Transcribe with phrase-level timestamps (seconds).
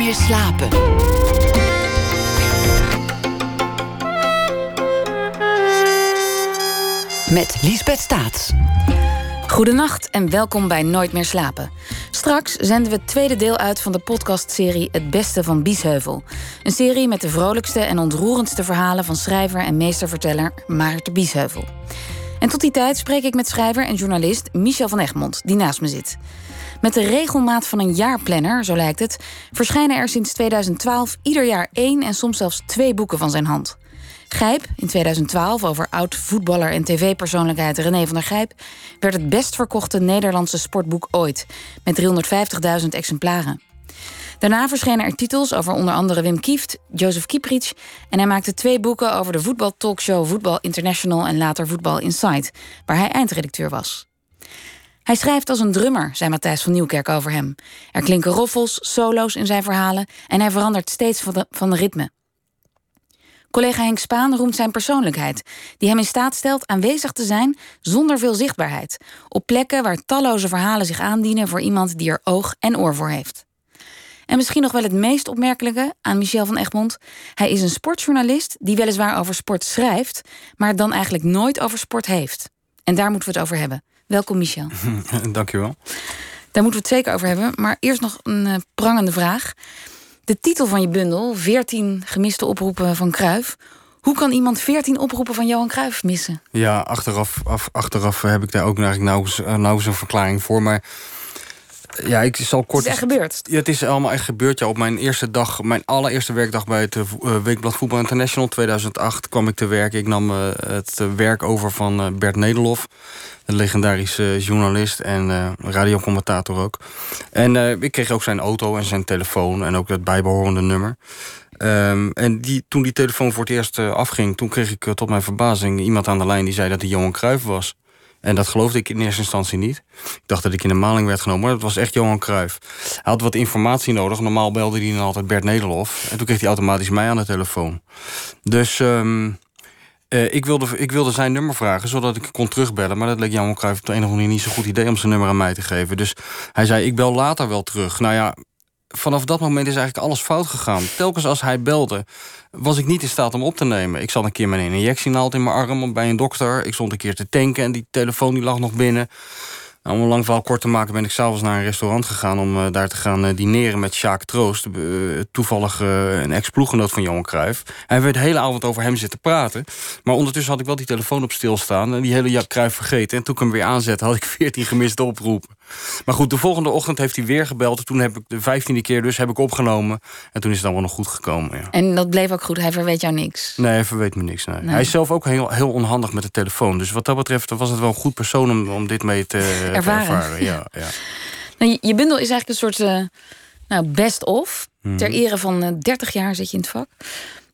[0.00, 0.68] meer slapen.
[7.32, 8.52] Met Liesbeth Staats.
[9.46, 11.70] Goedenacht en welkom bij Nooit meer slapen.
[12.10, 16.22] Straks zenden we het tweede deel uit van de podcastserie Het Beste van Biesheuvel.
[16.62, 21.64] Een serie met de vrolijkste en ontroerendste verhalen van schrijver en meesterverteller Maarten Biesheuvel.
[22.38, 25.80] En tot die tijd spreek ik met schrijver en journalist Michel van Egmond, die naast
[25.80, 26.16] me zit.
[26.80, 29.16] Met de regelmaat van een jaarplanner, zo lijkt het,
[29.52, 33.76] verschijnen er sinds 2012 ieder jaar één en soms zelfs twee boeken van zijn hand.
[34.28, 38.52] Gijp, in 2012 over oud-voetballer en tv-persoonlijkheid René van der Gijp,
[39.00, 41.46] werd het best verkochte Nederlandse sportboek ooit,
[41.84, 42.00] met
[42.82, 43.60] 350.000 exemplaren.
[44.38, 47.72] Daarna verschenen er titels over onder andere Wim Kieft, Jozef Kieprits...
[48.10, 51.26] en hij maakte twee boeken over de voetbaltalkshow Voetbal International...
[51.26, 52.50] en later Voetbal Insight,
[52.86, 54.09] waar hij eindredacteur was.
[55.02, 57.54] Hij schrijft als een drummer, zei Matthijs van Nieuwkerk over hem.
[57.92, 60.06] Er klinken roffels, solo's in zijn verhalen...
[60.26, 62.10] en hij verandert steeds van de, van de ritme.
[63.50, 65.42] Collega Henk Spaan roemt zijn persoonlijkheid,
[65.78, 68.96] die hem in staat stelt aanwezig te zijn zonder veel zichtbaarheid,
[69.28, 73.10] op plekken waar talloze verhalen zich aandienen voor iemand die er oog en oor voor
[73.10, 73.44] heeft.
[74.26, 76.96] En misschien nog wel het meest opmerkelijke aan Michel van Egmond.
[77.34, 80.20] Hij is een sportjournalist die weliswaar over sport schrijft,
[80.56, 82.50] maar dan eigenlijk nooit over sport heeft.
[82.84, 83.82] En daar moeten we het over hebben.
[84.10, 84.66] Welkom, Michel.
[85.32, 85.74] Dankjewel.
[86.50, 87.52] Daar moeten we het zeker over hebben.
[87.54, 89.52] Maar eerst nog een uh, prangende vraag.
[90.24, 93.56] De titel van je bundel, 14 gemiste oproepen van Kruif.
[94.00, 96.42] Hoe kan iemand 14 oproepen van Johan Cruijff missen?
[96.50, 100.62] Ja, achteraf, af, achteraf heb ik daar ook eigenlijk nauwelijks, nauwelijks een verklaring voor.
[100.62, 100.84] Maar
[102.06, 102.84] ja, ik zal kort.
[102.84, 103.40] Het is echt gebeurd.
[103.42, 104.58] Ja, het is allemaal echt gebeurd.
[104.58, 107.02] Ja, op mijn eerste dag, mijn allereerste werkdag bij het uh,
[107.42, 109.98] Weekblad Voetbal International 2008 kwam ik te werken.
[109.98, 112.86] Ik nam uh, het werk over van Bert Nederlof,
[113.44, 116.78] een legendarische journalist en radiocommentator ook.
[117.30, 120.96] En ik kreeg ook zijn auto en zijn telefoon en ook het bijbehorende nummer.
[121.58, 125.22] Um, en die, toen die telefoon voor het eerst afging, toen kreeg ik tot mijn
[125.22, 127.74] verbazing iemand aan de lijn die zei dat hij Johan Cruijff was.
[128.20, 129.82] En dat geloofde ik in eerste instantie niet.
[130.04, 132.58] Ik dacht dat ik in de maling werd genomen, maar dat was echt Johan Cruijff.
[132.92, 134.20] Hij had wat informatie nodig.
[134.20, 136.08] Normaal belde hij dan altijd Bert Nederlof.
[136.10, 137.80] En toen kreeg hij automatisch mij aan de telefoon.
[138.42, 139.38] Dus um,
[140.08, 142.98] uh, ik, wilde, ik wilde zijn nummer vragen, zodat ik kon terugbellen.
[142.98, 144.88] Maar dat leek Johan Cruijff op de een of andere manier niet zo goed idee...
[144.88, 145.96] om zijn nummer aan mij te geven.
[145.96, 146.14] Dus
[146.52, 148.00] hij zei, ik bel later wel terug.
[148.00, 148.34] Nou ja,
[148.88, 150.82] vanaf dat moment is eigenlijk alles fout gegaan.
[150.96, 152.04] Telkens als hij belde,
[152.50, 154.02] was ik niet in staat om op te nemen.
[154.02, 156.66] Ik zat een keer met een injectienaald in mijn arm bij een dokter.
[156.66, 159.08] Ik stond een keer te tanken en die telefoon die lag nog binnen.
[159.82, 162.38] Nou, om een lang verhaal kort te maken ben ik s'avonds naar een restaurant gegaan...
[162.38, 164.66] om uh, daar te gaan uh, dineren met Sjaak Troost.
[164.76, 167.62] Uh, toevallig een ex-ploeggenoot van Johan Cruijff.
[167.86, 169.64] Hij werd de hele avond over hem zitten praten.
[170.04, 171.94] Maar ondertussen had ik wel die telefoon op stilstaan...
[171.94, 173.18] en die hele Jack Cruijff vergeten.
[173.18, 175.56] En toen ik hem weer aanzette, had ik veertien gemiste oproepen.
[176.04, 177.86] Maar goed, de volgende ochtend heeft hij weer gebeld.
[177.86, 180.00] Toen heb ik de vijftiende keer dus heb ik opgenomen.
[180.32, 181.58] En toen is het allemaal nog goed gekomen.
[181.58, 181.70] Ja.
[181.70, 182.56] En dat bleef ook goed?
[182.56, 183.56] Hij verweet jou niks?
[183.56, 184.44] Nee, hij verweet me niks.
[184.44, 184.60] Nee.
[184.60, 184.70] Nee.
[184.70, 186.78] Hij is zelf ook heel, heel onhandig met de telefoon.
[186.78, 189.38] Dus wat dat betreft was het wel een goed persoon om, om dit mee te
[189.74, 190.06] ervaren.
[190.06, 190.44] Te ervaren.
[190.44, 190.86] Ja, ja.
[191.58, 193.06] Nou, je bundel is eigenlijk een soort uh,
[193.68, 194.68] nou, best-of.
[194.82, 194.96] Hmm.
[194.96, 196.86] Ter ere van uh, 30 jaar zit je in het vak.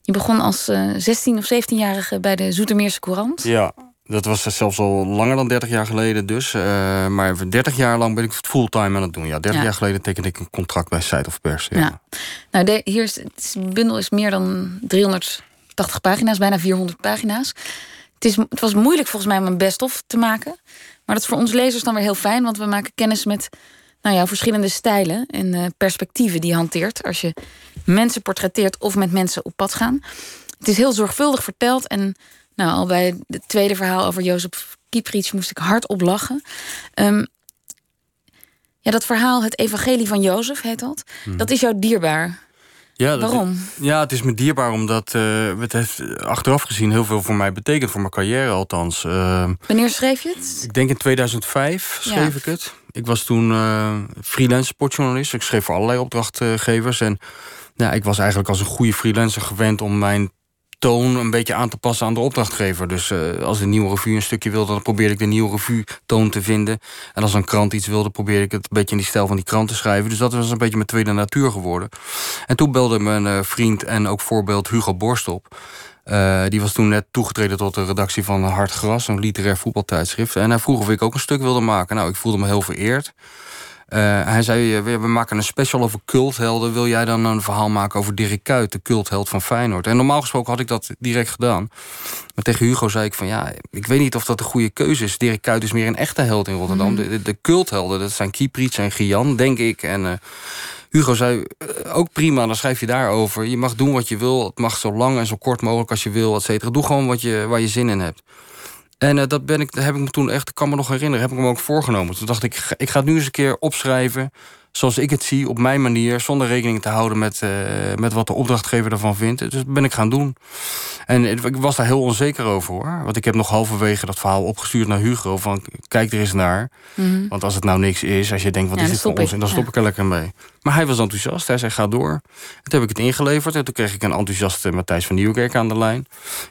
[0.02, 3.42] Je begon als uh, 16 of 17-jarige bij de Zoetermeerse Courant.
[3.42, 3.72] Ja,
[4.06, 6.54] dat was zelfs al langer dan 30 jaar geleden dus.
[6.54, 6.62] Uh,
[7.06, 9.26] maar 30 jaar lang ben ik fulltime aan het doen.
[9.26, 9.62] Ja, 30 ja.
[9.62, 11.68] jaar geleden tekende ik een contract bij Site of Pers.
[11.70, 11.78] Ja.
[11.78, 12.00] ja.
[12.50, 17.52] Nou, de, hier is, het bundel is meer dan 380 pagina's, bijna 400 pagina's.
[18.14, 20.56] Het, is, het was moeilijk volgens mij om een best-of te maken.
[21.04, 23.48] Maar dat is voor ons lezers dan weer heel fijn, want we maken kennis met
[24.02, 27.34] nou ja, verschillende stijlen en uh, perspectieven die je hanteert als je
[27.84, 30.00] mensen portretteert of met mensen op pad gaan.
[30.58, 32.14] Het is heel zorgvuldig verteld en
[32.56, 36.42] nou, al bij het tweede verhaal over Jozef Kieprits moest ik hardop lachen.
[36.94, 37.26] Um,
[38.80, 41.02] ja, dat verhaal, het evangelie van Jozef heet dat.
[41.24, 41.36] Hmm.
[41.36, 42.38] Dat is jou dierbaar.
[42.92, 43.48] Ja, Waarom?
[43.48, 47.34] Het, ja, het is me dierbaar omdat uh, het heeft achteraf gezien heel veel voor
[47.34, 47.90] mij betekend.
[47.90, 49.04] Voor mijn carrière althans.
[49.04, 50.60] Uh, Wanneer schreef je het?
[50.62, 52.74] Ik denk in 2005 schreef ik het.
[52.90, 55.34] Ik was toen uh, freelance sportjournalist.
[55.34, 57.00] Ik schreef voor allerlei opdrachtgevers.
[57.00, 57.18] En
[57.74, 60.30] ja, ik was eigenlijk als een goede freelancer gewend om mijn
[60.78, 62.88] toon een beetje aan te passen aan de opdrachtgever.
[62.88, 65.84] Dus uh, als de nieuwe revue een stukje wilde, dan probeerde ik de nieuwe revue
[66.06, 66.78] toon te vinden.
[67.14, 69.36] En als een krant iets wilde, probeerde ik het een beetje in die stijl van
[69.36, 70.10] die krant te schrijven.
[70.10, 71.88] Dus dat was een beetje mijn tweede natuur geworden.
[72.46, 75.56] En toen belde mijn uh, vriend en ook voorbeeld Hugo Borst op.
[76.04, 80.36] Uh, die was toen net toegetreden tot de redactie van Hard Gras, een literair voetbaltijdschrift.
[80.36, 81.96] En hij vroeg of ik ook een stuk wilde maken.
[81.96, 83.14] Nou, ik voelde me heel vereerd.
[83.88, 86.72] Uh, hij zei, we, we maken een special over culthelden.
[86.72, 89.86] Wil jij dan een verhaal maken over Dirk Kuyt, de cultheld van Feyenoord?
[89.86, 91.68] En normaal gesproken had ik dat direct gedaan.
[92.34, 95.04] Maar tegen Hugo zei ik van, ja, ik weet niet of dat de goede keuze
[95.04, 95.18] is.
[95.18, 96.88] Dirk Kuyt is meer een echte held in Rotterdam.
[96.88, 96.96] Mm.
[96.96, 99.82] De, de, de, culthelden, dat zijn Kieprits en Gian, denk ik.
[99.82, 100.12] En uh,
[100.90, 103.44] Hugo zei, eh, ook prima, dan schrijf je daarover.
[103.44, 106.02] Je mag doen wat je wil, het mag zo lang en zo kort mogelijk als
[106.02, 106.70] je wil, et cetera.
[106.70, 108.22] Doe gewoon wat je, waar je zin in hebt.
[108.98, 111.30] En uh, dat ben ik, heb ik me toen echt, kan me nog herinneren, heb
[111.30, 112.16] ik me ook voorgenomen.
[112.16, 114.30] Toen dacht ik, ik ga het nu eens een keer opschrijven
[114.76, 117.50] zoals ik het zie, op mijn manier, zonder rekening te houden met, uh,
[117.94, 119.50] met wat de opdrachtgever ervan vindt.
[119.50, 120.36] Dus ben ik gaan doen.
[121.06, 123.00] En ik was daar heel onzeker over hoor.
[123.04, 125.36] Want ik heb nog halverwege dat verhaal opgestuurd naar Hugo.
[125.36, 126.70] Van kijk er eens naar.
[126.94, 127.28] Mm -hmm.
[127.28, 129.32] Want als het nou niks is, als je denkt wat ja, is dit voor ons,
[129.32, 129.68] en dan stop ja.
[129.68, 130.32] ik er lekker mee.
[130.62, 131.46] Maar hij was enthousiast.
[131.46, 132.20] Hij zei ga door.
[132.62, 133.54] Toen heb ik het ingeleverd.
[133.54, 136.06] En toen kreeg ik een enthousiaste Matthijs van Nieuwkerk aan de lijn.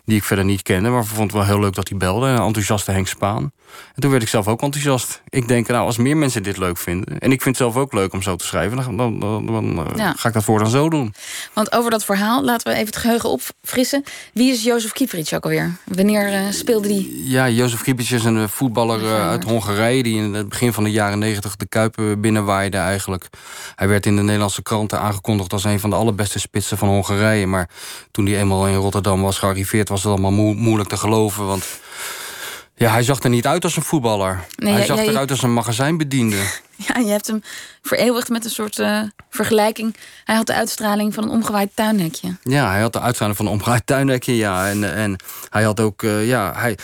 [0.06, 0.90] Die ik verder niet kende.
[0.90, 2.28] Maar vond het wel heel leuk dat hij belde.
[2.28, 3.52] Een enthousiaste Henk Spaan.
[3.96, 5.22] En toen werd ik zelf ook enthousiast.
[5.30, 7.20] Ik denk, nou, als meer mensen dit leuk vinden...
[7.20, 8.78] en ik vind het zelf ook leuk om zo te schrijven...
[8.78, 9.46] dan, dan, dan,
[9.76, 10.14] dan ja.
[10.18, 11.14] ga ik dat voor dan zo doen.
[11.54, 14.04] Want over dat verhaal, laten we even het geheugen opfrissen.
[14.34, 15.78] Wie is Jozef Kieprits ook alweer?
[15.84, 17.30] Wanneer uh, speelde die?
[17.30, 20.04] Ja, Jozef Kieprits is een voetballer uh, uit Hongarije...
[20.04, 23.28] die in het begin van de jaren negentig de Kuipen binnenwaaide eigenlijk.
[23.76, 25.54] Hij werd in de Nederlandse kranten aangekondigd...
[25.54, 27.48] als een van de allerbeste spitsen van Hongarije.
[27.48, 27.70] Maar
[28.12, 29.90] toen hij eenmaal in Rotterdam was gearriveerd...
[29.90, 31.66] was het allemaal mo moeilijk te geloven, want...
[32.78, 34.46] Ja, hij zag er niet uit als een voetballer.
[34.56, 36.38] Nee, hij zag ja, eruit als een magazijnbediende.
[36.88, 37.42] Ja, je hebt hem
[37.82, 39.96] vereeuwigd met een soort uh, vergelijking.
[40.24, 42.38] Hij had de uitstraling van een omgewaaid tuinhekje.
[42.44, 44.68] Ja, hij had de uitstraling van een omgewaaid tuinhekje, ja.
[44.70, 45.16] En, en
[45.50, 46.78] hij had ook, uh, ja, hij,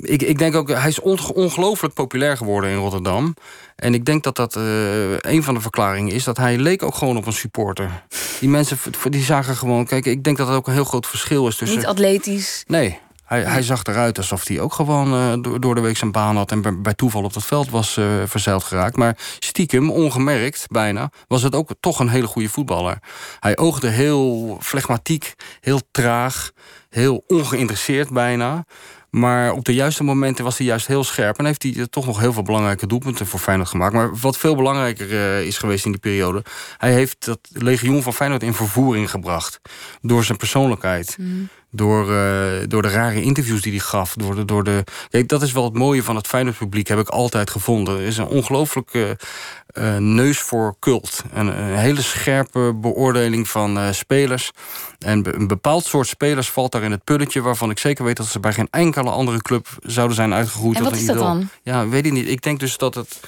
[0.00, 3.34] ik, ik denk ook, hij is ongelooflijk populair geworden in Rotterdam.
[3.76, 4.62] En ik denk dat dat uh,
[5.18, 6.24] een van de verklaringen is...
[6.24, 8.02] dat hij leek ook gewoon op een supporter.
[8.40, 8.78] Die mensen
[9.10, 9.86] die zagen gewoon...
[9.86, 11.78] Kijk, ik denk dat dat ook een heel groot verschil is tussen...
[11.78, 12.64] Niet atletisch.
[12.66, 12.98] Nee,
[13.28, 16.36] hij, hij, zag eruit alsof hij ook gewoon uh, door, door, de week zijn baan
[16.36, 16.52] had...
[16.52, 18.96] en bij, bij toeval op dat veld was uh, verzeild geraakt.
[18.96, 22.98] Maar stiekem, ongemerkt bijna, was het ook toch een hele goede voetballer.
[23.40, 26.50] Hij oogde heel flegmatiek, heel traag,
[26.88, 28.64] heel ongeïnteresseerd bijna.
[29.10, 31.38] Maar op de juiste momenten was hij juist heel scherp.
[31.38, 33.92] En heeft hij toch nog heel veel belangrijke doelpunten voor Feyenoord gemaakt.
[33.92, 36.42] Maar wat veel belangrijker uh, is geweest in die periode...
[36.76, 39.60] hij heeft dat legioen van Feyenoord in vervoering gebracht.
[40.00, 41.16] Door zijn persoonlijkheid.
[41.18, 41.48] Mm.
[41.70, 44.14] Door, uh, door de rare interviews die hij gaf.
[44.14, 44.84] Door de, door de...
[45.10, 47.98] Kijk, dat is wel het mooie van het Feyenoord publiek, heb ik altijd gevonden.
[47.98, 49.18] Er is een ongelooflijke
[49.72, 51.22] uh, neus voor cult.
[51.32, 54.50] Een, een, hele scherpe beoordeling van uh, spelers.
[54.98, 57.40] En een bepaald soort spelers valt daar in het pulletje...
[57.40, 60.76] waarvan ik zeker weet dat ze bij geen enkele andere club zouden zijn uitgegroeid.
[60.76, 61.48] En wat is dat dan?
[61.62, 62.28] Ja, weet ik niet.
[62.28, 63.20] Ik denk dus dat het...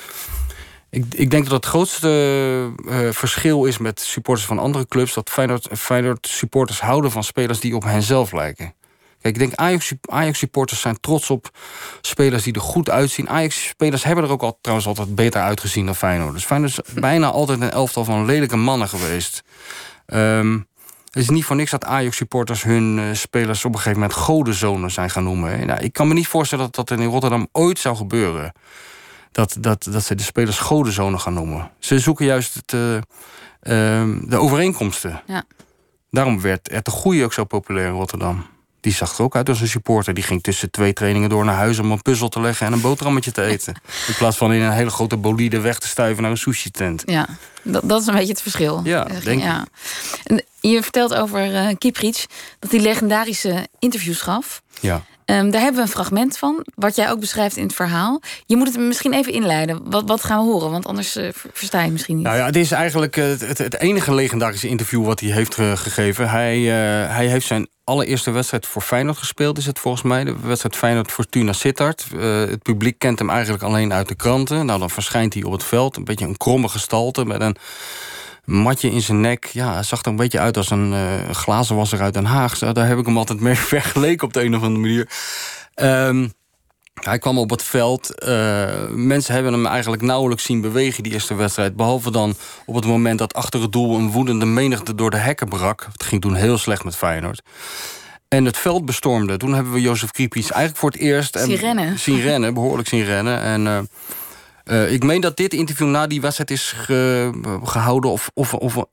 [0.90, 5.14] Ik, ik, denk dat het grootste uh, verschil is met supporters van andere clubs...
[5.14, 8.74] dat Feyenoord, Feyenoord supporters houden van spelers die op henzelf lijken.
[9.20, 11.50] Kijk, ik denk Ajax, Ajax supporters zijn trots op
[12.00, 13.28] spelers die er goed uitzien.
[13.28, 16.32] Ajax spelers hebben er ook al, trouwens altijd beter uitgezien dan Feyenoord.
[16.32, 19.42] Dus Feyenoord is bijna altijd een elftal van lelijke mannen geweest.
[20.06, 20.68] Um,
[21.10, 24.90] het is niet voor niks dat Ajax-supporters hun uh, spelers op een gegeven moment godenzonen
[24.90, 25.66] zijn gaan noemen.
[25.66, 28.52] Nou, ik kan me niet voorstellen dat dat in Rotterdam ooit zou gebeuren
[29.32, 31.70] dat, dat, dat ze de spelers godenzonen gaan noemen.
[31.78, 33.02] Ze zoeken juist het, uh, uh,
[34.22, 35.22] de overeenkomsten.
[35.26, 35.44] Ja.
[36.10, 38.46] Daarom werd het de Goeie ook zo populair in Rotterdam.
[38.80, 40.14] Die zag er ook uit als een supporter.
[40.14, 42.80] Die ging tussen twee trainingen door naar huis om een puzzel te leggen en een
[42.80, 43.74] boterhammetje te eten.
[44.08, 47.02] In plaats van in een hele grote bolide weg te stuiven naar een sushi-tent.
[47.06, 47.28] Ja,
[47.62, 48.80] dat, dat is een beetje het verschil.
[48.84, 49.66] Ja, denk ja.
[50.24, 52.26] En je vertelt over uh, Kieprits
[52.58, 54.62] dat hij legendarische interviews gaf.
[54.80, 55.02] Ja.
[55.30, 58.20] Um, daar hebben we een fragment van, wat jij ook beschrijft in het verhaal.
[58.46, 59.90] Je moet het misschien even inleiden.
[59.90, 60.70] Wat, wat gaan we horen?
[60.70, 62.24] Want anders uh, versta je het misschien niet.
[62.24, 65.76] Nou ja, het is eigenlijk uh, het, het, enige legendarische interview wat hij heeft uh,
[65.76, 66.30] gegeven.
[66.30, 70.24] Hij, hij heeft zijn allereerste wedstrijd voor Feyenoord gespeeld, is het volgens mij.
[70.24, 72.06] De wedstrijd Feyenoord-Fortuna Sittard.
[72.48, 74.66] het publiek kent hem eigenlijk alleen uit de kranten.
[74.66, 75.96] Nou, dan verschijnt hij op het veld.
[75.96, 77.56] Een beetje een kromme gestalte met een
[78.50, 79.44] matje in zijn nek.
[79.44, 82.58] Ja, zag er een beetje uit als een uh, glazenwasser uit Den Haag.
[82.58, 85.08] Daar heb ik hem altijd mee vergeleken op de een of andere manier.
[85.74, 86.32] Um,
[86.94, 88.24] hij kwam op het veld.
[88.28, 91.76] Uh, mensen hebben hem eigenlijk nauwelijks zien bewegen die eerste wedstrijd.
[91.76, 92.34] Behalve dan
[92.66, 95.88] op het moment dat achter het doel een woedende menigte door de hekken brak.
[95.92, 97.42] Het ging toen heel slecht met Feyenoord.
[98.28, 99.36] En het veld bestormde.
[99.36, 101.38] Toen hebben we Jozef Kriepies eigenlijk voor het eerst...
[101.38, 101.98] Zien rennen.
[101.98, 103.40] Zien rennen, behoorlijk zien rennen.
[103.40, 103.66] En...
[103.66, 103.78] Uh,
[104.64, 107.30] uh, ik meen dat dit interview na die wedstrijd is ge,
[107.64, 108.10] gehouden...
[108.10, 108.84] of, of, of,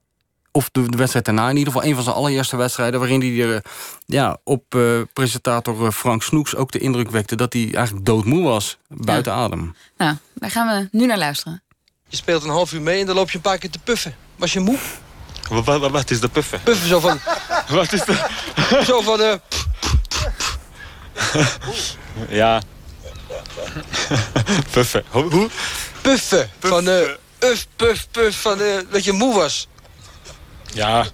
[0.52, 3.00] of de, wedstrijd daarna, in ieder geval een van zijn allereerste wedstrijden...
[3.00, 3.62] waarin hij er,
[4.06, 7.36] ja, op uh, presentator Frank Snoeks ook de indruk wekte...
[7.36, 9.38] dat hij eigenlijk doodmoe was, buiten ja.
[9.38, 9.74] adem.
[9.96, 11.62] Nou, daar gaan we nu naar luisteren.
[12.08, 14.14] Je speelt een half uur mee en dan loop je een paar keer te puffen.
[14.36, 14.78] Was je moe?
[15.48, 16.60] Wat, wat, wat is de puffen?
[16.62, 17.18] Puffen zo van...
[17.68, 18.82] wat is de...
[18.84, 19.20] zo van...
[19.20, 19.34] Uh...
[22.28, 22.62] ja,
[24.72, 25.04] Puffen.
[25.10, 25.48] Hoe?
[26.02, 26.50] Puffen.
[26.58, 27.00] Van uh,
[27.40, 28.40] uf, puff, puff.
[28.40, 29.68] Van uh, dat je moe was.
[30.74, 31.06] Ja.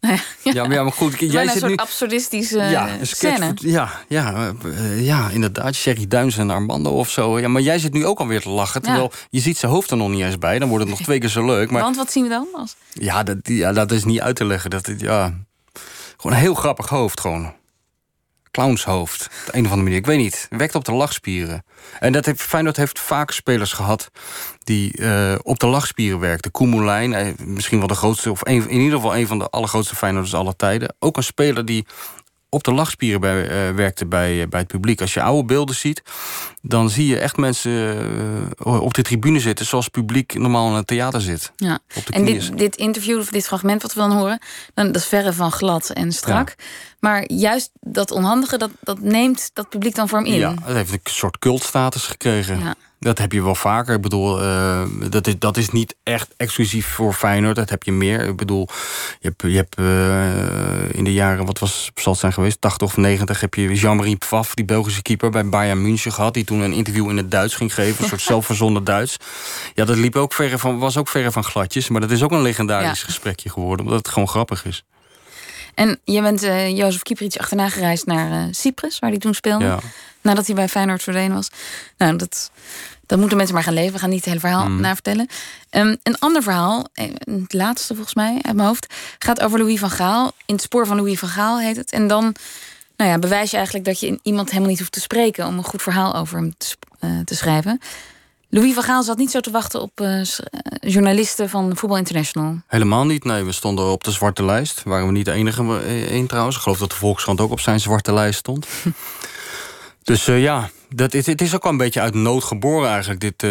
[0.00, 1.76] Nou ja, maar, ja, maar goed, jij een zit soort nu...
[1.76, 3.52] absurdistische ja, eh, een scène.
[3.54, 5.74] Ja, ja, eh, ja, inderdaad.
[5.74, 7.40] Sherry Duins en Armando of zo.
[7.40, 8.82] Ja, maar jij zit nu ook alweer te lachen.
[8.82, 10.58] Terwijl je ziet zijn hoofd er nog niet eens bij.
[10.58, 11.70] Dan wordt het nog twee keer zo leuk.
[11.70, 12.46] Maar Want wat zien we dan?
[12.52, 12.76] Als...
[12.92, 14.70] ja, dat, ja, dat is niet uit te leggen.
[14.70, 15.34] Dat, ja,
[16.16, 17.20] gewoon een heel grappig hoofd.
[17.20, 17.52] Gewoon.
[18.56, 19.28] Clownshoofd.
[19.46, 19.98] Op een of andere manier.
[19.98, 20.46] Ik weet niet.
[20.50, 21.64] Wekt op de lachspieren.
[22.00, 24.10] En dat heeft, Feyenoord heeft vaak spelers gehad
[24.58, 26.50] die eh, op de lachspieren werkten.
[26.50, 30.56] Koemelijn, misschien wel de grootste, of in ieder geval een van de allergrootste Feyenoorders aller
[30.56, 30.94] tijden.
[30.98, 31.86] Ook een speler die
[32.48, 35.00] op de lachspieren bij, eh, werkte bij, eh, bij het publiek.
[35.00, 36.02] Als je oude beelden ziet,
[36.68, 37.98] dan zie je echt mensen
[38.58, 39.66] eh, op de tribune zitten...
[39.66, 41.52] zoals het publiek normaal in een theater zit.
[41.56, 41.78] Ja.
[41.94, 44.38] Op de En dit, dit interview, of dit fragment wat we dan horen,
[44.74, 46.54] dan, dat is verre van glad en strak.
[47.00, 50.38] Maar juist dat onhandige, dat, dat neemt dat publiek dan voor hem in.
[50.38, 52.58] Ja, het heeft een soort cultstatus gekregen.
[52.58, 52.74] Ja.
[52.98, 53.94] Dat heb je wel vaker.
[53.94, 57.56] Ik bedoel, eh, dat, is, dat is niet echt exclusief voor Feyenoord.
[57.56, 58.20] Dat heb je meer.
[58.20, 58.68] Ik bedoel,
[59.20, 62.86] je hebt, je hebt eh, in de jaren, wat was, zal het zijn geweest, 80
[62.88, 66.34] of 90, heb je Jean-Marie Pfaff, die Belgische keeper, bij Bayern München gehad.
[66.34, 68.02] Die toen een interview in het Duits ging geven.
[68.02, 69.16] Een soort zelfverzonnen Duits.
[69.74, 71.88] Ja, dat liep ook verre van, was ook verre van gladjes.
[71.88, 73.06] Maar dat is ook een legendarisch Ja.
[73.06, 73.84] gesprekje geworden.
[73.86, 74.84] Omdat het gewoon grappig is.
[75.74, 79.64] En je bent eh Jozef Kieprits achterna gereisd naar eh, Cyprus, waar hij toen speelde.
[79.64, 79.78] Ja.
[80.20, 81.50] Nadat hij bij Feyenoord verdwenen was.
[81.98, 82.50] Nou, dat,
[83.06, 83.92] dat moeten mensen maar gaan leven.
[83.92, 84.80] We gaan niet het hele verhaal Mm.
[84.80, 85.26] navertellen.
[85.70, 89.78] Ehm, een ander verhaal, eh, het laatste volgens mij uit mijn hoofd, gaat over Louis
[89.80, 90.32] van Gaal.
[90.46, 91.92] In het spoor van Louis van Gaal heet het.
[91.92, 92.34] En dan
[92.96, 95.58] nou ja, bewijs je eigenlijk dat je in iemand helemaal niet hoeft te spreken om
[95.58, 97.80] een goed verhaal over hem te, eh, te schrijven.
[98.48, 100.26] Louis van Gaal zat niet zo te wachten op eh, eh,
[100.80, 102.60] journalisten van Voetbal International.
[102.66, 103.24] Helemaal niet.
[103.24, 104.82] Nee, we stonden op de zwarte lijst.
[104.82, 106.56] Waren we niet de enige één trouwens.
[106.56, 108.66] Ik geloof dat de Volkskrant ook op zijn zwarte lijst stond.
[110.02, 113.20] dus ja, dat, het, het is ook wel een beetje uit nood geboren eigenlijk.
[113.20, 113.50] Dit, eh,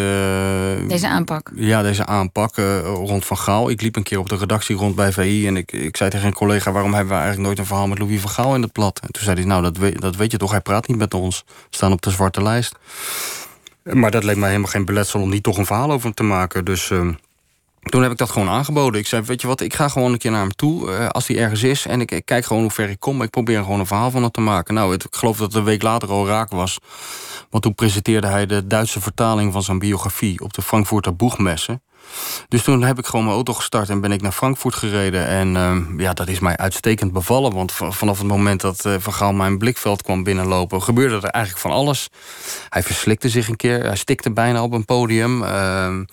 [0.88, 1.52] Deze aanpak.
[1.56, 3.70] Ja, deze aanpak eh, rond Van Gaal.
[3.70, 5.48] Ik liep een keer op de redactie rond bij VI...
[5.48, 6.72] en ik, ik zei tegen een collega...
[6.72, 9.00] waarom hebben we eigenlijk nooit een verhaal met Louis van Gaal in het blad?
[9.00, 11.14] En toen zei hij, nou, dat weet, dat weet je toch, hij praat niet met
[11.14, 11.44] ons.
[11.48, 12.76] We staan op de zwarte lijst.
[13.84, 16.24] Maar dat leek mij helemaal geen beletsel om niet toch een verhaal over hem te
[16.24, 16.66] maken.
[16.66, 17.08] Dus eh,
[17.84, 19.00] toen heb ik dat gewoon aangeboden.
[19.00, 21.28] Ik zei, weet je wat, ik ga gewoon een keer naar hem toe eh, als
[21.28, 21.86] hij ergens is.
[21.86, 23.22] En ik, ik kijk gewoon hoe ver ik kom.
[23.22, 24.74] Ik probeer gewoon een verhaal van hem te maken.
[24.74, 26.78] Nou, het- ik geloof dat het een week later al raak was.
[27.56, 30.42] Want toen presenteerde hij de Duitse vertaling van zijn biografie...
[30.42, 31.82] op de Frankfurter Boegmessen.
[32.48, 35.28] Dus toen heb ik gewoon mijn auto gestart en ben ik naar Frankfurt gereden.
[35.28, 37.54] En ehm, ja, dat is mij uitstekend bevallen.
[37.54, 40.82] Want vanaf het moment dat eh, Van Gaal mijn blikveld kwam binnenlopen...
[40.82, 42.10] gebeurde er eigenlijk van alles.
[42.70, 43.84] Hij verslikte zich een keer.
[43.84, 45.44] Hij stikte bijna op een podium.
[45.44, 46.04] Ehm,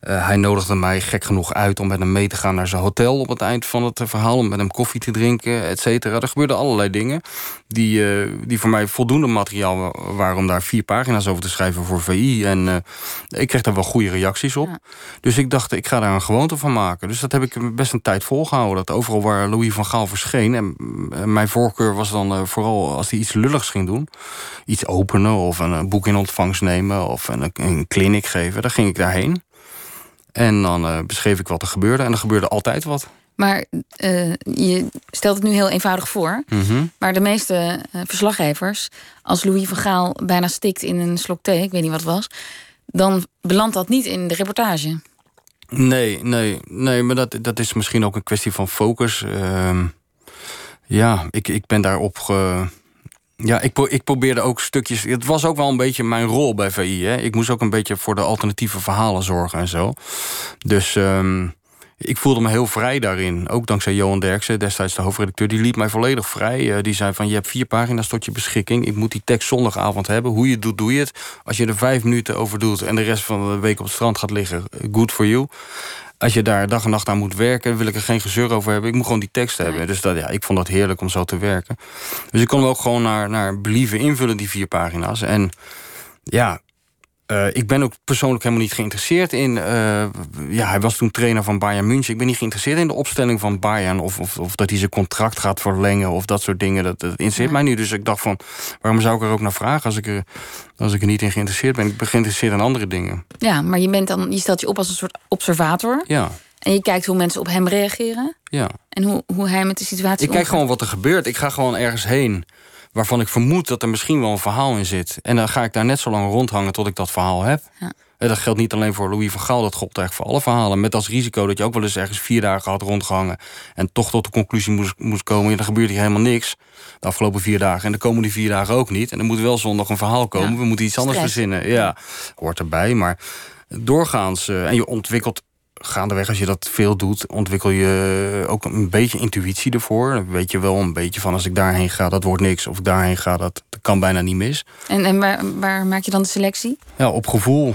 [0.00, 2.82] eh, hij nodigde mij gek genoeg uit om met hem mee te gaan naar zijn
[2.82, 3.18] hotel...
[3.18, 6.20] op het eind van het verhaal, om met hem koffie te drinken, et cetera.
[6.20, 7.20] Er gebeurden allerlei dingen
[7.68, 10.36] die, eh, die voor mij voldoende materiaal wa- waren...
[10.36, 12.44] om daar vier pagina's over te schrijven voor VI.
[12.44, 14.68] En eh, ik kreeg daar wel goede reacties op.
[14.68, 14.78] Ja.
[15.20, 17.08] Dus ik dacht, ik ga daar een gewoonte van maken.
[17.08, 18.84] Dus dat heb ik best een tijd volgehouden.
[18.84, 20.54] Dat overal waar Louis van Gaal verscheen...
[20.54, 20.74] en
[21.32, 24.08] mijn voorkeur was dan eh, vooral als hij iets lulligs ging doen...
[24.64, 27.06] iets openen of een, boek in ontvangst nemen...
[27.08, 29.42] of een, een clinic geven, dan ging ik daarheen.
[30.32, 32.02] En dan beschreef ik wat er gebeurde.
[32.02, 33.08] En er gebeurde altijd wat.
[33.34, 33.64] Maar
[33.96, 36.42] eh, je stelt het nu heel eenvoudig voor.
[36.48, 36.84] Mhm.
[36.98, 38.88] Maar de meeste eh, verslaggevers,
[39.22, 42.10] als Louis van Gaal bijna stikt in een slok thee, ik weet niet wat het
[42.10, 42.26] was,
[42.86, 45.00] dan belandt dat niet in de reportage.
[45.68, 49.22] Nee, nee, nee, maar dat, dat is misschien ook een kwestie van focus.
[49.22, 49.86] Ehm,
[50.86, 52.18] ja, ik, ik ben daarop.
[52.18, 52.66] Ge...
[53.36, 55.02] Ja, ik, pro- ik probeerde ook stukjes.
[55.02, 57.04] Het was ook wel een beetje mijn rol bij VI.
[57.04, 57.16] Hè?
[57.16, 59.92] Ik moest ook een beetje voor de alternatieve verhalen zorgen en zo.
[60.58, 61.48] Dus ehm,
[61.98, 63.48] ik voelde me heel vrij daarin.
[63.48, 65.48] Ook dankzij Johan Derksen, destijds de hoofdredacteur.
[65.48, 66.76] Die liet mij volledig vrij.
[66.76, 68.86] Eh, die zei van, je hebt vier pagina's tot je beschikking.
[68.86, 70.32] Ik moet die tekst zondagavond hebben.
[70.32, 71.12] Hoe je het doet, doe je het.
[71.44, 72.82] Als je er vijf minuten over doet...
[72.82, 75.46] en de rest van de week op het strand gaat liggen, eh, good for you.
[76.18, 77.76] Als je daar dag en nacht aan moet werken...
[77.76, 78.90] wil ik er geen gezeur over hebben.
[78.90, 79.86] Ik moet gewoon die tekst hebben.
[79.86, 81.76] Dus dat, ja, ik vond dat heerlijk om zo te werken.
[82.30, 85.22] Dus ik kon hem ook gewoon naar, naar believen invullen, die vier pagina's.
[85.22, 85.50] En
[86.22, 86.60] ja...
[87.26, 89.58] eh, ik ben ook persoonlijk helemaal niet geïnteresseerd in...
[89.58, 90.06] eh,
[90.48, 92.12] ja, hij was toen trainer van Bayern München.
[92.12, 94.00] Ik ben niet geïnteresseerd in de opstelling van Bayern...
[94.00, 96.84] of, of, of dat hij zijn contract gaat verlengen of dat soort dingen.
[96.84, 97.76] Dat, dat interesseert mij niet.
[97.76, 98.38] Dus ik dacht van,
[98.80, 99.84] waarom zou ik er ook naar vragen...
[99.84, 100.22] als ik er,
[100.76, 101.86] als ik er niet in geïnteresseerd ben?
[101.86, 103.24] Ik ben geïnteresseerd in andere dingen.
[103.38, 106.04] Ja, maar je, bent dan, je stelt je op als een soort observator.
[106.06, 108.36] Ja, En je kijkt hoe mensen op hem reageren.
[108.44, 108.68] ja.
[108.88, 111.26] En hoe, hoe hij met de situatie Ik kijk gewoon wat er gebeurt.
[111.26, 112.44] Ik ga gewoon ergens heen
[112.94, 115.18] waarvan ik vermoed dat er misschien wel een verhaal in zit.
[115.22, 117.62] En dan ga ik daar net zo lang rondhangen tot ik dat verhaal heb.
[117.80, 117.92] Ja.
[118.18, 120.80] En dat geldt niet alleen voor Louis van Gaal, dat geldt eigenlijk voor alle verhalen.
[120.80, 123.36] Met als risico dat je ook wel eens ergens vier dagen had rondgehangen...
[123.74, 125.50] en toch tot de conclusie moest, moest komen...
[125.50, 126.56] en dan gebeurt hier helemaal niks
[127.00, 127.84] de afgelopen vier dagen.
[127.84, 129.12] En de komende vier dagen ook niet.
[129.12, 130.52] En er moet wel zondag een verhaal komen.
[130.52, 130.58] Ja.
[130.58, 131.34] We moeten iets anders Stress.
[131.34, 131.68] verzinnen.
[131.68, 131.96] Ja,
[132.34, 132.94] hoort erbij.
[132.94, 133.18] Maar
[133.68, 134.48] doorgaans...
[134.48, 135.42] eh, en je ontwikkelt
[135.74, 140.12] gaandeweg, als je dat veel doet, ontwikkel je ook een beetje intuïtie ervoor.
[140.14, 142.66] Dan weet je wel een beetje van als ik daarheen ga, dat wordt niks.
[142.66, 144.64] Of ik daarheen ga, dat, dat kan bijna niet mis.
[144.88, 146.78] En, en waar, waar maak je dan de selectie?
[146.96, 147.74] Ja, op gevoel.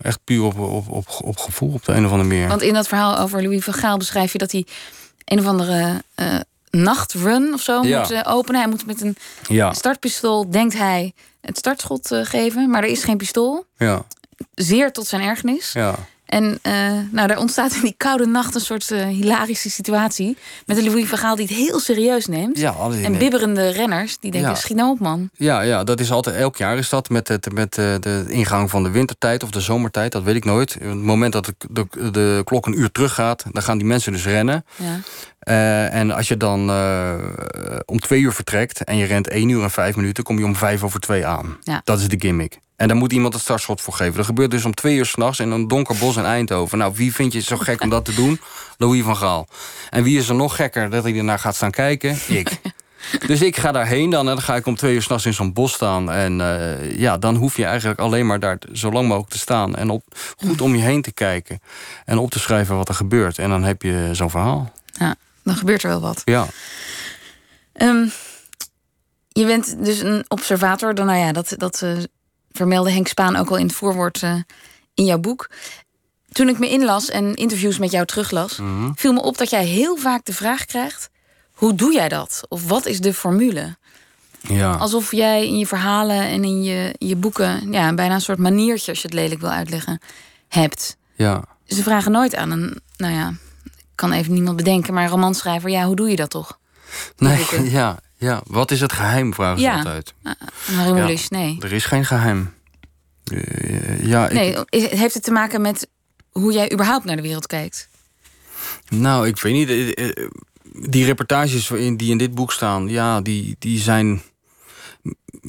[0.00, 2.48] Echt puur op, op, op, op gevoel, op de een of andere manier.
[2.48, 4.66] Want in dat verhaal over Louis van Gaal beschrijf je dat hij
[5.24, 6.40] een of andere uh,
[6.70, 7.98] nachtrun of zo Ja.
[8.00, 8.60] moet eh, openen.
[8.60, 9.16] Hij moet met een
[9.48, 12.70] Ja, startpistool, denkt hij, het startschot eh, geven.
[12.70, 13.64] Maar er is geen pistool.
[13.76, 14.04] ja,
[14.54, 15.72] Zeer tot zijn ergernis.
[15.72, 15.94] ja.
[16.28, 16.72] En eh,
[17.10, 20.36] nou, daar ontstaat in die koude nacht een soort eh, hilarische situatie.
[20.66, 22.58] Met een Louis van Gaal die het heel serieus neemt.
[22.58, 24.56] Ja, En bibberende renners die denken, Ja.
[24.56, 25.30] schiet nou op man.
[25.34, 28.70] Ja, ja, dat is altijd, elk jaar is dat met, het, met eh, de ingang
[28.70, 30.74] van de wintertijd of de zomertijd, dat weet ik nooit.
[30.74, 34.12] Op het moment dat de, de, de klok een uur teruggaat, dan gaan die mensen
[34.12, 34.64] dus rennen.
[34.76, 35.00] Ja.
[35.90, 36.60] En als je dan
[37.86, 40.56] om twee uur vertrekt en je rent één uur en vijf minuten, kom je om
[40.56, 41.56] vijf over twee aan.
[41.62, 41.80] Ja.
[41.84, 42.58] Dat is de gimmick.
[42.78, 44.16] En daar moet iemand het startschot voor geven.
[44.16, 46.78] Dat gebeurt dus om twee uur s'nachts in een donker bos in Eindhoven.
[46.78, 48.40] Nou, wie vind je zo gek om dat te doen?
[48.78, 49.48] Louis van Gaal.
[49.90, 52.18] En wie is er nog gekker dat hij ernaar gaat staan kijken?
[52.26, 52.50] Ik.
[53.26, 55.52] Dus ik ga daarheen dan en dan ga ik om twee uur s'nachts in zo'n
[55.52, 56.10] bos staan.
[56.10, 59.76] En eh, ja, dan hoef je eigenlijk alleen maar daar zo lang mogelijk te staan.
[59.76, 60.02] En op,
[60.36, 61.60] goed om je heen te kijken.
[62.04, 63.38] En op te schrijven wat er gebeurt.
[63.38, 64.72] En dan heb je zo'n verhaal.
[64.92, 66.22] ja, dan gebeurt er wel wat.
[66.24, 66.46] Ja.
[67.72, 68.06] Ehm,
[69.28, 70.94] je bent dus een observator.
[70.94, 71.92] Dan, nou ja, dat, dat eh,
[72.52, 74.34] vermeldde Henk Spaan ook al in het voorwoord eh,
[74.94, 75.50] in jouw boek.
[76.32, 78.90] Toen ik me inlas en interviews met jou teruglas, Mhm.
[78.94, 81.10] viel me op dat jij heel vaak de vraag krijgt:
[81.52, 82.42] hoe doe jij dat?
[82.48, 83.76] Of wat is de formule?
[84.40, 84.72] Ja.
[84.72, 88.90] Alsof jij in je verhalen en in je, je boeken ja, bijna een soort maniertje,
[88.90, 90.00] als je het lelijk wil uitleggen,
[90.48, 90.96] hebt.
[91.16, 91.44] ja.
[91.66, 93.28] Ze vragen nooit aan een, nou ja,
[93.64, 96.58] ik kan even niemand bedenken, maar een romanschrijver, ja, hoe doe je dat toch?
[97.16, 98.42] Nee, ja, ja.
[98.46, 99.76] Wat is het geheim, vragen ze Ja.
[99.76, 100.14] altijd.
[100.22, 100.36] Ja.
[100.74, 101.56] Moulish, nee.
[101.60, 102.54] Er is geen geheim.
[103.24, 105.88] Eh, ja, ik, Nee, is- heeft het te maken met
[106.30, 107.88] hoe jij überhaupt naar de wereld kijkt?
[108.88, 109.68] Nou, ik weet niet.
[109.94, 110.30] eh, eh,
[110.80, 114.22] Die reportages die in dit boek staan, ja, die, die zijn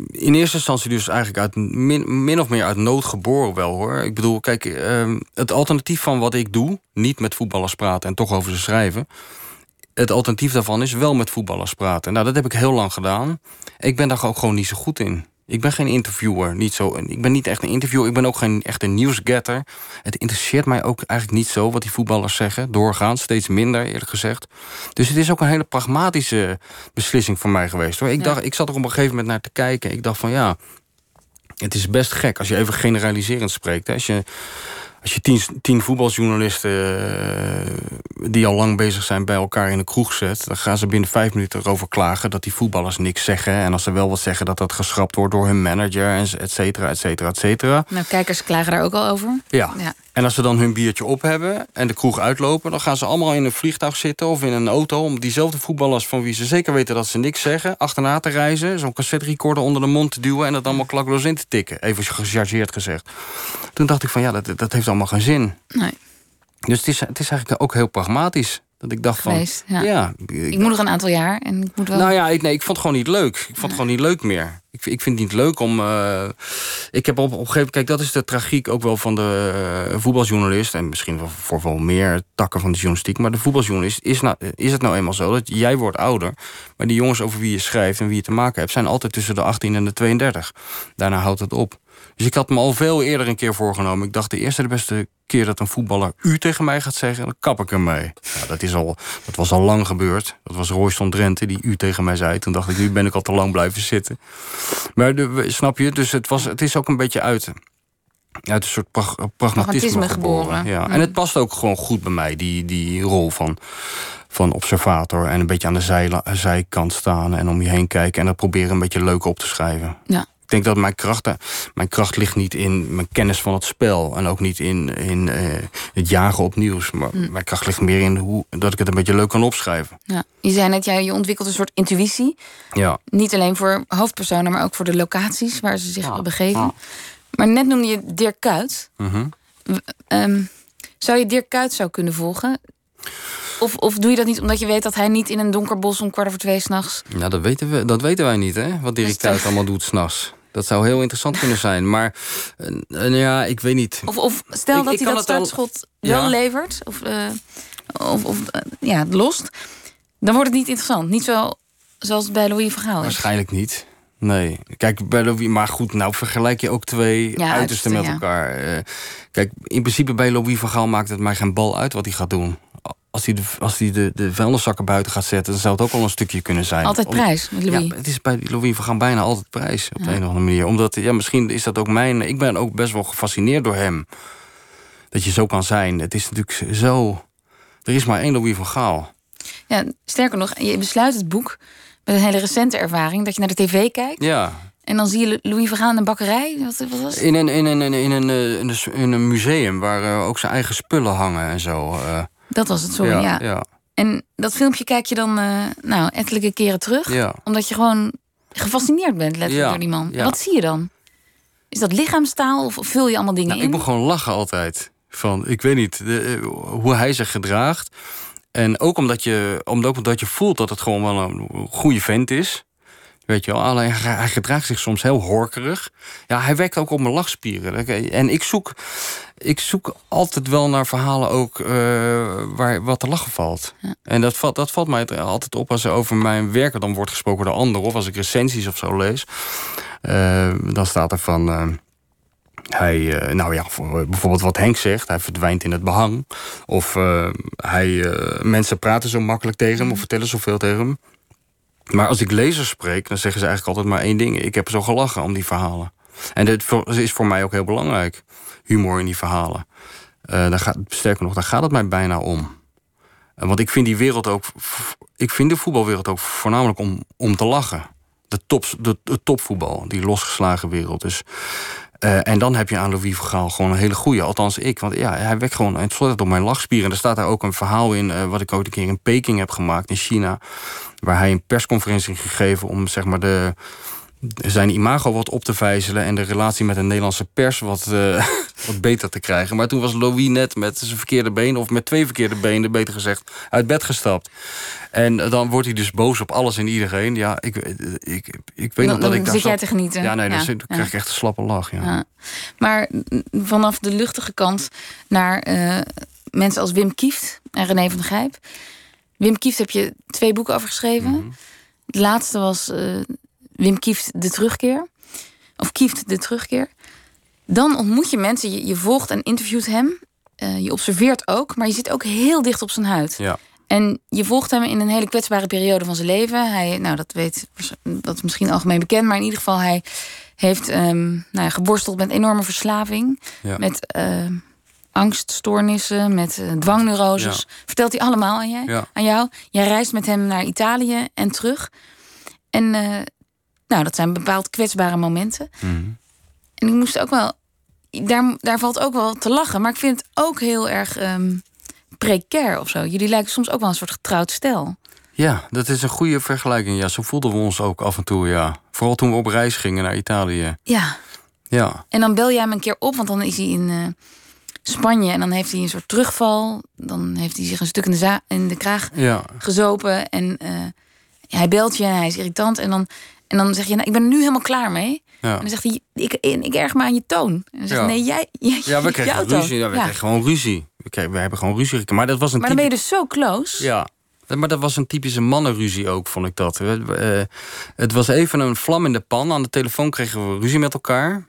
[0.07, 3.97] in eerste instantie dus eigenlijk uit min, min of meer uit nood geboren wel hoor.
[4.03, 8.15] Ik bedoel, kijk, eh, het alternatief van wat ik doe, niet met voetballers praten en
[8.15, 9.07] toch over ze schrijven.
[9.99, 12.13] Het alternatief daarvan is wel met voetballers praten.
[12.13, 13.39] Nou, dat heb ik heel lang gedaan.
[13.77, 15.25] Ik ben daar ook gewoon niet zo goed in.
[15.47, 16.55] Ik ben geen interviewer.
[16.55, 18.07] Niet zo, ik ben niet echt een interviewer.
[18.07, 19.63] Ik ben ook geen echt een nieuwsgetter.
[20.03, 22.71] Het interesseert mij ook eigenlijk niet zo wat die voetballers zeggen.
[22.71, 24.47] Doorgaans, steeds minder eerlijk gezegd.
[24.93, 26.59] Dus het is ook een hele pragmatische
[26.93, 27.99] beslissing voor mij geweest.
[27.99, 28.09] Hoor.
[28.09, 28.23] Ik, Ja.
[28.23, 29.91] dacht, ik zat er op een gegeven moment naar te kijken.
[29.91, 30.57] Ik dacht van ja,
[31.55, 33.87] het is best gek als je even generaliserend spreekt.
[33.87, 33.93] Hè.
[33.93, 34.23] Als je,
[35.01, 37.73] als je tien, tien voetbaljournalisten eh,
[38.29, 41.09] die al lang bezig zijn bij elkaar in een kroeg zet, dan gaan ze binnen
[41.09, 43.53] vijf minuten erover klagen dat die voetballers niks zeggen.
[43.53, 46.89] En als ze wel wat zeggen, dat dat geschrapt wordt door hun manager, et cetera,
[46.89, 47.85] et cetera, et cetera.
[47.89, 49.41] Nou, kijkers klagen daar ook al over.
[49.47, 49.73] Ja.
[49.77, 49.93] Ja.
[50.19, 53.05] En als ze dan hun biertje op hebben en de kroeg uitlopen, dan gaan ze
[53.05, 56.45] allemaal in een vliegtuig zitten of in een auto om diezelfde voetballers van wie ze
[56.45, 60.11] zeker weten dat ze niks zeggen, achterna te reizen, zo'n cassette recorder onder de mond
[60.11, 61.81] te duwen en dat allemaal klakloos in te tikken.
[61.81, 63.09] Even gechargeerd gezegd.
[63.73, 65.53] Toen dacht ik van ja, dat, dat heeft allemaal geen zin.
[65.67, 65.97] Nee,
[66.59, 68.61] Dus het is, het is eigenlijk ook heel pragmatisch.
[68.79, 69.45] Dat ik dacht van.
[69.65, 69.81] Ja.
[69.81, 71.97] Ja, Ik moet nog een aantal jaar en ik moet wel.
[71.97, 73.35] nou ja, ik, nee, ik vond het gewoon niet leuk.
[73.35, 74.61] Ik vond het gewoon niet leuk meer.
[74.71, 75.79] Ik, ik vind het niet leuk om.
[75.79, 76.29] eh,
[76.91, 77.71] ik heb op, op een gegeven moment.
[77.71, 79.51] Kijk, dat is de tragiek ook wel van de
[79.91, 80.75] eh, voetbaljournalist.
[80.75, 83.17] En misschien wel voor wel meer takken van de journalistiek.
[83.17, 86.33] Maar de voetbaljournalist is, nou, is het nou eenmaal zo dat jij wordt ouder.
[86.77, 88.71] Maar die jongens over wie je schrijft en wie je te maken hebt.
[88.71, 90.51] zijn altijd tussen de 18 en de 32.
[90.95, 91.79] Daarna houdt het op.
[92.19, 94.07] Dus ik had me al veel eerder een keer voorgenomen.
[94.07, 97.25] Ik dacht, de eerste de beste keer dat een voetballer u tegen mij gaat zeggen,
[97.25, 98.13] dan kap ik ermee.
[98.21, 100.35] Ja, dat, is al, dat was al lang gebeurd.
[100.43, 102.39] Dat was Royston Drenthe die u tegen mij zei.
[102.39, 104.19] Toen dacht ik, nu ben ik al te lang blijven zitten.
[104.95, 107.47] Maar de, snap je, dus het, was, het is ook een beetje uit,
[108.41, 110.43] uit een soort prag- pragmatisme Pragmatisme geboren.
[110.45, 110.65] geboren.
[110.65, 110.85] Ja.
[110.87, 110.93] Mm.
[110.93, 113.57] En het past ook gewoon goed bij mij, die, die rol van,
[114.27, 115.25] van observator.
[115.27, 118.19] En een beetje aan de zij, zijkant staan en om je heen kijken.
[118.21, 119.97] En dat proberen een beetje leuk op te schrijven.
[120.05, 120.25] Ja.
[120.49, 121.33] Ik denk dat mijn kracht, eh,
[121.73, 124.17] mijn kracht ligt niet in mijn kennis van het spel.
[124.17, 126.91] En ook niet in, in eh, het jagen op nieuws.
[126.91, 127.31] Maar Mm.
[127.31, 129.97] mijn kracht ligt meer in hoe, dat ik het een beetje leuk kan opschrijven.
[130.03, 130.23] Ja.
[130.41, 132.37] Je zei net, jij, je ontwikkelt een soort intuïtie.
[132.73, 132.97] Ja.
[133.05, 136.21] Niet alleen voor hoofdpersonen, maar ook voor de locaties waar ze zich Ja.
[136.21, 136.61] begeven.
[136.61, 136.73] Ja.
[137.31, 138.89] Maar net noemde je Dirk Kuyt.
[138.97, 139.25] Mhm.
[140.07, 140.41] Ehm,
[140.97, 142.59] zou je Dirk Kuyt zou kunnen volgen?
[143.59, 145.79] Of, of doe je dat niet omdat je weet dat hij niet in een donker
[145.79, 147.03] bos om kwart over twee s'nachts...
[147.17, 148.79] Ja, dat weten, we, dat weten wij niet, hè?
[148.79, 150.33] Wat Dirk Kuyt allemaal doet s'nachts.
[150.51, 151.89] Dat zou heel interessant kunnen zijn.
[151.89, 152.15] Maar
[152.57, 154.01] eh, eh, ja, ik weet niet.
[154.05, 156.27] Of, of stel Ik- dat ik hij dat al- startschot wel Ja.
[156.27, 157.25] levert, of, eh,
[158.11, 159.49] of, of eh, ja, lost,
[160.19, 161.09] dan wordt het niet interessant.
[161.09, 161.51] Niet zo,
[161.99, 163.01] zoals het bij Louis van Gaal is.
[163.03, 163.85] Waarschijnlijk niet.
[164.19, 164.59] Nee.
[164.77, 168.55] Kijk, bij Louis, maar goed, nou vergelijk je ook twee Ja, uitersten met uitersten, elkaar.
[168.77, 168.83] Eh,
[169.31, 172.13] kijk, in principe bij Louis van Gaal maakt het mij geen bal uit wat hij
[172.13, 172.57] gaat doen.
[173.19, 176.03] Als hij de, als de, de vuilniszakken buiten gaat zetten, dan zou het ook al
[176.03, 176.85] een stukje kunnen zijn.
[176.85, 177.87] Altijd prijs met Louis.
[177.87, 180.45] Ja, het is bij Louis van Gaal bijna altijd prijs op de een of andere
[180.45, 180.65] manier.
[180.65, 182.21] Omdat, ja, misschien is dat ook mijn.
[182.21, 184.05] Ik ben ook best wel gefascineerd door hem.
[185.09, 185.99] Dat je zo kan zijn.
[185.99, 187.23] Het is natuurlijk zo.
[187.83, 189.11] Er is maar één Louis van Gaal.
[189.67, 191.57] Ja, sterker nog, je besluit het boek
[192.03, 194.53] met een hele recente ervaring dat je naar de tv kijkt Ja,
[194.83, 196.57] en dan zie je Louis van Gaal in een bakkerij.
[196.59, 197.23] Wat, wat was het?
[197.23, 200.51] in een, in een, in een, in een, in een, museum waar eh, ook zijn
[200.51, 201.91] eigen spullen hangen en zo.
[201.93, 202.23] eh.
[202.49, 203.21] Dat was het, sorry.
[203.21, 208.11] Ja, En dat filmpje kijk je dan eh, nou, ettelijke keren terug, omdat je gewoon
[208.51, 210.13] gefascineerd bent letterlijk door die man.
[210.15, 210.89] Wat zie je dan?
[211.69, 213.65] Is dat lichaamstaal of vul je allemaal dingen Nou, in?
[213.67, 214.91] ik moet gewoon lachen altijd.
[215.09, 216.47] Van, ik weet niet, de, eh,
[216.81, 217.95] hoe hij zich gedraagt.
[218.51, 222.31] En ook omdat je, omdat, omdat je voelt dat het gewoon wel een goede vent
[222.31, 222.63] is.
[223.29, 225.89] Weet je wel, alleen hij, gedraagt zich soms heel horkerig.
[226.27, 227.87] Ja, hij werkt ook op mijn lachspieren.
[228.11, 228.73] En ik zoek,
[229.37, 231.67] ik zoek altijd wel naar verhalen ook eh,
[232.55, 233.73] waar wat te lachen valt.
[234.03, 237.11] En dat valt, dat valt mij altijd op als er over mijn werken dan wordt
[237.11, 237.87] gesproken door anderen.
[237.87, 239.25] Of als ik recensies of zo lees.
[240.01, 241.49] Eh, dan staat er van...
[241.49, 241.67] eh,
[242.69, 246.27] hij, nou ja, voor, bijvoorbeeld wat Henk zegt, hij verdwijnt in het behang.
[246.65, 246.93] Of
[247.55, 250.97] hij, mensen praten zo makkelijk tegen hem of vertellen zoveel tegen hem.
[251.89, 254.41] Maar als ik lezers spreek, dan zeggen ze eigenlijk altijd maar één ding.
[254.41, 255.93] Ik heb zo gelachen om die verhalen.
[256.33, 258.23] En voor- is voor mij ook heel belangrijk.
[258.63, 259.67] Humor in die verhalen.
[260.21, 262.57] Eh daar gaat, sterker nog, daar gaat het mij bijna om.
[263.35, 264.43] Eh, want ik vind die wereld ook.
[265.15, 267.83] Ik vind de voetbalwereld ook voornamelijk om, om te lachen.
[268.27, 271.01] De, top, de, de topvoetbal, die losgeslagen wereld.
[271.01, 271.21] Dus,
[271.99, 274.21] eh, en dan heb je aan Louis van Gaal gewoon een hele goede.
[274.21, 274.79] Althans, ik.
[274.79, 276.85] Want ja, hij werkt gewoon uitsluitend op mijn lachspieren.
[276.85, 278.11] En er staat daar ook een verhaal in.
[278.11, 280.39] eh, wat ik ook een keer in Peking heb gemaakt in China.
[280.99, 283.53] Waar hij een persconferentie gegeven om zeg maar de
[284.45, 288.27] zijn imago wat op te vijzelen en de relatie met de Nederlandse pers wat, eh,
[288.67, 289.55] wat beter te krijgen.
[289.55, 292.93] Maar toen was Louis net met zijn verkeerde been, of met twee verkeerde benen, beter
[292.93, 294.29] gezegd, uit bed gestapt.
[294.91, 297.15] En dan wordt hij dus boos op alles en iedereen.
[297.15, 297.55] Ja, ik,
[297.99, 300.01] ik, ik weet dan nog dat dan ik daar zit jij te genieten.
[300.03, 300.75] Ja, nee, dan Ja, zit- dan ja.
[300.75, 301.71] krijg ik echt een slappe lach.
[301.71, 301.83] Ja.
[301.83, 302.03] Ja.
[302.57, 302.89] Maar
[303.31, 304.67] vanaf de luchtige kant
[305.07, 305.79] naar eh,
[306.31, 308.37] mensen als Wim Kieft en René van der Gijp.
[309.17, 311.09] Wim Kieft heb je twee boeken over geschreven.
[311.11, 311.27] Mhm.
[311.85, 312.95] Het laatste was eh,
[313.59, 314.87] Wim Kieft de terugkeer.
[315.57, 316.69] Of Kieft de terugkeer.
[317.45, 319.99] Dan ontmoet je mensen, je, je volgt en interviewt hem.
[320.35, 323.15] Eh, je observeert ook, maar je zit ook heel dicht op zijn huid.
[323.17, 323.37] Ja.
[323.67, 326.51] En je volgt hem in een hele kwetsbare periode van zijn leven.
[326.51, 327.47] Hij, nou, dat weet
[327.83, 329.83] dat is misschien algemeen bekend, maar in ieder geval, hij
[330.35, 333.57] heeft ehm, nou ja, geworsteld met enorme verslaving, Ja.
[333.57, 334.33] met ehm,
[334.91, 337.47] angststoornissen, met eh, dwangneuroses.
[337.65, 339.29] Vertelt hij allemaal aan, jij, aan jou?
[339.49, 341.71] Jij reist met hem naar Italië en terug.
[342.49, 343.01] En eh,
[343.69, 345.49] nou, dat zijn bepaald kwetsbare momenten.
[345.59, 345.73] Mhm.
[346.55, 347.31] En ik moest ook wel.
[347.91, 349.61] Daar, daar valt ook wel te lachen.
[349.61, 351.35] Maar ik vind het ook heel erg ehm
[351.97, 352.85] precair of zo.
[352.85, 354.75] Jullie lijken soms ook wel een soort getrouwd stel.
[355.11, 356.79] Ja, dat is een goede vergelijking.
[356.79, 358.55] Ja, zo voelden we ons ook af en toe, ja.
[358.71, 360.55] Vooral toen we op reis gingen naar Italië.
[360.63, 360.97] Ja.
[361.47, 364.07] Ja, En dan bel jij hem een keer op, want dan is hij in eh,
[364.63, 366.61] Spanje en dan heeft hij een soort terugval.
[366.75, 370.09] Dan heeft hij zich een stuk in de, za- in de kraag ja, gezopen.
[370.09, 370.51] En eh,
[371.27, 372.57] hij belt je en hij is irritant.
[372.57, 372.87] En dan,
[373.29, 375.03] en dan zeg je, nou, ik ben er nu helemaal klaar mee.
[375.21, 375.33] ja.
[375.33, 377.31] En dan zegt hij, ik, ik erg me aan je toon.
[377.51, 377.87] En dan zegt Ja.
[377.87, 379.57] nee, jij, jij Ja, we kregen ruzie.
[379.57, 380.67] Ja, we kregen gewoon ruzie.
[380.77, 381.95] We, kregen, we hebben gewoon ruzie gekregen.
[381.95, 383.63] Maar dat was een Maar dan ben je dus zo close.
[383.63, 383.87] Ja,
[384.27, 386.59] maar dat was een typische mannenruzie ook, vond ik dat.
[386.59, 387.21] Eh,
[387.75, 389.31] het was even een vlam in de pan.
[389.31, 391.28] Aan de telefoon kregen we ruzie met elkaar.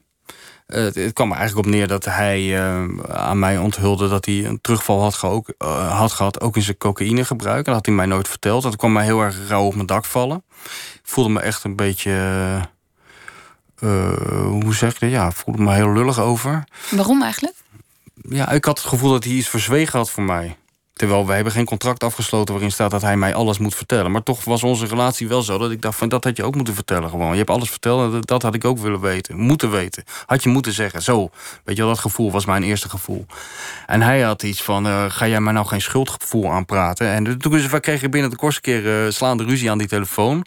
[0.70, 4.08] Eh, het, het kwam er eigenlijk op neer dat hij eh, aan mij onthulde...
[4.08, 7.58] dat hij een terugval had, eh, had gehad, ook in zijn cocaïnegebruik.
[7.58, 8.62] En dat had hij mij nooit verteld.
[8.62, 10.42] Dat kwam mij heel erg rauw op mijn dak vallen.
[10.94, 12.12] Ik voelde me echt een beetje...
[13.80, 15.10] hoe zeg je dat?
[15.10, 16.64] Ja, ik voelde me heel lullig over.
[16.90, 17.56] Waarom eigenlijk?
[18.14, 20.56] Ja, ik had het gevoel dat hij iets verzwegen had voor mij.
[21.00, 24.10] Terwijl we hebben geen contract afgesloten waarin staat dat hij mij alles moet vertellen.
[24.10, 26.54] Maar toch was onze relatie wel zo dat ik dacht van dat had je ook
[26.54, 27.30] moeten vertellen gewoon.
[27.30, 29.36] Je hebt alles verteld en dat- had ik ook willen weten.
[29.36, 30.04] Moeten weten.
[30.26, 31.02] Had je moeten zeggen.
[31.02, 31.30] Zo.
[31.64, 33.26] Weet je wel, dat gevoel was mijn eerste gevoel.
[33.86, 37.06] En hij had iets van, eh, ga jij mij nou geen schuldgevoel aanpraten?
[37.08, 40.44] En toen we kregen binnen de kortste keer eh, slaande ruzie aan die telefoon.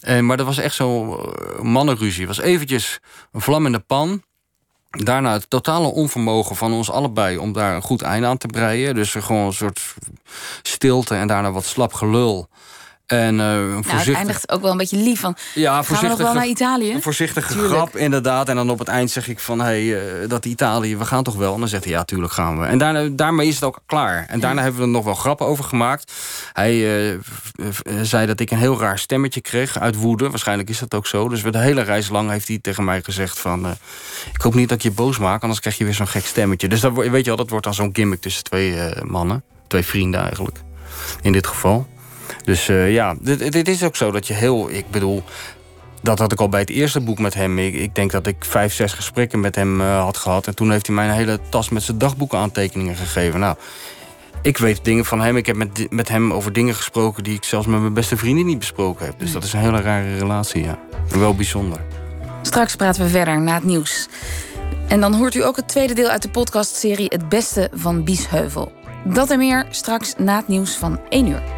[0.00, 2.26] En, maar dat was echt zo eh, mannenruzie.
[2.26, 3.00] Het was eventjes
[3.32, 4.22] een vlam in de pan.
[4.90, 8.94] Daarna het totale onvermogen van ons allebei om daar een goed einde aan te breien.
[8.94, 9.94] Dus gewoon een soort
[10.62, 12.48] stilte en daarna wat slap gelul.
[13.08, 15.36] En, uh, nou, het eindigt ook wel een beetje lief van.
[15.54, 16.92] Ja, gaan we nog wel naar Italië?
[16.92, 18.48] Een voorzichtige grap, inderdaad.
[18.48, 19.82] En dan op het eind zeg ik van, hé, hey,
[20.22, 21.54] uh, dat Italië, we gaan toch wel?
[21.54, 22.66] En dan zegt hij, ja, tuurlijk gaan we.
[22.66, 24.26] En daarna, daarmee is het ook klaar.
[24.28, 26.12] En daarna hebben we er nog wel grappen over gemaakt.
[26.52, 26.74] Hij
[27.10, 27.18] uh,
[28.02, 30.30] zei dat ik een heel raar stemmetje kreeg uit woede.
[30.30, 31.28] Waarschijnlijk is dat ook zo.
[31.28, 33.66] Dus de hele reis lang heeft hij tegen mij gezegd van...
[34.32, 36.68] ik hoop niet dat ik je boos maak, anders krijg je weer zo'n gek stemmetje.
[36.68, 39.42] Dus dat, weet je wel, dat wordt dan zo'n gimmick tussen twee mannen.
[39.66, 40.58] Twee vrienden eigenlijk,
[41.22, 41.86] in dit geval.
[42.44, 44.70] Dus uh, ja, dit, dit, is ook zo dat je heel...
[44.70, 45.22] Ik bedoel,
[46.02, 47.58] dat had ik al bij het eerste boek met hem.
[47.58, 50.46] Ik, denk dat ik vijf, zes gesprekken met hem uh, had gehad.
[50.46, 53.40] En toen heeft hij mij een hele tas met zijn dagboekenaantekeningen gegeven.
[53.40, 53.56] Nou,
[54.42, 55.36] ik weet dingen van hem.
[55.36, 57.22] Ik heb met, met hem over dingen gesproken...
[57.22, 59.18] die ik zelfs met mijn beste vrienden niet besproken heb.
[59.18, 60.78] Dus dat is een hele rare relatie, ja.
[61.08, 61.80] Wel bijzonder.
[62.42, 64.08] Straks praten we verder na het nieuws.
[64.88, 67.06] En dan hoort u ook het tweede deel uit de podcastserie...
[67.08, 68.72] Het Beste van Biesheuvel.
[69.04, 71.57] Dat en meer straks na het nieuws van 1 uur.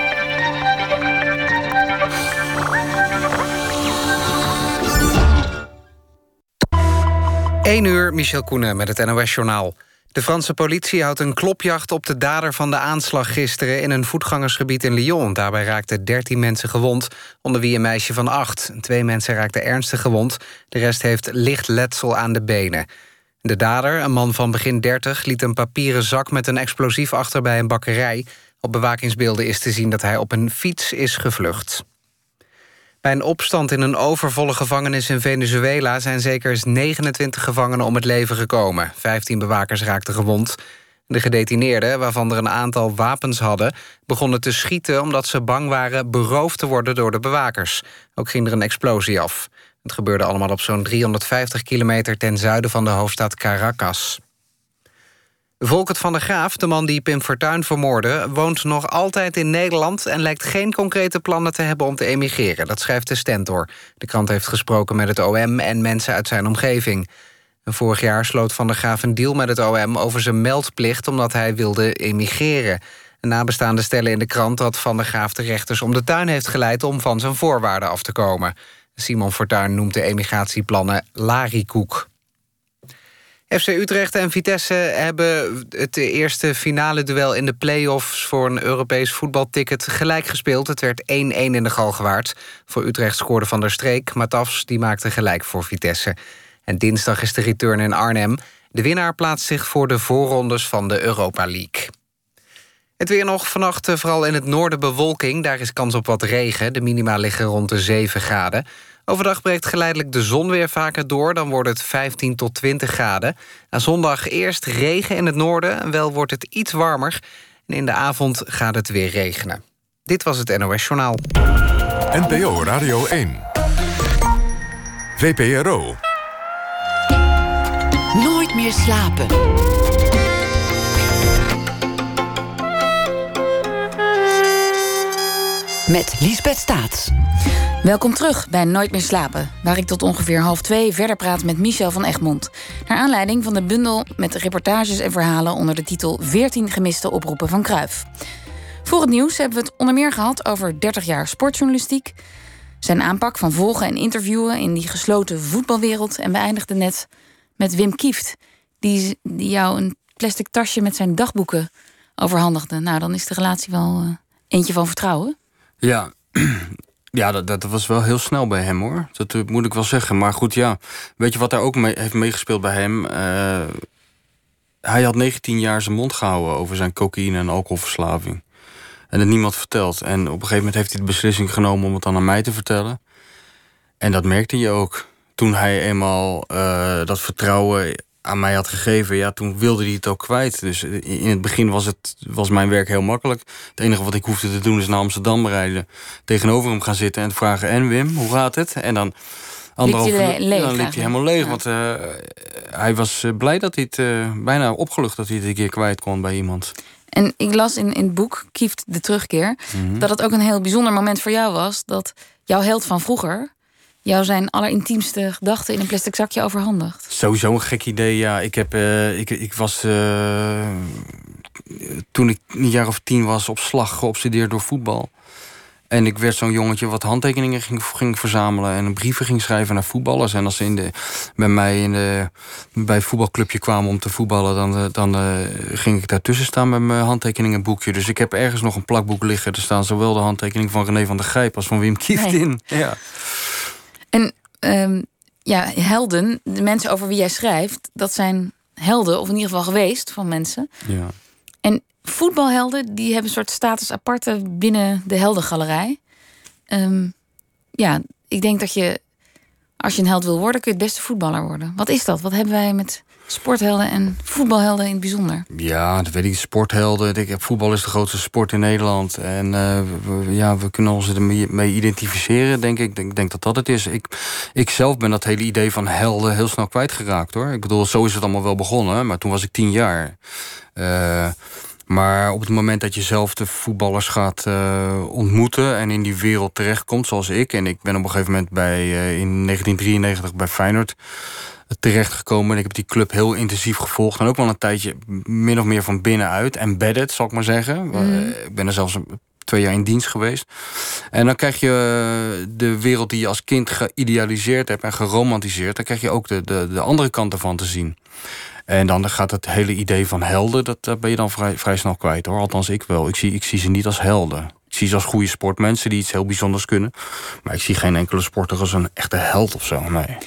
[7.61, 9.75] 1 uur, Michel Koenen met het NOS-journaal.
[10.11, 13.81] De Franse politie houdt een klopjacht op de dader van de aanslag gisteren...
[13.81, 15.33] in een voetgangersgebied in Lyon.
[15.33, 17.07] Daarbij raakten 13 mensen gewond,
[17.41, 18.71] onder wie een meisje van 8.
[18.79, 20.37] Twee mensen raakten ernstig gewond.
[20.69, 22.85] De rest heeft licht letsel aan de benen.
[23.41, 27.41] De dader, een man van begin 30, liet een papieren zak met een explosief achter
[27.41, 28.25] bij een bakkerij.
[28.59, 31.83] Op bewakingsbeelden is te zien dat hij op een fiets is gevlucht.
[33.01, 35.99] Bij een opstand in een overvolle gevangenis in Venezuela...
[35.99, 38.91] zijn zeker 29 gevangenen om het leven gekomen.
[38.95, 40.55] 15 bewakers raakten gewond.
[41.07, 43.73] De gedetineerden, waarvan er een aantal wapens hadden...
[44.05, 47.81] begonnen te schieten omdat ze bang waren beroofd te worden door de bewakers.
[48.13, 49.49] Ook ging er een explosie af.
[49.83, 54.19] Het gebeurde allemaal op zo'n 350 kilometer ten zuiden van de hoofdstad Caracas.
[55.63, 58.27] Volkert van der Graaf, de man die Pim Fortuyn vermoordde...
[58.29, 62.67] woont nog altijd in Nederland en lijkt geen concrete plannen te hebben om te emigreren.
[62.67, 63.69] Dat schrijft de Stentor.
[63.97, 67.09] De krant heeft gesproken met het OM en mensen uit zijn omgeving.
[67.63, 71.07] Vorig jaar sloot Van der Graaf een deal met het OM over zijn meldplicht...
[71.07, 72.81] omdat hij wilde emigreren.
[73.19, 76.47] nabestaande stellen in de krant dat Van der Graaf de rechters om de tuin heeft
[76.47, 76.83] geleid...
[76.83, 78.53] om van zijn voorwaarden af te komen.
[78.95, 82.09] Simon Fortuyn noemt de emigratieplannen larikoek.
[83.59, 88.25] FC Utrecht en Vitesse hebben het eerste finale duel in de play-offs...
[88.25, 90.67] voor een Europees voetbalticket gelijk gespeeld.
[90.67, 92.35] Het werd 1-1 in de Galgenwaard.
[92.65, 94.13] Voor Utrecht scoorde Van der Streek.
[94.13, 96.15] Matafs die maakte gelijk voor Vitesse.
[96.63, 98.37] En dinsdag is de return in Arnhem.
[98.69, 101.89] De winnaar plaatst zich voor de voorrondes van de Europa League.
[102.97, 105.43] Het weer nog vannacht eh, vooral in het noorden bewolking.
[105.43, 106.73] Daar is kans op wat regen.
[106.73, 108.65] De minima liggen rond de 7 graden.
[109.05, 111.33] Overdag breekt geleidelijk de zon weer vaker door.
[111.33, 113.35] Dan wordt het 15 tot 20 graden.
[113.69, 115.81] Na zondag eerst regen in het noorden.
[115.81, 117.23] En wel wordt het iets warmer.
[117.67, 119.63] En in de avond gaat het weer regenen.
[120.03, 121.15] Dit was het NOS Journaal.
[122.11, 123.39] NPO Radio 1.
[125.17, 125.95] VPRO.
[128.13, 129.27] Nooit meer slapen.
[135.87, 137.11] Met Liesbeth Staats.
[137.83, 141.57] Welkom terug bij Nooit meer slapen, waar ik tot ongeveer half twee verder praat met
[141.57, 142.49] Michel van Egmond.
[142.87, 147.47] Naar aanleiding van de bundel met reportages en verhalen onder de titel 14 gemiste oproepen
[147.47, 148.05] van Kruif.
[148.83, 152.13] Voor het nieuws hebben we het onder meer gehad over 30 jaar sportjournalistiek,
[152.79, 157.07] zijn aanpak van volgen en interviewen in die gesloten voetbalwereld en beëindigde net
[157.55, 158.35] met Wim Kieft,
[158.79, 161.69] die, jou een plastic tasje met zijn dagboeken
[162.15, 162.79] overhandigde.
[162.79, 164.09] Nou, dan is de relatie wel uh,
[164.47, 165.37] eentje van vertrouwen.
[165.77, 166.11] Ja,
[167.11, 169.09] ja, dat, dat was wel heel snel bij hem hoor.
[169.11, 170.17] Dat eh, moet ik wel zeggen.
[170.17, 170.77] Maar goed, ja.
[171.17, 173.05] Weet je wat daar ook mee, heeft meegespeeld bij hem?
[173.05, 173.63] Uh,
[174.81, 178.43] hij had 19 jaar zijn mond gehouden over zijn cocaïne- en alcoholverslaving.
[179.09, 180.01] En het niemand verteld.
[180.01, 182.41] En op een gegeven moment heeft hij de beslissing genomen om het dan aan mij
[182.41, 183.01] te vertellen.
[183.97, 185.07] En dat merkte je ook.
[185.35, 190.07] Toen hij eenmaal uh, dat vertrouwen aan mij had gegeven, ja, toen wilde hij het
[190.07, 190.59] ook kwijt.
[190.59, 193.41] Dus in het begin was, het, was mijn werk heel makkelijk.
[193.69, 195.87] Het enige wat ik hoefde te doen is naar Amsterdam rijden,
[196.25, 198.73] tegenover hem gaan zitten en vragen: En Wim, hoe gaat het?
[198.73, 199.13] En dan.
[199.75, 201.45] Anderhalf, leeg, dan liep hij helemaal leeg.
[201.45, 201.93] Want uh,
[202.69, 206.01] hij was blij dat hij het, uh, bijna opgelucht dat hij het een keer kwijt
[206.01, 206.71] kon bij iemand.
[207.09, 209.55] En ik las in, in het boek Kieft de Terugkeer...
[209.75, 209.99] Mhm.
[209.99, 211.85] dat het ook een heel bijzonder moment voor jou was...
[211.85, 213.53] dat jouw held van vroeger
[214.01, 215.73] jou zijn allerintiemste gedachten...
[215.73, 217.05] in een plastic zakje overhandigt.
[217.09, 218.39] Sowieso een gek idee, ja.
[218.39, 219.83] Ik, heb, eh, ik, ik was...
[219.83, 220.67] eh,
[222.11, 225.09] toen ik een jaar of tien was op slag geobsedeerd door voetbal.
[225.87, 228.71] En ik werd zo'n jongetje wat handtekeningen ging, ging verzamelen...
[228.71, 230.33] en brieven ging schrijven naar voetballers.
[230.33, 230.89] En als ze in de,
[231.35, 232.29] bij mij in de,
[232.73, 234.55] bij het voetbalclubje kwamen om te voetballen...
[234.55, 235.15] dan, eh, dan
[235.73, 237.93] ging ik daartussen staan met mijn handtekeningenboekje.
[237.93, 239.51] Dus ik heb ergens nog een plakboek liggen.
[239.51, 241.55] Er staan zowel de handtekening van René van der Grijp...
[241.55, 242.39] als van Wim Kieft Nee.
[242.39, 242.61] in.
[242.65, 242.97] Ja.
[244.61, 245.01] Ehm,
[245.39, 247.89] ja, helden, de mensen over wie jij schrijft...
[247.93, 250.69] dat zijn helden, of in ieder geval geweest van mensen.
[250.87, 251.07] Ja.
[251.61, 255.99] En voetbalhelden, die hebben een soort status aparte binnen de heldengalerij.
[256.65, 257.09] Ehm,
[257.71, 259.01] ja, ik denk dat je,
[259.77, 261.73] als je een held wil worden, kun je het beste voetballer worden.
[261.75, 262.21] Wat is dat?
[262.21, 265.43] Wat hebben wij met sporthelden en voetbalhelden in het bijzonder?
[265.55, 266.35] Ja, dat weet ik.
[266.35, 267.15] Sporthelden.
[267.15, 269.17] Ik, voetbal is de grootste sport in Nederland.
[269.17, 269.79] En eh,
[270.29, 272.97] ja, we kunnen ons ermee mee identificeren, denk ik.
[272.97, 273.87] Ik denk, dat dat het is.
[273.87, 274.05] Ik,
[274.53, 277.51] ik zelf ben dat hele idee van helden heel snel kwijtgeraakt, hoor.
[277.51, 279.07] Ik bedoel, zo is het allemaal wel begonnen.
[279.07, 280.17] Maar toen was ik tien jaar.
[280.73, 281.27] Eh,
[281.85, 285.77] maar op het moment dat je zelf de voetballers gaat eh, ontmoeten...
[285.77, 287.53] en in die wereld terechtkomt, zoals ik...
[287.53, 288.89] en ik ben op een gegeven moment bij,
[289.19, 290.95] in 1993 bij Feyenoord
[291.79, 292.51] terechtgekomen.
[292.51, 294.19] En ik heb die club heel intensief gevolgd.
[294.19, 296.55] En ook wel een tijdje min of meer van binnenuit.
[296.55, 297.93] Embedded, zal ik maar zeggen.
[297.93, 300.45] Eh, Ik ben er zelfs een- twee jaar in dienst geweest.
[301.09, 304.83] En dan krijg je eh, de wereld die je als kind geïdealiseerd hebt...
[304.83, 305.75] en geromantiseerd.
[305.75, 307.97] Dan krijg je ook de, de, de andere kant ervan te zien.
[308.65, 310.63] En dan gaat het hele idee van helden...
[310.63, 312.39] dat eh, ben je dan vrij, vrij snel kwijt, hoor.
[312.39, 313.07] Althans, ik wel.
[313.07, 314.43] Ik zie, ik zie ze niet als helden.
[314.67, 316.91] Ik zie ze als goede sportmensen die iets heel bijzonders kunnen.
[317.43, 320.17] Maar ik zie geen enkele sporter als een echte held of zo, nee.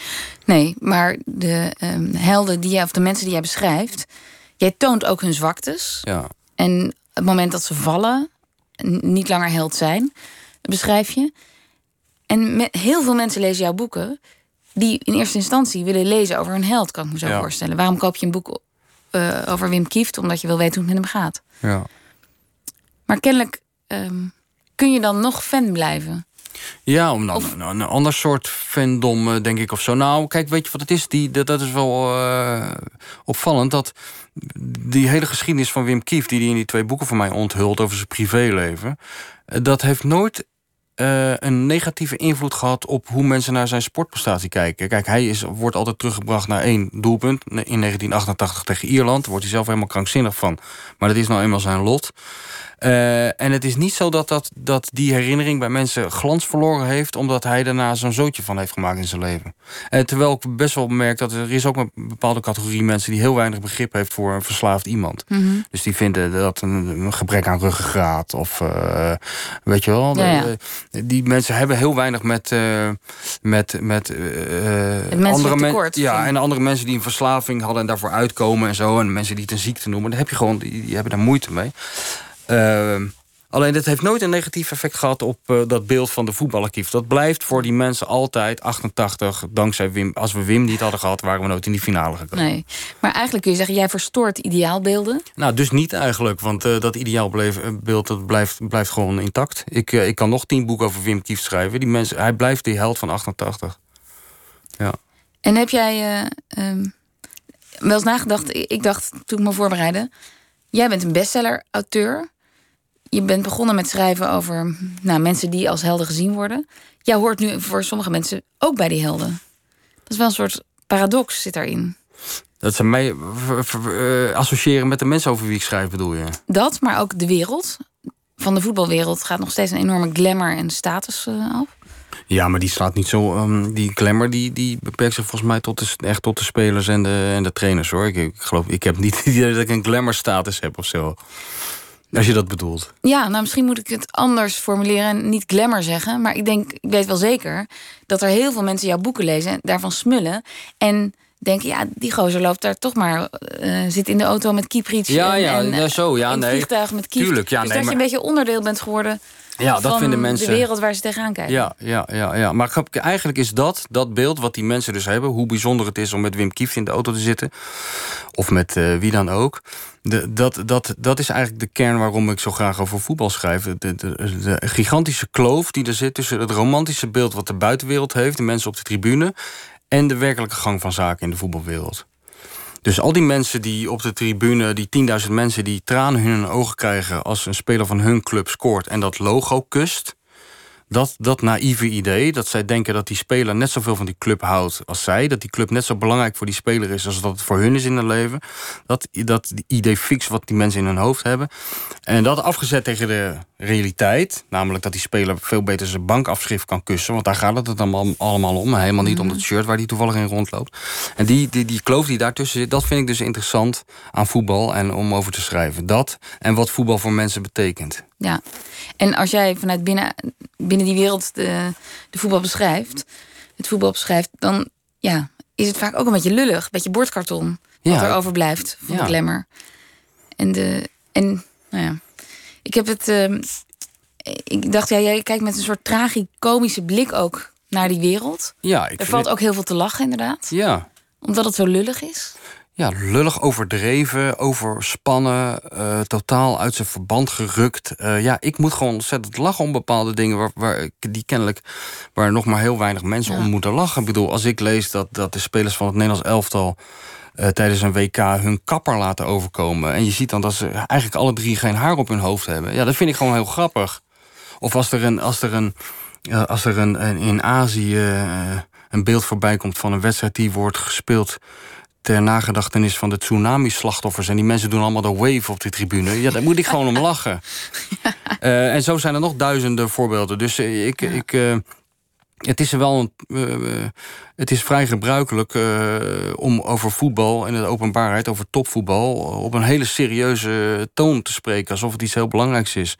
[0.45, 4.05] Nee, maar de ehm, helden die jij, of de mensen die jij beschrijft,
[4.57, 6.01] jij toont ook hun zwaktes.
[6.03, 6.27] Ja.
[6.55, 8.31] En het moment dat ze vallen,
[9.01, 10.13] niet langer held zijn,
[10.61, 11.33] beschrijf je.
[12.27, 14.21] En heel veel mensen lezen jouw boeken,
[14.73, 17.39] die in eerste instantie willen lezen over een held, kan ik me zo Ja.
[17.41, 17.77] voorstellen.
[17.77, 18.59] Waarom koop je een boek
[19.11, 20.19] eh, over Wim Kieft?
[20.19, 21.43] Omdat je wil weten hoe het met hem gaat.
[21.59, 21.85] ja.
[23.05, 24.25] Maar kennelijk ehm,
[24.75, 26.27] kun je dan nog fan blijven.
[26.83, 29.95] Ja, om dan een, een ander soort fandom, eh, denk ik, of zo.
[29.95, 31.09] Nou, kijk, weet je wat het is?
[31.09, 32.71] Die, dat, dat is wel eh,
[33.25, 33.71] opvallend.
[33.71, 33.93] Dat
[34.81, 36.29] die hele geschiedenis van Wim Kieft...
[36.29, 38.99] die hij in die twee boeken van mij onthult over zijn privéleven...
[39.47, 40.47] eh, dat heeft nooit
[41.39, 42.87] een negatieve invloed gehad...
[42.87, 44.89] op hoe mensen naar zijn sportprestatie kijken.
[44.89, 47.45] Kijk, hij is, wordt altijd teruggebracht naar één doelpunt.
[47.45, 49.21] In 1988 tegen Ierland.
[49.21, 50.59] Daar wordt hij zelf helemaal krankzinnig van.
[50.99, 52.13] Maar dat is nou eenmaal zijn lot.
[52.79, 56.87] Eh, en het is niet zo dat, dat, dat die herinnering bij mensen glans verloren
[56.87, 57.17] heeft...
[57.17, 59.55] omdat hij daarna zo'n zootje van heeft gemaakt in zijn leven.
[59.89, 63.11] Eh, terwijl ik best wel merk dat er is ook een bepaalde categorie mensen...
[63.13, 65.25] die heel weinig begrip heeft voor een verslaafd iemand.
[65.71, 68.61] Dus die vinden dat een, een gebrek aan ruggengraat of...
[68.61, 69.13] eh,
[69.65, 70.43] weet je wel, Ja, ja.
[70.91, 72.51] de- die mensen hebben heel weinig met...
[73.43, 74.13] met, met
[75.33, 77.81] andere men- tekort, Ja, en andere mensen die een verslaving hadden...
[77.81, 78.99] en daarvoor uitkomen en zo.
[79.01, 80.11] En mensen die het een ziekte noemen.
[80.11, 81.71] Daar heb je gewoon, die, die hebben daar moeite mee.
[82.47, 83.07] Ehm,
[83.51, 86.91] alleen dat heeft nooit een negatief effect gehad op eh, dat beeld van de voetballerkief.
[86.91, 89.45] Dat blijft voor die mensen altijd 88.
[89.51, 90.11] Dankzij Wim.
[90.15, 92.45] Als we Wim niet hadden gehad, waren we nooit in die finale gekomen.
[92.45, 92.65] Nee.
[92.99, 95.23] Maar eigenlijk kun je zeggen, jij verstoort ideaalbeelden.
[95.35, 99.65] Nou, dus niet eigenlijk, want eh, dat ideaalbeeld dat blijft, blijft gewoon intact.
[99.69, 101.81] Ik, eh, ik kan nog tien boeken over Wim Kieft schrijven.
[101.81, 103.79] Die mensen, hij blijft die held van 88.
[104.79, 104.93] Ja.
[105.41, 106.87] En heb jij eh, ehm,
[107.79, 108.55] wel eens nagedacht?
[108.55, 110.11] Ik ik dacht toen ik me voorbereidde.
[110.71, 112.29] Jij bent een bestseller-auteur.
[113.15, 116.67] Je bent begonnen met schrijven over nou, mensen die als helden gezien worden.
[117.03, 119.41] Jij hoort nu voor sommige mensen ook bij die helden.
[119.95, 121.97] Dat is wel een soort paradox zit daarin.
[122.59, 123.15] Dat ze mij
[123.85, 126.25] eh, associëren met de mensen over wie ik schrijf, bedoel je?
[126.47, 127.77] Dat, maar ook de wereld.
[128.37, 131.67] Van de voetbalwereld gaat nog steeds een enorme glamour en status eh, af.
[132.27, 133.37] Ja, maar die slaat niet zo.
[133.37, 136.89] ehm, die glamour die, die beperkt zich volgens mij tot de, echt tot de spelers
[136.89, 138.07] en de, en de trainers hoor.
[138.07, 140.87] Ik, ik geloof, ik heb niet het idee dat ik een glamour status heb of
[140.87, 141.15] zo.
[142.17, 142.93] Als je dat bedoelt.
[143.01, 146.21] Ja, nou misschien moet ik het anders formuleren en niet glamour zeggen.
[146.21, 147.67] Maar ik denk, ik weet wel zeker
[148.07, 150.43] dat er heel veel mensen jouw boeken lezen en daarvan smullen.
[150.79, 154.67] En denken, ja, die gozer loopt daar toch maar, eh, zit in de auto met
[154.67, 155.09] Kieprits.
[155.09, 156.51] Ja, en, ja, en, ja, zo, ja, in het nee.
[156.51, 157.25] vliegtuig met Kiep.
[157.25, 159.21] Tuurlijk, ja, dus nee, dat je een beetje onderdeel bent geworden
[159.57, 160.47] Ja, dat vinden mensen.
[160.47, 161.55] de wereld waar ze tegenaan kijken.
[161.55, 162.53] Ja, ja, ja, ja.
[162.53, 165.31] Maar eigenlijk is dat, dat beeld wat die mensen dus hebben...
[165.31, 167.51] hoe bijzonder het is om met Wim Kieft in de auto te zitten...
[168.35, 169.63] of met eh, wie dan ook...
[170.03, 173.63] De, dat, dat, dat is eigenlijk de kern waarom ik zo graag over voetbal schrijf.
[173.63, 173.95] De, de,
[174.43, 177.35] de gigantische kloof die er zit tussen het romantische beeld...
[177.35, 179.35] wat de buitenwereld heeft, de mensen op de tribune...
[179.89, 182.07] en de werkelijke gang van zaken in de voetbalwereld.
[182.85, 184.89] Dus al die mensen die op de tribune, die
[185.27, 188.87] 10.000 mensen die tranen in hun ogen krijgen als een speler van hun club scoort
[188.87, 190.17] en dat logo kust.
[190.95, 194.41] Dat, dat naïeve idee, dat zij denken dat die speler net zoveel van die club
[194.41, 195.29] houdt als zij.
[195.29, 197.75] Dat die club net zo belangrijk voor die speler is als dat het voor hun
[197.75, 198.41] is in hun leven.
[198.87, 201.49] Dat, dat idee fix wat die mensen in hun hoofd hebben.
[202.03, 204.45] En dat afgezet tegen de realiteit.
[204.49, 207.13] Namelijk dat die speler veel beter zijn bankafschrift kan kussen.
[207.13, 208.75] Want daar gaat het het allemaal, allemaal om.
[208.75, 209.35] Helemaal niet om Mhm.
[209.35, 210.79] het shirt waar hij toevallig in rondloopt.
[211.17, 214.75] En die, die, die kloof die daartussen zit, dat vind ik dus interessant aan voetbal.
[214.75, 215.87] En om over te schrijven.
[215.87, 218.05] Dat en wat voetbal voor mensen betekent.
[218.25, 218.41] Ja.
[218.97, 220.15] En als jij vanuit binnen,
[220.57, 221.71] binnen die wereld de,
[222.11, 223.05] de voetbal beschrijft,
[223.57, 224.69] het voetbal beschrijft, dan
[224.99, 227.59] ja, is het vaak ook een beetje lullig, een beetje bordkarton.
[227.83, 228.03] Wat Ja.
[228.05, 229.01] er overblijft van Ja.
[229.03, 229.47] de glamour.
[230.37, 230.89] En de.
[231.13, 231.99] En nou ja.
[232.63, 233.09] Ik heb het.
[233.09, 233.43] ehm,
[234.45, 238.55] ik dacht, ja, jij kijkt met een soort tragicomische blik ook naar die wereld.
[238.61, 240.47] Ja, ik Er valt het- ook heel veel te lachen, inderdaad.
[240.51, 240.89] Ja.
[241.21, 242.35] Omdat het zo lullig is.
[242.77, 247.91] Ja, lullig, overdreven, overspannen, eh, totaal uit zijn verband gerukt.
[247.91, 251.61] Eh, ja, ik moet gewoon ontzettend lachen om bepaalde dingen waar, waar die kennelijk
[252.15, 253.39] waar nog maar heel weinig mensen Ja.
[253.41, 254.01] om moeten lachen.
[254.01, 256.77] Ik bedoel, als ik lees dat, dat de spelers van het Nederlands elftal
[257.35, 259.93] eh, tijdens een WK hun kapper laten overkomen.
[259.93, 262.75] En je ziet dan dat ze eigenlijk alle drie geen haar op hun hoofd hebben.
[262.75, 264.01] Ja, dat vind ik gewoon heel grappig.
[264.59, 265.75] Of als er een, als er een,
[266.47, 267.99] als er een, een- in Azië
[268.91, 271.37] een beeld voorbij komt van een wedstrijd die wordt gespeeld
[272.05, 274.29] ter nagedachtenis van de tsunami-slachtoffers.
[274.29, 276.21] En die mensen doen allemaal de wave op de tribune.
[276.21, 277.41] Ja, daar moet ik gewoon om lachen.
[278.41, 280.39] Eh, en zo zijn er nog duizenden voorbeelden.
[280.39, 281.01] Dus eh, ik.
[281.01, 281.57] ik eh,
[282.37, 283.93] het is er wel een,
[284.37, 285.55] het is vrij gebruikelijk
[286.37, 291.71] om over voetbal en de openbaarheid, over topvoetbal, op een hele serieuze toon te spreken,
[291.71, 292.99] alsof het iets heel belangrijks is.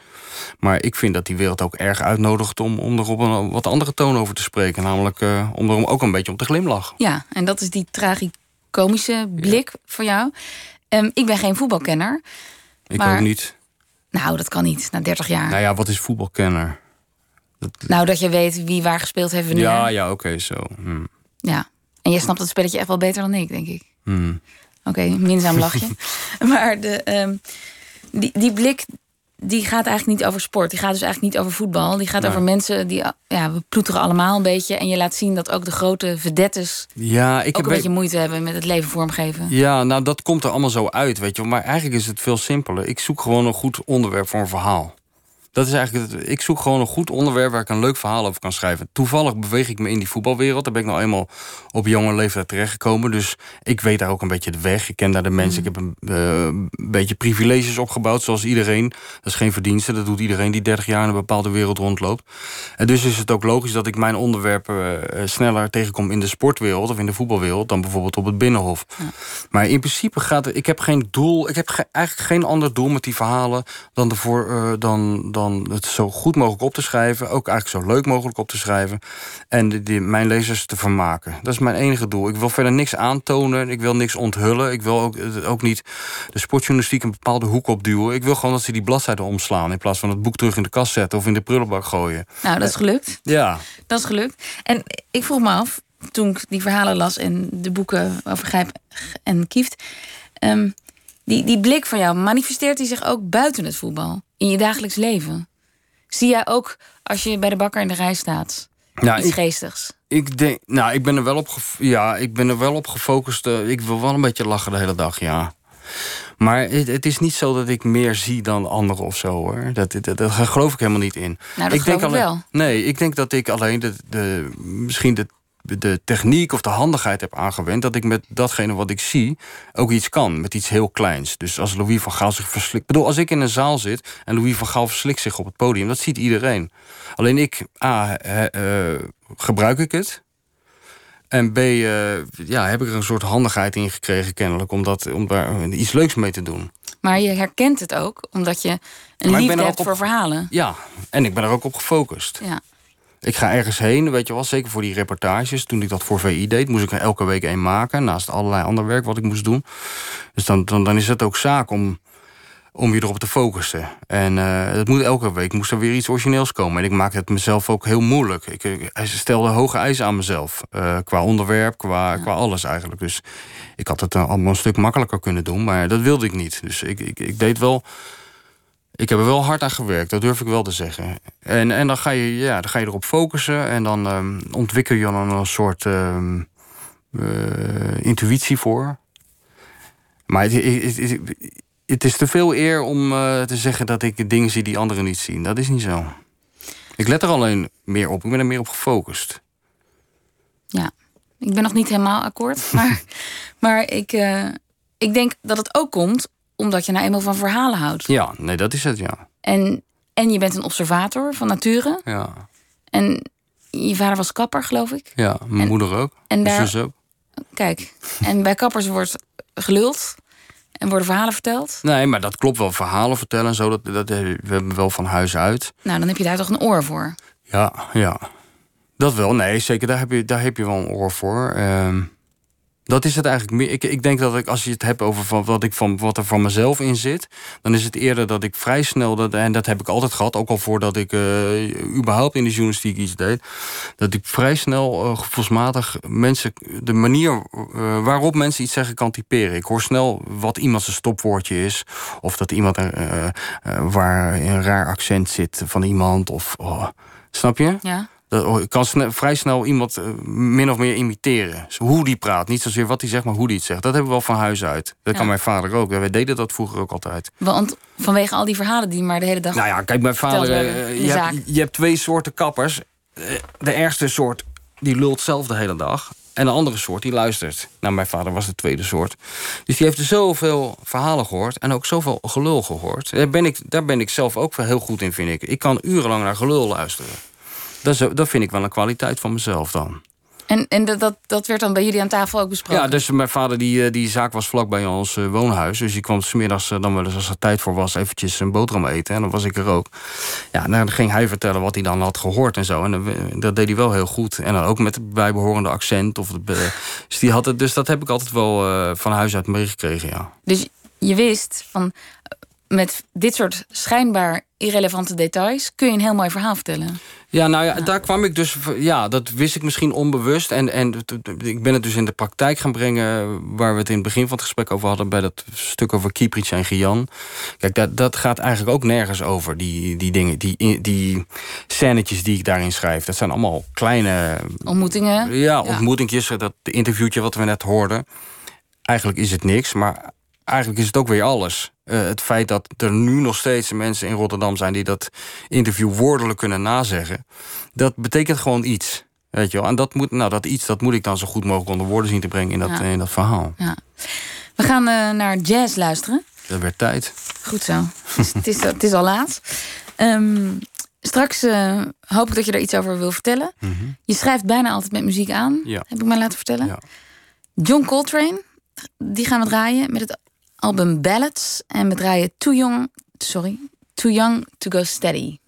[0.59, 3.67] Maar ik vind dat die wereld ook erg uitnodigt om, om er op een wat
[3.67, 4.83] andere toon over te spreken.
[4.83, 5.21] Namelijk
[5.55, 6.95] om er ook een beetje om te glimlachen.
[6.99, 7.87] Ja, en dat is die
[8.75, 10.33] tragicomische blik voor jou.
[10.89, 12.23] Ehm, ik ben geen voetbalkenner.
[12.87, 13.57] Ik Maar- ook niet.
[14.11, 15.49] Nou, dat kan niet, na 30 jaar.
[15.49, 16.81] Nou ja, wat is voetbalkenner?
[17.87, 19.65] Nou, dat je weet wie waar gespeeld heeft wanneer.
[19.65, 20.55] Ja, ja, oké, zo.
[20.77, 21.05] Hm.
[21.37, 21.69] Ja.
[22.03, 23.83] En jij snapt het spelletje echt wel beter dan ik, denk ik.
[24.05, 24.35] Hm.
[24.85, 25.89] Oké, minzaam lachje.
[26.53, 27.37] maar de, ehm,
[28.11, 28.85] die, die blik,
[29.37, 30.71] die gaat eigenlijk niet over sport.
[30.71, 31.97] Die gaat dus eigenlijk niet over voetbal.
[31.97, 32.31] Die gaat Nee.
[32.31, 34.77] over mensen die, ja, we ploeteren allemaal een beetje.
[34.77, 37.89] En je laat zien dat ook de grote vedettes Ja, ik ook heb een beetje
[37.89, 39.47] moeite hebben met het leven vormgeven.
[39.51, 41.43] Ja, nou dat komt er allemaal zo uit, weet je.
[41.43, 41.51] wel.
[41.51, 42.87] Maar eigenlijk is het veel simpeler.
[42.89, 44.95] Ik zoek gewoon een goed onderwerp voor een verhaal.
[45.55, 48.27] Dat is eigenlijk het, ik zoek gewoon een goed onderwerp waar ik een leuk verhaal
[48.27, 48.89] over kan schrijven.
[48.93, 50.65] Toevallig beweeg ik me in die voetbalwereld.
[50.65, 51.29] Daar ben ik nou eenmaal
[51.71, 53.11] op jonge leeftijd terechtgekomen.
[53.11, 54.89] Dus ik weet daar ook een beetje de weg.
[54.89, 55.59] Ik ken daar de mensen.
[55.59, 58.89] Ik heb een eh, beetje privileges opgebouwd, zoals iedereen.
[58.89, 59.93] Dat is geen verdienste.
[59.93, 62.23] Dat doet iedereen die 30 jaar in een bepaalde wereld rondloopt.
[62.77, 66.27] En dus is het ook logisch dat ik mijn onderwerpen eh, sneller tegenkom in de
[66.27, 68.87] sportwereld of in de voetbalwereld dan bijvoorbeeld op het binnenhof.
[69.51, 70.57] Maar in principe gaat het.
[70.57, 71.49] Ik heb geen doel.
[71.49, 75.33] Ik heb ge- eigenlijk geen ander doel met die verhalen dan, de voor, eh, dan,
[75.45, 77.31] dan het zo goed mogelijk op te schrijven.
[77.31, 78.99] Ook eigenlijk zo leuk mogelijk op te schrijven.
[79.49, 81.35] En die- mijn lezers te vermaken.
[81.43, 82.29] Dat is mijn enige doel.
[82.29, 83.69] Ik wil verder niks aantonen.
[83.69, 84.73] Ik wil niks onthullen.
[84.73, 85.83] Ik wil ook, eh, ook niet
[86.31, 88.15] de sportjournalistiek een bepaalde hoek opduwen.
[88.15, 89.73] Ik wil gewoon dat ze die bladzijden omslaan.
[89.73, 92.25] In plaats van het boek terug in de kast zetten of in de prullenbak gooien.
[92.43, 93.21] Nou, dat is gelukt.
[93.23, 93.59] Ja.
[93.87, 94.43] Dat is gelukt.
[94.63, 95.81] En ik vroeg me af,
[96.11, 98.71] toen ik die verhalen las en de boeken over Grijp
[99.23, 99.83] en Kieft.
[100.35, 100.69] ehm,
[101.25, 104.23] die, die blik van jou, manifesteert die zich ook buiten het voetbal?
[104.45, 105.49] In je dagelijks leven?
[106.09, 109.35] Zie jij ook als je bij de bakker in de rij staat Ja, iets ik-
[109.35, 109.93] geestigs?
[110.09, 113.47] Ik denk, nou, ik ben er wel op, ja, ik ben er wel op gefocust.
[113.47, 115.55] eh, ik wil wel een beetje lachen de hele dag, ja.
[116.37, 119.71] Maar het, het is niet zo dat ik meer zie dan anderen of zo, hoor.
[119.73, 121.39] Dat, dat, dat, geloof ik helemaal niet in.
[121.57, 122.43] Nou, dat ik alleen, wel.
[122.51, 125.27] Nee, ik denk dat ik alleen de, de, misschien de,
[125.67, 127.83] de techniek of de handigheid heb aangewend...
[127.83, 129.39] dat ik met datgene wat ik zie
[129.73, 131.37] ook iets kan, met iets heel kleins.
[131.37, 132.81] Dus als Louis van Gaal zich verslikt...
[132.81, 135.45] Ik bedoel, als ik in een zaal zit en Louis van Gaal verslikt zich op
[135.45, 135.89] het podium...
[135.89, 136.71] dat ziet iedereen.
[137.15, 139.03] Alleen ik, A, he- eh,
[139.37, 140.23] gebruik ik het...
[141.29, 144.73] En B, eh, ja, heb ik er een soort handigheid in gekregen kennelijk...
[144.73, 146.71] om, dat, om daar iets leuks mee te doen.
[147.01, 148.79] Maar je herkent het ook, omdat je
[149.19, 150.47] een Maar liefde hebt op- voor verhalen.
[150.51, 150.75] Ja,
[151.11, 152.41] en ik ben er ook op gefocust.
[152.45, 152.61] Ja.
[153.25, 155.65] Ik ga ergens heen, weet je wel, zeker voor die reportages.
[155.65, 158.05] Toen ik dat voor VI deed, moest ik er elke week één maken...
[158.05, 159.65] naast allerlei ander werk wat ik moest doen.
[160.35, 161.99] Dus dan, dan, dan is het ook zaak om,
[162.73, 163.89] om je erop te focussen.
[164.07, 166.79] En eh het moet elke week moest er weer iets origineels komen.
[166.79, 168.47] En ik maakte het mezelf ook heel moeilijk.
[168.47, 170.63] Ik, ik stelde hoge eisen aan mezelf.
[170.71, 173.01] eh, qua onderwerp, qua, qua alles eigenlijk.
[173.01, 173.21] Dus
[173.77, 175.65] ik had het eh, allemaal een stuk makkelijker kunnen doen.
[175.65, 176.61] Maar dat wilde ik niet.
[176.63, 177.83] Dus ik, ik, ik deed wel...
[178.97, 181.19] Ik heb er wel hard aan gewerkt, dat durf ik wel te zeggen.
[181.39, 184.97] En, en dan, ga je, ja, dan ga je erop focussen en dan ehm, ontwikkel
[184.97, 186.43] je dan een soort ehm,
[187.19, 188.99] eh, intuïtie voor.
[190.27, 191.21] Maar het, het, het,
[191.87, 195.05] het is te veel eer om eh, te zeggen dat ik dingen zie die anderen
[195.05, 195.43] niet zien.
[195.43, 196.05] Dat is niet zo.
[196.97, 198.25] Ik let er alleen meer op.
[198.25, 199.43] Ik ben er meer op gefocust.
[200.67, 200.91] Ja,
[201.39, 202.73] ik ben nog niet helemaal akkoord.
[202.73, 203.03] Maar,
[203.59, 204.49] maar ik, eh,
[204.99, 208.07] ik denk dat het ook komt omdat je nou eenmaal van verhalen houdt.
[208.07, 209.29] Ja, nee, dat is het, ja.
[209.41, 209.83] En,
[210.15, 212.01] en je bent een observator van nature.
[212.05, 212.33] Ja,
[212.91, 213.23] En
[213.71, 215.13] je vader was kapper, geloof ik.
[215.15, 216.13] ja mijn En- moeder ook.
[216.27, 216.93] en mijn daar- zus ook.
[217.55, 217.95] Kijk,
[218.25, 219.15] en bij kappers wordt
[219.55, 220.15] geluld
[220.73, 221.79] en worden verhalen verteld.
[221.83, 222.73] Nee, maar dat klopt wel.
[222.73, 225.73] Verhalen vertellen en zo, dat, dat, we hebben wel van huis uit.
[225.83, 227.15] Nou, dan heb je daar toch een oor voor.
[227.43, 228.21] Ja, ja.
[228.97, 229.35] Dat wel.
[229.35, 229.87] Nee, zeker.
[229.87, 231.51] Daar heb je, daar heb je wel een oor voor.
[231.51, 232.03] Ehm,
[232.85, 233.71] dat is het eigenlijk meer.
[233.71, 236.17] Ik, ik denk dat ik, als je het hebt over van wat, ik van, wat
[236.17, 237.29] er van mezelf in zit,
[237.63, 240.37] dan is het eerder dat ik vrij snel, dat, en dat heb ik altijd gehad,
[240.37, 243.43] ook al voordat ik eh, überhaupt in de journalistiek iets deed,
[243.97, 249.11] dat ik vrij snel uh, gevoelsmatig mensen, de manier uh, waarop mensen iets zeggen kan
[249.11, 249.57] typeren.
[249.57, 251.83] Ik hoor snel wat iemand zijn stopwoordje is,
[252.21, 252.77] of dat iemand
[253.81, 256.89] waar een raar accent zit van iemand, of oh,
[257.31, 257.77] snap je?
[257.81, 258.09] Ja.
[258.29, 261.67] Dat, ik kan vrij snel iemand uh, min of meer imiteren.
[261.69, 262.49] Zo, hoe die praat.
[262.49, 263.83] Niet zozeer wat hij zegt, maar hoe die het zegt.
[263.83, 264.95] Dat hebben we wel van huis uit.
[265.03, 265.19] Dat Ja.
[265.19, 265.89] kan mijn vader ook.
[265.91, 267.31] Wij deden dat vroeger ook altijd.
[267.39, 269.55] Want vanwege al die verhalen die maar de hele dag.
[269.55, 270.43] Nou ja, kijk, mijn vader.
[270.67, 272.81] Uh, de je, hebt, je hebt twee soorten kappers.
[273.15, 273.25] Uh,
[273.59, 274.45] De ergste soort,
[274.79, 276.13] die lult zelf de hele dag.
[276.35, 277.69] En de andere soort, die luistert.
[277.81, 279.17] Nou, mijn vader was de tweede soort.
[279.65, 281.59] Dus die heeft zoveel verhalen gehoord.
[281.59, 283.11] En ook zoveel gelul gehoord.
[283.11, 285.43] Daar ben ik, daar ben ik zelf ook heel goed in, vind ik.
[285.49, 287.11] Ik kan urenlang naar gelul luisteren.
[287.85, 290.01] Dat, is, dat vind ik wel een kwaliteit van mezelf dan.
[290.47, 292.83] En, en dat, dat, werd dan bij jullie aan tafel ook besproken?
[292.83, 295.79] Ja, dus mijn vader, die, die zaak was vlakbij ons uh, woonhuis.
[295.79, 297.95] Dus die kwam smiddags uh, dan wel eens als er tijd voor was...
[297.95, 299.15] eventjes een boterham eten.
[299.15, 299.87] En dan was ik er ook.
[300.53, 302.85] Ja, dan ging hij vertellen wat hij dan had gehoord en zo.
[302.85, 304.39] En uh, dat deed hij wel heel goed.
[304.39, 306.19] En dan ook met het bijbehorende accent.
[306.19, 306.29] Of
[307.09, 310.33] dus, die had het, dus dat heb ik altijd wel van huis uit meegekregen, ja.
[310.45, 310.67] Dus
[310.99, 311.93] je wist van...
[312.69, 315.73] met dit soort schijnbaar irrelevante details...
[315.75, 316.99] kun je een heel mooi verhaal vertellen.
[317.35, 318.57] Ja, nou ja, daar kwam ik dus...
[318.79, 320.51] Ja, dat wist ik misschien onbewust.
[320.51, 320.95] En, en
[321.39, 323.41] ik ben het dus in de praktijk gaan brengen...
[323.57, 325.09] waar we het in het begin van het gesprek over hadden...
[325.09, 327.09] bij dat stuk over Kieprits en Gian.
[327.59, 330.39] Kijk, dat, dat gaat eigenlijk ook nergens over, die, die dingen.
[330.39, 331.27] Die, die
[331.67, 333.05] scènetjes die ik daarin schrijf.
[333.05, 334.37] Dat zijn allemaal kleine...
[334.65, 335.35] Ontmoetingen.
[335.35, 336.31] Ja, ontmoetingjes.
[336.37, 338.07] Dat interviewtje wat we net hoorden.
[338.83, 340.13] Eigenlijk is het niks, maar
[340.45, 341.74] eigenlijk is het ook weer alles.
[341.85, 344.73] Uh, het feit dat er nu nog steeds mensen in Rotterdam zijn...
[344.73, 345.09] die dat
[345.49, 347.27] interview woordelijk kunnen nazeggen...
[347.73, 349.05] dat betekent gewoon iets.
[349.31, 349.69] Weet je wel?
[349.69, 352.11] En dat, moet, nou, dat iets dat moet ik dan zo goed mogelijk onder woorden
[352.11, 352.53] zien te brengen...
[352.53, 352.81] in dat, Ja.
[352.81, 353.55] in dat verhaal.
[353.59, 353.77] Ja.
[354.55, 356.25] We gaan uh, naar jazz luisteren.
[356.47, 357.13] Dat werd tijd.
[357.43, 357.73] Goed zo.
[357.73, 359.41] het, is, het, is, het is al laat.
[359.97, 360.59] Um,
[361.01, 363.53] straks uh, hoop ik dat je er iets over wil vertellen.
[363.61, 363.97] Mm -hmm.
[364.05, 365.85] Je schrijft bijna altijd met muziek aan, ja.
[365.89, 366.67] heb ik mij laten vertellen.
[366.67, 366.79] Ja.
[367.55, 368.43] John Coltrane,
[368.99, 370.19] die gaan we draaien met het
[370.65, 371.63] album Ballads.
[371.67, 372.89] En we draaien Too Young,
[373.19, 373.59] sorry,
[373.95, 375.44] Too Young to Go Steady.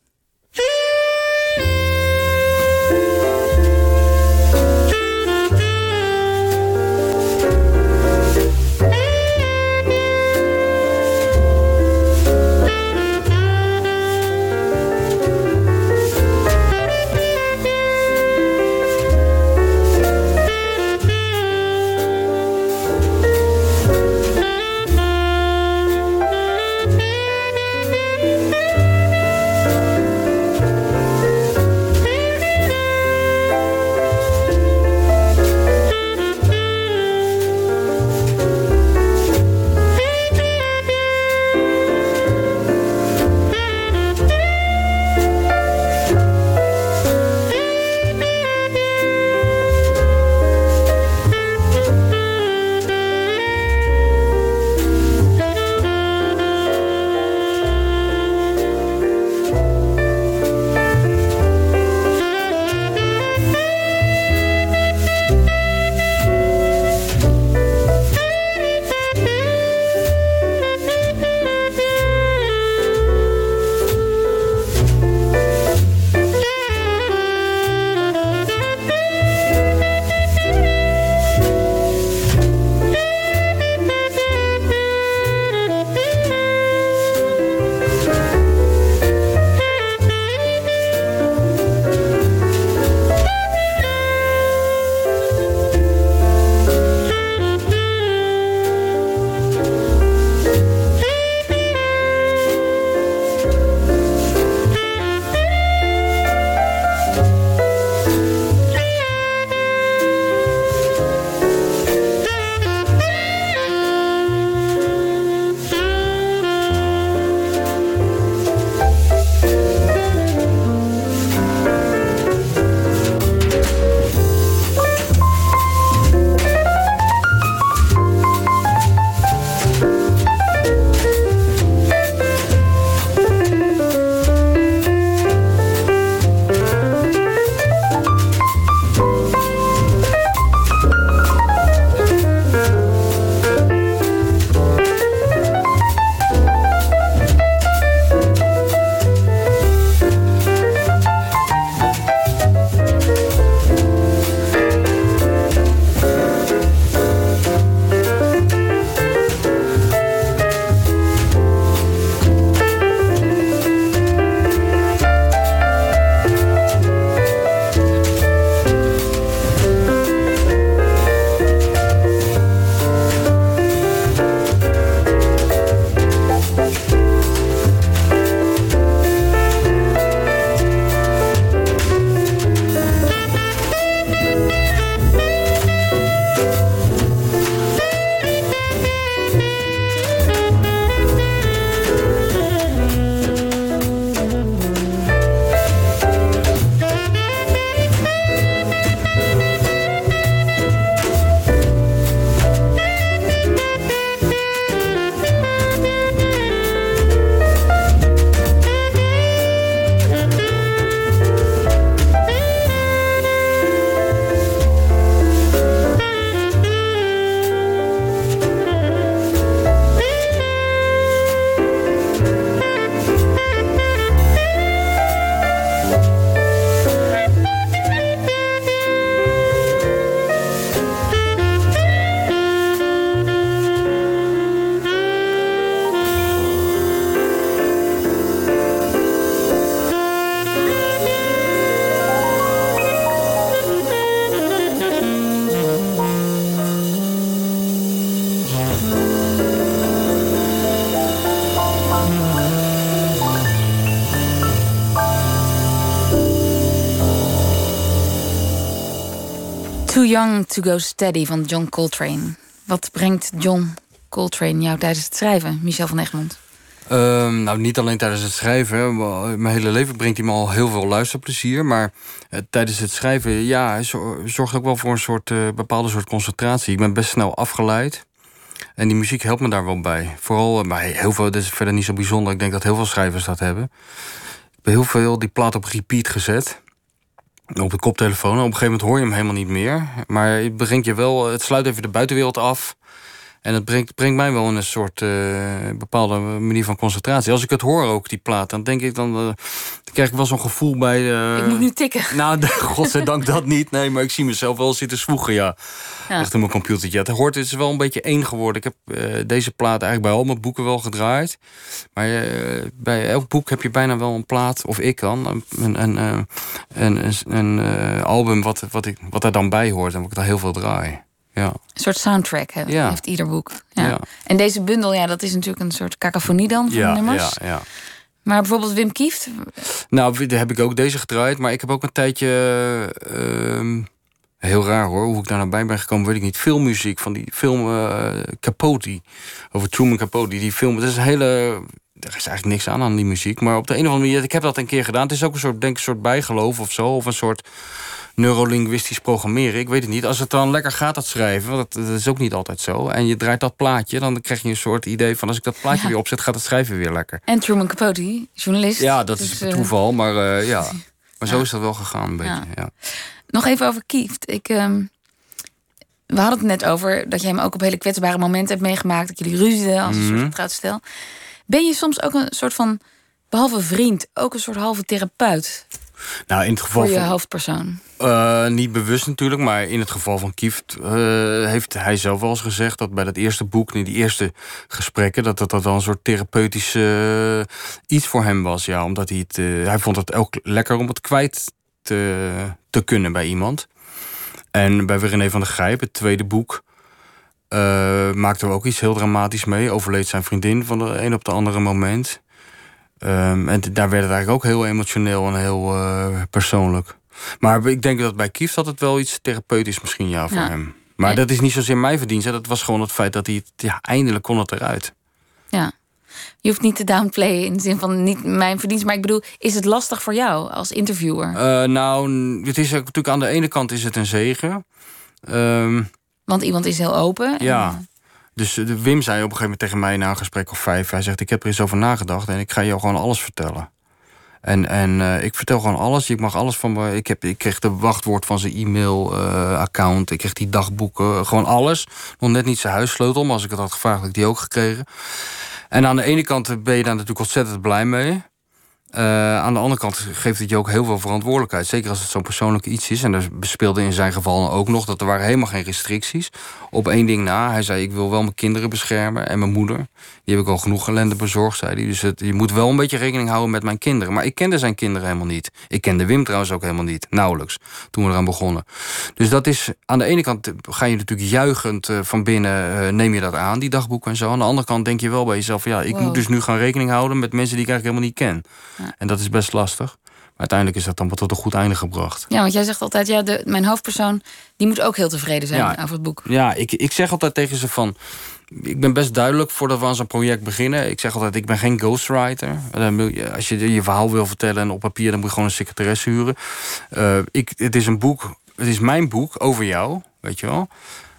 [260.46, 262.34] To Go Steady van John Coltrane.
[262.64, 263.74] Wat brengt John
[264.08, 266.38] Coltrane jou tijdens het schrijven, Michel van Egmond?
[266.88, 268.96] Ehm, nou, niet alleen tijdens het schrijven.
[269.42, 271.64] Mijn hele leven brengt hij me al heel veel luisterplezier.
[271.64, 271.92] Maar
[272.30, 273.82] eh, tijdens het schrijven, ja,
[274.24, 276.72] zorgt ook wel voor een soort eh, bepaalde soort concentratie.
[276.72, 278.06] Ik ben best snel afgeleid.
[278.74, 280.14] En die muziek helpt me daar wel bij.
[280.20, 282.32] Vooral eh, bij heel veel, dat is verder niet zo bijzonder.
[282.32, 283.64] Ik denk dat heel veel schrijvers dat hebben.
[283.64, 283.70] Ik
[284.54, 286.60] heb heel veel die plaat op repeat gezet.
[287.54, 288.32] Op de koptelefoon.
[288.32, 289.88] Op een gegeven moment hoor je hem helemaal niet meer.
[290.06, 292.76] Maar het brengt je wel, het sluit even de buitenwereld af.
[293.46, 295.08] En het brengt, brengt mij wel in een soort eh,
[295.78, 297.32] bepaalde manier van concentratie.
[297.32, 299.12] Als ik het hoor ook, die plaat, dan denk ik dan.
[299.12, 299.34] dan
[299.92, 301.12] krijg ik wel zo'n gevoel bij.
[301.14, 302.02] eh, Ik moet nu tikken.
[302.16, 303.70] Nou, godzijdank dat niet.
[303.70, 305.56] Nee, maar ik zie mezelf wel zitten zwoegen, ja.
[306.08, 306.20] Ja.
[306.20, 306.98] Achter mijn computertje.
[306.98, 308.62] Het hoort, het is wel een beetje één geworden.
[308.62, 308.96] Ik heb
[309.28, 311.38] deze plaat eigenlijk bij al mijn boeken wel gedraaid.
[311.92, 312.08] Maar
[312.74, 316.26] bij elk boek heb je bijna wel een plaat, of ik dan, een, een,
[316.74, 319.94] een, een, album wat, wat, ik, wat daar dan bij hoort.
[319.94, 321.04] En wat ik daar heel veel draai.
[321.40, 321.46] Ja.
[321.46, 322.88] Een soort soundtrack hè, Ja.
[322.88, 323.50] heeft ieder boek.
[323.72, 323.86] Ja.
[323.88, 323.98] Ja.
[324.24, 327.36] En deze bundel, ja, dat is natuurlijk een soort cacophonie dan van Ja, nummers.
[327.40, 327.62] ja, ja.
[328.22, 329.28] Maar bijvoorbeeld Wim Kieft,
[329.88, 331.38] Nou, daar heb ik ook deze gedraaid.
[331.38, 332.28] Maar ik heb ook een tijdje...
[333.10, 333.82] ehm,
[334.38, 336.36] heel raar hoor, hoe ik daar nou bij ben gekomen, weet ik niet.
[336.36, 338.10] Filmmuziek van die film eh,
[338.40, 339.00] Capote.
[339.52, 340.28] Over Truman Capote.
[340.38, 341.26] Die film, dat is een hele...
[342.00, 343.40] Er is eigenlijk niks aan aan die muziek.
[343.40, 345.02] Maar op de een of andere manier, ik heb dat een keer gedaan.
[345.02, 346.86] Het is ook een soort, denk ik, een soort bijgeloof of zo.
[346.96, 347.48] Of een soort
[348.16, 349.60] neurolinguistisch programmeren.
[349.60, 350.04] Ik weet het niet.
[350.06, 352.88] Als het dan lekker gaat, dat schrijven, want dat, dat is ook niet altijd zo.
[352.88, 355.28] En je draait dat plaatje, dan krijg je een soort idee van...
[355.28, 355.88] als ik dat plaatje Ja.
[355.88, 357.20] weer opzet, gaat het schrijven weer lekker.
[357.24, 358.80] en Truman Capote, journalist.
[358.80, 360.70] Ja, dat Dus, is eh, toeval, maar eh, ja.
[361.18, 361.42] Maar zo Ja.
[361.42, 362.32] is dat wel gegaan, een beetje.
[362.32, 362.44] Ja.
[362.54, 362.70] Ja.
[363.26, 364.30] Nog even over Kieft.
[364.30, 364.82] Ik, ehm,
[366.06, 369.08] we hadden het net over dat je hem ook op hele kwetsbare momenten hebt meegemaakt.
[369.08, 370.24] Dat jullie ruzieden als een soort Mhm.
[370.24, 370.80] getrouwd stel.
[371.46, 372.80] Ben je soms ook een soort van,
[373.28, 375.66] behalve vriend, ook een soort halve therapeut
[376.26, 377.78] Nou, in het geval voor je van, hoofdpersoon?
[377.96, 380.90] Eh, niet bewust natuurlijk, maar in het geval van Kieft eh,
[381.46, 384.32] heeft hij zelf wel eens gezegd dat bij dat eerste boek, in die eerste
[384.68, 387.40] gesprekken, dat dat, dat wel een soort therapeutisch eh,
[387.86, 388.64] iets voor hem was.
[388.64, 389.36] Ja, omdat hij het,
[389.66, 392.26] hij vond het ook lekker om het kwijt te,
[392.70, 393.66] te kunnen bij iemand.
[394.50, 396.64] En bij René van der Grijp, het tweede boek,
[398.14, 399.70] maakten we ook iets heel dramatisch mee.
[399.70, 402.22] Overleed zijn vriendin van de een op de andere moment.
[402.98, 406.96] Ehm, en daar werd het eigenlijk ook heel emotioneel en heel eh, persoonlijk.
[407.38, 410.48] Maar ik denk dat bij Kief dat het wel iets therapeutisch misschien ja voor Ja.
[410.48, 410.74] hem.
[410.96, 411.16] Maar Ja.
[411.16, 412.30] dat is niet zozeer mijn verdienste.
[412.30, 414.94] Dat was gewoon het feit dat hij het, ja, eindelijk kon het eruit.
[415.48, 415.72] Ja.
[416.40, 418.84] Je hoeft niet te downplayen in de zin van niet mijn verdienst.
[418.84, 421.28] Maar ik bedoel, is het lastig voor jou als interviewer?
[421.36, 422.10] Eh, nou,
[422.46, 424.64] het is natuurlijk aan de ene kant is het een zegen.
[425.20, 425.82] Ehm,
[426.24, 427.38] Want iemand is heel open.
[427.38, 427.82] en- ja.
[428.36, 430.58] Dus eh, de Wim zei op een gegeven moment tegen mij na een gesprek of
[430.58, 430.90] vijf...
[430.90, 433.70] hij zegt, ik heb er eens over nagedacht en ik ga jou gewoon alles vertellen.
[434.40, 436.10] En, en eh, ik vertel gewoon alles.
[436.10, 436.96] Ik mag alles van me.
[436.96, 440.10] Ik, heb, ik kreeg de wachtwoord van zijn e-mail-account.
[440.10, 441.26] ik kreeg die dagboeken.
[441.26, 441.86] Gewoon alles.
[442.18, 443.24] Nog net niet zijn huissleutel.
[443.24, 444.84] Maar als ik het had gevraagd, had ik die ook gekregen.
[445.68, 448.22] En aan de ene kant ben je daar natuurlijk ontzettend blij mee.
[448.90, 451.66] Eh, aan de andere kant geeft het je ook heel veel verantwoordelijkheid.
[451.66, 453.02] Zeker als het zo'n persoonlijk iets is.
[453.02, 456.30] En er speelde in zijn geval ook nog dat er waren helemaal geen restricties.
[456.76, 457.50] Op één ding na.
[457.50, 459.76] Hij zei: Ik wil wel mijn kinderen beschermen en mijn moeder.
[460.24, 461.84] Die heb ik al genoeg ellende bezorgd, zei hij.
[461.86, 464.14] Dus het, je moet wel een beetje rekening houden met mijn kinderen.
[464.14, 465.50] Maar ik kende zijn kinderen helemaal niet.
[465.68, 467.06] Ik kende Wim trouwens ook helemaal niet.
[467.10, 467.56] Nauwelijks.
[467.90, 468.64] Toen we eraan begonnen.
[469.14, 469.70] Dus dat is.
[469.84, 472.80] Aan de ene kant ga je natuurlijk juichend eh, van binnen.
[472.86, 474.30] eh, neem je dat aan, die dagboeken en zo.
[474.30, 476.00] Aan de andere kant denk je wel bij jezelf: Ja, ik Wow.
[476.02, 478.94] moet dus nu gaan rekening houden met mensen die ik eigenlijk helemaal niet ken.
[478.98, 479.96] En dat is best lastig.
[480.36, 482.24] Maar uiteindelijk is dat dan tot een goed einde gebracht.
[482.28, 484.22] Ja, want jij zegt altijd, ja, de, mijn hoofdpersoon
[484.56, 485.76] die moet ook heel tevreden zijn Ja.
[485.82, 486.22] over het boek.
[486.28, 487.96] Ja, ik, ik zeg altijd tegen ze van...
[488.62, 490.90] Ik ben best duidelijk voordat we aan zo'n project beginnen.
[490.90, 492.58] Ik zeg altijd, ik ben geen ghostwriter.
[492.74, 495.10] Je- Als je je verhaal wil vertellen en op papier...
[495.10, 496.34] dan moet je gewoon een secretaresse huren.
[496.90, 500.68] Eh, ik, het is een boek, het is mijn boek over jou, weet je wel.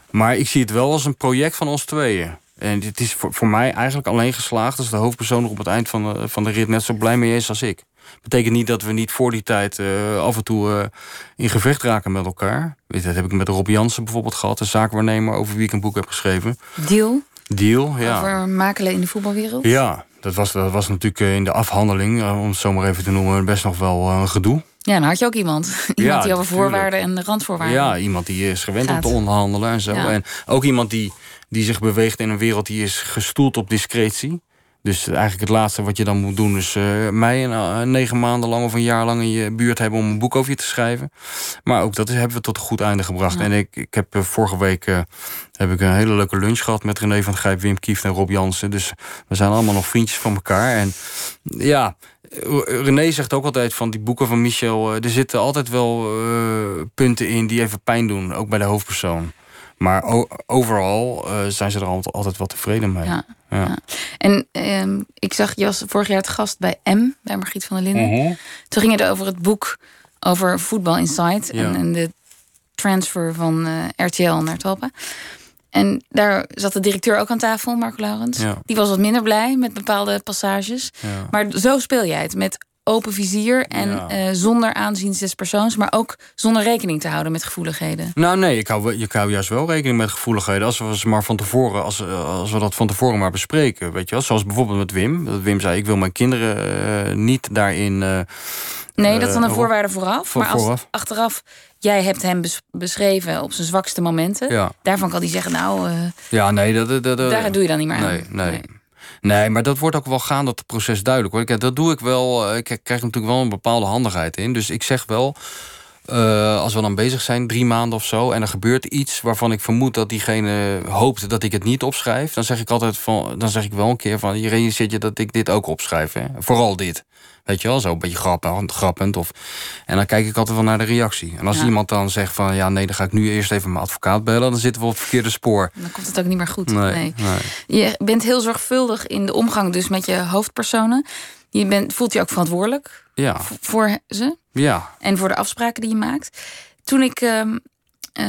[0.10, 2.32] Maar ik zie het wel als een project van ons tweeën.
[2.58, 4.78] En het is voor, voor mij eigenlijk alleen geslaagd...
[4.78, 7.18] als de hoofdpersoon er op het eind van de, van de rit net zo blij
[7.18, 7.84] mee is als ik.
[8.22, 10.86] Betekent niet dat we niet voor die tijd eh, af en toe eh,
[11.36, 12.76] in gevecht raken met elkaar.
[12.88, 15.82] Weet dat heb ik met Rob Jansen bijvoorbeeld gehad, de zaakwaarnemer over wie ik een
[15.82, 16.58] boek heb geschreven.
[16.76, 18.18] Deal Deal, ja.
[18.18, 19.64] over makelen in de voetbalwereld.
[19.64, 23.04] Ja, dat was, dat was natuurlijk eh, in de afhandeling, om het zo maar even
[23.04, 24.62] te noemen, best nog wel een gedoe.
[24.78, 25.76] Ja, dan had je ook iemand.
[25.96, 27.76] iemand die over voorwaarden en randvoorwaarden.
[27.76, 29.94] Ja, iemand die is gewend om te onderhandelen en zo.
[29.94, 30.12] Ja.
[30.12, 31.14] En ook iemand die,
[31.50, 34.42] die zich beweegt in een wereld die is gestoeld op discretie.
[34.88, 38.20] Dus eigenlijk het laatste wat je dan moet doen is eh, mij een, eh, negen
[38.20, 40.56] maanden lang of een jaar lang in je buurt hebben om een boek over je
[40.56, 41.12] te schrijven.
[41.64, 43.38] Maar ook dat is, hebben we tot een goed einde gebracht.
[43.38, 43.44] Ja.
[43.44, 44.86] En ik, ik heb eh, vorige week
[45.52, 48.30] heb ik een hele leuke lunch gehad met René van Grijp, Wim Kieft en Rob
[48.30, 48.72] Jansen.
[48.72, 48.94] Dus
[49.28, 50.76] we zijn allemaal nog vriendjes van elkaar.
[50.76, 50.94] En
[51.42, 51.96] ja,
[52.66, 54.94] René zegt ook altijd van die boeken van Michel...
[54.94, 56.06] er zitten altijd wel
[56.94, 58.34] punten in die even pijn doen.
[58.34, 59.32] Ook bij de hoofdpersoon.
[59.78, 63.06] Maar overal eh, zijn ze er altijd, altijd wel tevreden mee.
[63.06, 63.58] Ja, Ja.
[63.58, 63.78] ja.
[64.18, 67.84] En ehm, ik zag, je was vorig jaar het gast bij M, bij Margriet van
[67.84, 68.24] der Linden.
[68.24, 68.34] Mhm.
[68.68, 69.78] Toen ging het over het boek
[70.20, 71.64] over Voetbal Inside Ja.
[71.64, 72.12] en, en de
[72.76, 73.66] transfer van
[73.96, 74.90] eh, RTL naar Talpa.
[75.70, 78.38] En daar zat de directeur ook aan tafel, Marco Laurens.
[78.38, 78.58] Ja.
[78.66, 80.92] Die was wat minder blij met bepaalde passages.
[81.00, 81.28] Ja.
[81.32, 82.58] Maar zo speel jij het, met
[82.88, 84.08] open vizier en Ja.
[84.10, 88.12] eh, zonder aanzien des persoons, maar ook zonder rekening te houden met gevoeligheden.
[88.14, 90.66] Nou nee, ik hou, ik hou juist wel rekening met gevoeligheden.
[90.66, 93.92] Als we ze maar van tevoren, als, eh, als we dat van tevoren maar bespreken.
[93.92, 94.24] Weet je wel?
[94.24, 95.26] Zoals bijvoorbeeld met Wim.
[95.26, 96.58] Dat Wim zei, ik wil mijn kinderen
[97.08, 98.26] eh, niet daarin...
[98.96, 100.28] Nee, dat is dan een voorwaarde vooraf.
[100.28, 100.88] voor- maar als vooraf.
[100.92, 101.44] achteraf,
[101.80, 104.50] jij hebt hem bes- beschreven op zijn zwakste momenten.
[104.52, 104.72] Ja.
[104.82, 105.90] Daarvan kan hij zeggen, nou,
[106.30, 108.36] Ja, nee, dat, dat, dat, daar doe je dan niet meer nee, aan.
[108.36, 108.62] Nee.
[109.28, 109.50] Nee.
[109.50, 111.62] maar dat wordt ook wel gaande dat proces duidelijk wordt.
[111.62, 112.50] Dat doe ik wel.
[112.50, 114.54] eh, Ik krijg natuurlijk wel een bepaalde handigheid in.
[114.54, 115.36] Dus ik zeg wel,
[116.06, 119.52] eh, als we dan bezig zijn, drie maanden of zo, en er gebeurt iets waarvan
[119.52, 123.36] ik vermoed dat diegene hoopt dat ik het niet opschrijf, dan zeg ik altijd van,
[123.38, 126.14] dan zeg ik wel een keer van, je realiseert je dat ik dit ook opschrijf,
[126.14, 126.26] hè?
[126.40, 127.04] Vooral dit.
[127.48, 129.18] Weet je wel, zo een beetje grappend, grappend.
[129.18, 129.32] Of,
[129.86, 131.36] en dan kijk ik altijd wel naar de reactie.
[131.38, 131.66] En als Ja.
[131.66, 134.52] iemand dan zegt van, ja nee, dan ga ik nu eerst even mijn advocaat bellen,
[134.52, 135.72] dan zitten we op het verkeerde spoor.
[135.76, 136.72] Dan komt het ook niet meer goed.
[136.72, 137.14] Nee, nee.
[137.18, 137.82] nee.
[137.82, 141.06] Je bent heel zorgvuldig in de omgang dus met je hoofdpersonen.
[141.50, 144.90] Je bent, voelt je ook verantwoordelijk Ja, voor ze ja.
[145.00, 146.42] en voor de afspraken die je maakt.
[146.84, 147.58] Toen ik, ehm,
[148.14, 148.26] eh,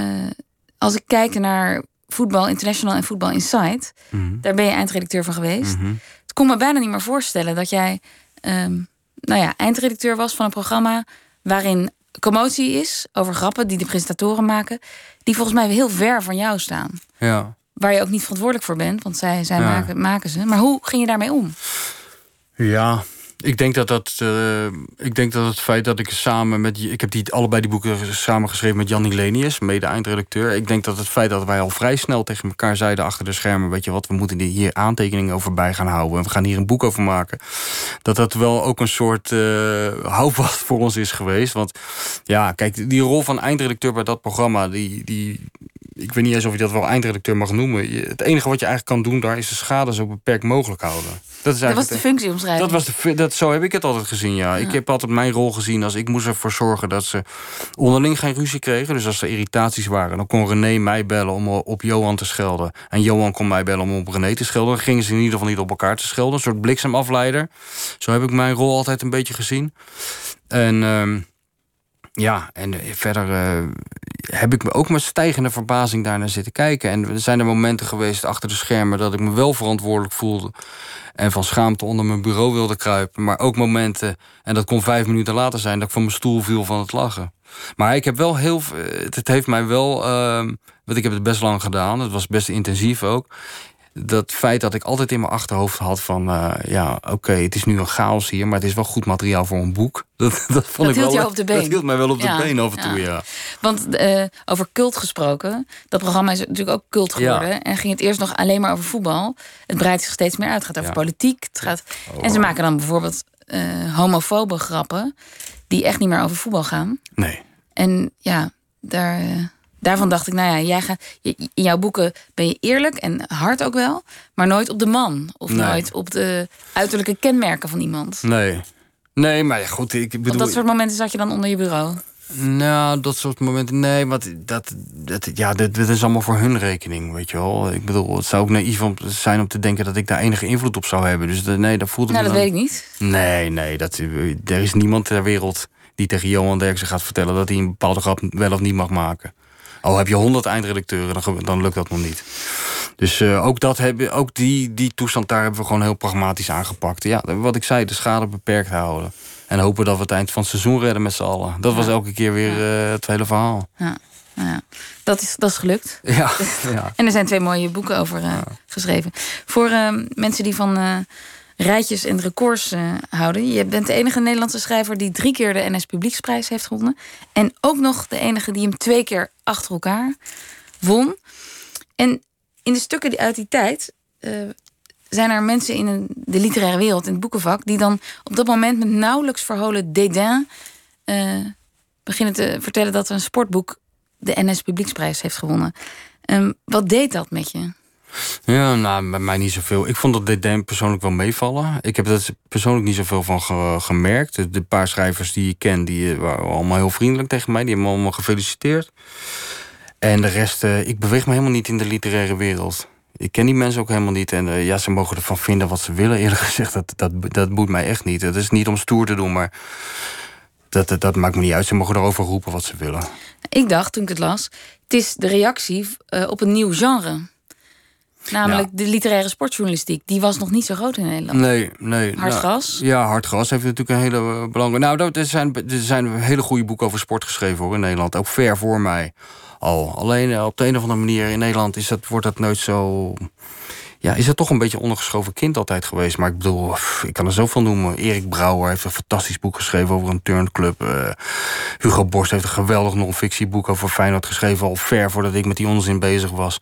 [0.79, 4.41] als ik kijk naar Voetbal International en Voetbal Insight, Mhm.
[4.41, 5.77] daar ben je eindredacteur van geweest.
[5.77, 5.87] Mhm.
[6.23, 8.01] Het kon me bijna niet meer voorstellen dat jij
[8.41, 8.81] ehm,
[9.21, 11.05] nou ja, eindredacteur was van een programma
[11.43, 11.91] waarin
[12.21, 14.79] commotie is over grappen die de presentatoren maken,
[15.23, 16.91] die volgens mij heel ver van jou staan.
[17.19, 17.57] Ja.
[17.73, 19.69] Waar je ook niet verantwoordelijk voor bent, want zij, zij Ja.
[19.69, 20.45] maken, maken ze.
[20.45, 21.53] Maar hoe ging je daarmee om?
[22.55, 23.03] Ja,
[23.45, 24.15] ik denk dat dat.
[24.19, 24.67] eh,
[24.97, 26.83] ik denk dat het feit dat ik samen met.
[26.83, 30.55] Ik heb die, allebei die boeken samen geschreven met Jan Lenius, mede eindredacteur.
[30.55, 33.33] Ik denk dat het feit dat wij al vrij snel tegen elkaar zeiden achter de
[33.33, 33.71] schermen.
[33.71, 36.19] Weet je wat, we moeten hier aantekeningen over bij gaan houden.
[36.19, 37.39] En we gaan hier een boek over maken.
[38.03, 39.39] Dat dat wel ook een soort eh
[40.03, 41.53] houvast voor ons is geweest.
[41.53, 41.79] Want
[42.25, 45.05] ja, kijk, die rol van eindredacteur bij dat programma, die.
[45.05, 45.41] die
[45.93, 47.91] ik weet niet eens of je dat wel eindredacteur mag noemen.
[47.91, 51.11] Het enige wat je eigenlijk kan doen daar is de schade zo beperkt mogelijk houden.
[51.49, 52.71] Dat, is Dat was de functieomschrijving.
[52.71, 54.57] dat was de, dat, zo heb ik het altijd gezien, ja.
[54.57, 57.23] Ik heb altijd mijn rol gezien als ik moest ervoor zorgen dat ze
[57.75, 58.95] onderling geen ruzie kregen.
[58.95, 62.71] Dus als er irritaties waren, dan kon René mij bellen om op Johan te schelden.
[62.89, 64.75] En Johan kon mij bellen om op René te schelden.
[64.75, 66.35] Dan gingen ze in ieder geval niet op elkaar te schelden.
[66.35, 67.49] Een soort bliksemafleider.
[67.99, 69.75] Zo heb ik mijn rol altijd een beetje gezien.
[70.49, 71.21] En ehm,
[72.21, 73.65] ja, en eh, verder eh,
[74.39, 76.91] heb ik me ook met stijgende verbazing daarnaar zitten kijken.
[76.91, 80.53] En er zijn er momenten geweest achter de schermen dat ik me wel verantwoordelijk voelde.
[81.15, 83.25] En van schaamte onder mijn bureau wilde kruipen.
[83.25, 86.41] Maar ook momenten, en dat kon vijf minuten later zijn, dat ik van mijn stoel
[86.43, 87.33] viel van het lachen.
[87.77, 88.61] Maar ik heb wel heel.
[88.61, 88.73] v-
[89.15, 90.05] Het heeft mij wel.
[90.05, 90.55] ehm,
[90.85, 92.01] want ik heb het best lang gedaan.
[92.01, 93.35] Het was best intensief ook.
[93.93, 96.31] Dat feit dat ik altijd in mijn achterhoofd had van...
[96.31, 98.47] eh, ja, oké, het is nu een chaos hier...
[98.47, 100.05] maar het is wel goed materiaal voor een boek.
[100.17, 101.61] Dat, dat, vond Dat ik hield wel, jou op de been.
[101.61, 103.07] Dat hield mij wel op de been af en toe, ja.
[103.07, 103.23] ja.
[103.61, 107.33] Want eh, over cult gesproken, dat programma is natuurlijk ook cult Ja.
[107.35, 107.63] geworden.
[107.63, 109.37] En ging het eerst nog alleen maar over voetbal.
[109.67, 110.57] Het breidt zich steeds meer uit.
[110.57, 110.91] Het gaat over.
[110.91, 110.97] Oh.
[110.97, 111.45] politiek.
[111.53, 111.83] Het gaat...
[112.21, 115.17] En ze maken dan bijvoorbeeld eh, homofobe grappen...
[115.67, 116.99] die echt niet meer over voetbal gaan.
[117.15, 117.43] Nee.
[117.73, 119.21] En ja, daar,
[119.81, 123.63] daarvan dacht ik, nou ja, jij gaat, in jouw boeken ben je eerlijk en hard
[123.65, 124.03] ook wel,
[124.35, 125.67] maar nooit op de man of Nee.
[125.67, 128.23] nooit op de uiterlijke kenmerken van iemand.
[128.23, 128.61] Nee.
[129.15, 130.33] Nee, maar goed, ik bedoel...
[130.33, 131.97] Op dat soort momenten zat je dan onder je bureau.
[132.33, 133.81] Nou, dat soort momenten.
[133.81, 137.73] Nee, want dat, dat, ja, dit, dit is allemaal voor hun rekening, weet je wel.
[137.73, 140.47] Ik bedoel, het zou ook naïef om, zijn om te denken dat ik daar enige
[140.47, 141.29] invloed op zou hebben.
[141.29, 142.89] Dus dat- nee, dat voelde Nou, me dat dan- weet ik niet.
[143.11, 143.99] Nee, nee, dat,
[144.45, 148.01] er is niemand ter wereld die tegen Johan Derksen gaat vertellen dat hij een bepaalde
[148.01, 149.33] grap wel of niet mag maken.
[149.89, 152.23] Al heb je honderd eindredacteuren, dan, dan lukt dat nog niet.
[152.97, 156.51] Dus eh, ook, dat hebben, ook die, die toestand daar hebben we gewoon heel pragmatisch
[156.51, 157.05] aangepakt.
[157.05, 159.13] Ja, wat ik zei, de schade beperkt houden.
[159.47, 161.57] En hopen dat we het eind van het seizoen redden met z'n allen.
[161.61, 163.69] Dat was elke keer weer eh, het hele verhaal.
[163.77, 163.97] Ja,
[164.35, 164.61] nou ja.
[165.03, 166.01] Dat, is, dat is gelukt.
[166.19, 166.31] Ja,
[166.73, 166.93] ja.
[166.97, 169.11] En er zijn twee mooie boeken over eh, geschreven.
[169.47, 169.71] Voor
[170.09, 171.05] mensen die van
[171.57, 172.75] rijtjes en records
[173.11, 173.53] houden.
[173.53, 176.97] Je bent de enige Nederlandse schrijver die drie keer de NS Publieksprijs heeft gewonnen.
[177.33, 180.15] En ook nog de enige die hem twee keer achter elkaar
[180.81, 181.17] won.
[181.95, 182.23] En
[182.63, 184.33] in de stukken die uit die tijd eh,
[185.09, 188.79] zijn er mensen in de literaire wereld, in het boekenvak, die dan op dat moment
[188.79, 190.49] met nauwelijks verholen dédain
[191.05, 191.45] eh,
[192.03, 193.79] beginnen te vertellen dat een sportboek
[194.19, 195.73] de NS Publieksprijs heeft gewonnen.
[196.21, 197.73] Ehm, wat deed dat met je?
[198.45, 199.89] Ja, nou, bij mij niet zoveel.
[199.89, 201.79] Ik vond dat DDM persoonlijk wel meevallen.
[201.81, 204.53] Ik heb er persoonlijk niet zoveel van ge- gemerkt.
[204.53, 207.61] De, paar schrijvers die ik ken, die eh, waren allemaal heel vriendelijk tegen mij.
[207.61, 208.93] Die hebben me allemaal gefeliciteerd.
[209.99, 212.89] En de rest, eh, ik beweeg me helemaal niet in de literaire wereld.
[213.17, 214.33] Ik ken die mensen ook helemaal niet.
[214.33, 216.19] En eh, ja, ze mogen ervan vinden wat ze willen.
[216.19, 218.23] Eerlijk gezegd, dat, dat, dat boeit mij echt niet.
[218.23, 219.53] Het is niet om stoer te doen, maar
[220.69, 221.67] dat, dat, maakt me niet uit.
[221.67, 223.03] Ze mogen erover roepen wat ze willen.
[223.49, 224.45] Ik dacht toen ik het las,
[224.83, 225.89] het is de reactie
[226.29, 227.21] op een nieuw genre.
[228.31, 230.03] Namelijk de literaire sportjournalistiek.
[230.05, 231.39] Die was nog niet zo groot in Nederland.
[231.39, 232.15] Nee, nee.
[232.17, 232.63] Hard nou?
[232.81, 234.97] Ja, hard gras heeft natuurlijk een hele eh, belangrijke...
[234.97, 238.17] Nou, er zijn, er zijn hele goede boeken over sport geschreven hoor, in Nederland.
[238.17, 239.13] Ook ver voor mij
[239.59, 239.95] al.
[239.99, 242.59] Alleen eh, op de een of andere manier in Nederland is dat, wordt dat nooit
[242.59, 243.15] zo...
[244.01, 246.19] Ja, is dat toch een beetje ondergeschoven kind altijd geweest.
[246.19, 247.97] Maar ik bedoel, pff, ik kan er zoveel noemen.
[247.97, 250.83] Erik Brouwer heeft een fantastisch boek geschreven over een turnclub.
[250.83, 251.11] Eh,
[251.79, 254.67] Hugo Borst heeft een geweldig non-fictieboek over Feyenoord geschreven...
[254.67, 256.59] al ver voordat ik met die onzin bezig was.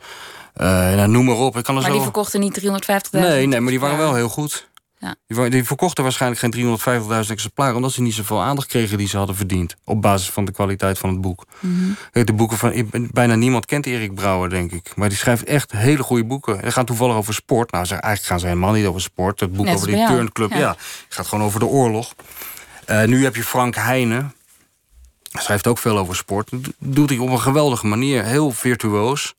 [0.56, 1.56] Eh, nou, noem maar op.
[1.56, 1.92] Ik kan Maar zo...
[1.92, 2.66] die verkochten niet 350.000.
[3.10, 4.68] Nee, nee, maar die waren wel heel goed.
[4.98, 5.14] Ja.
[5.48, 6.78] Die, verkochten waarschijnlijk geen
[7.24, 7.76] 350.000 exemplaren...
[7.76, 9.74] omdat ze niet zoveel aandacht kregen die ze hadden verdiend.
[9.84, 11.44] Op basis van de kwaliteit van het boek.
[11.60, 12.24] Mhm.
[12.24, 12.90] De boeken van...
[13.12, 14.92] Bijna niemand kent Erik Brouwer, denk ik.
[14.94, 16.62] Maar die schrijft echt hele goede boeken.
[16.62, 17.70] Die gaan toevallig over sport.
[17.70, 19.40] Nou, ze, eigenlijk gaan ze helemaal niet over sport.
[19.40, 20.58] Het boek Net over die turnclub, Ja.
[20.58, 20.76] ja.
[21.08, 22.14] gaat gewoon over de oorlog.
[22.84, 24.34] Eh, nu heb je Frank Heijnen.
[25.30, 26.50] Hij schrijft ook veel over sport.
[26.50, 28.24] Dat doet hij op een geweldige manier.
[28.24, 29.34] Heel virtuoos.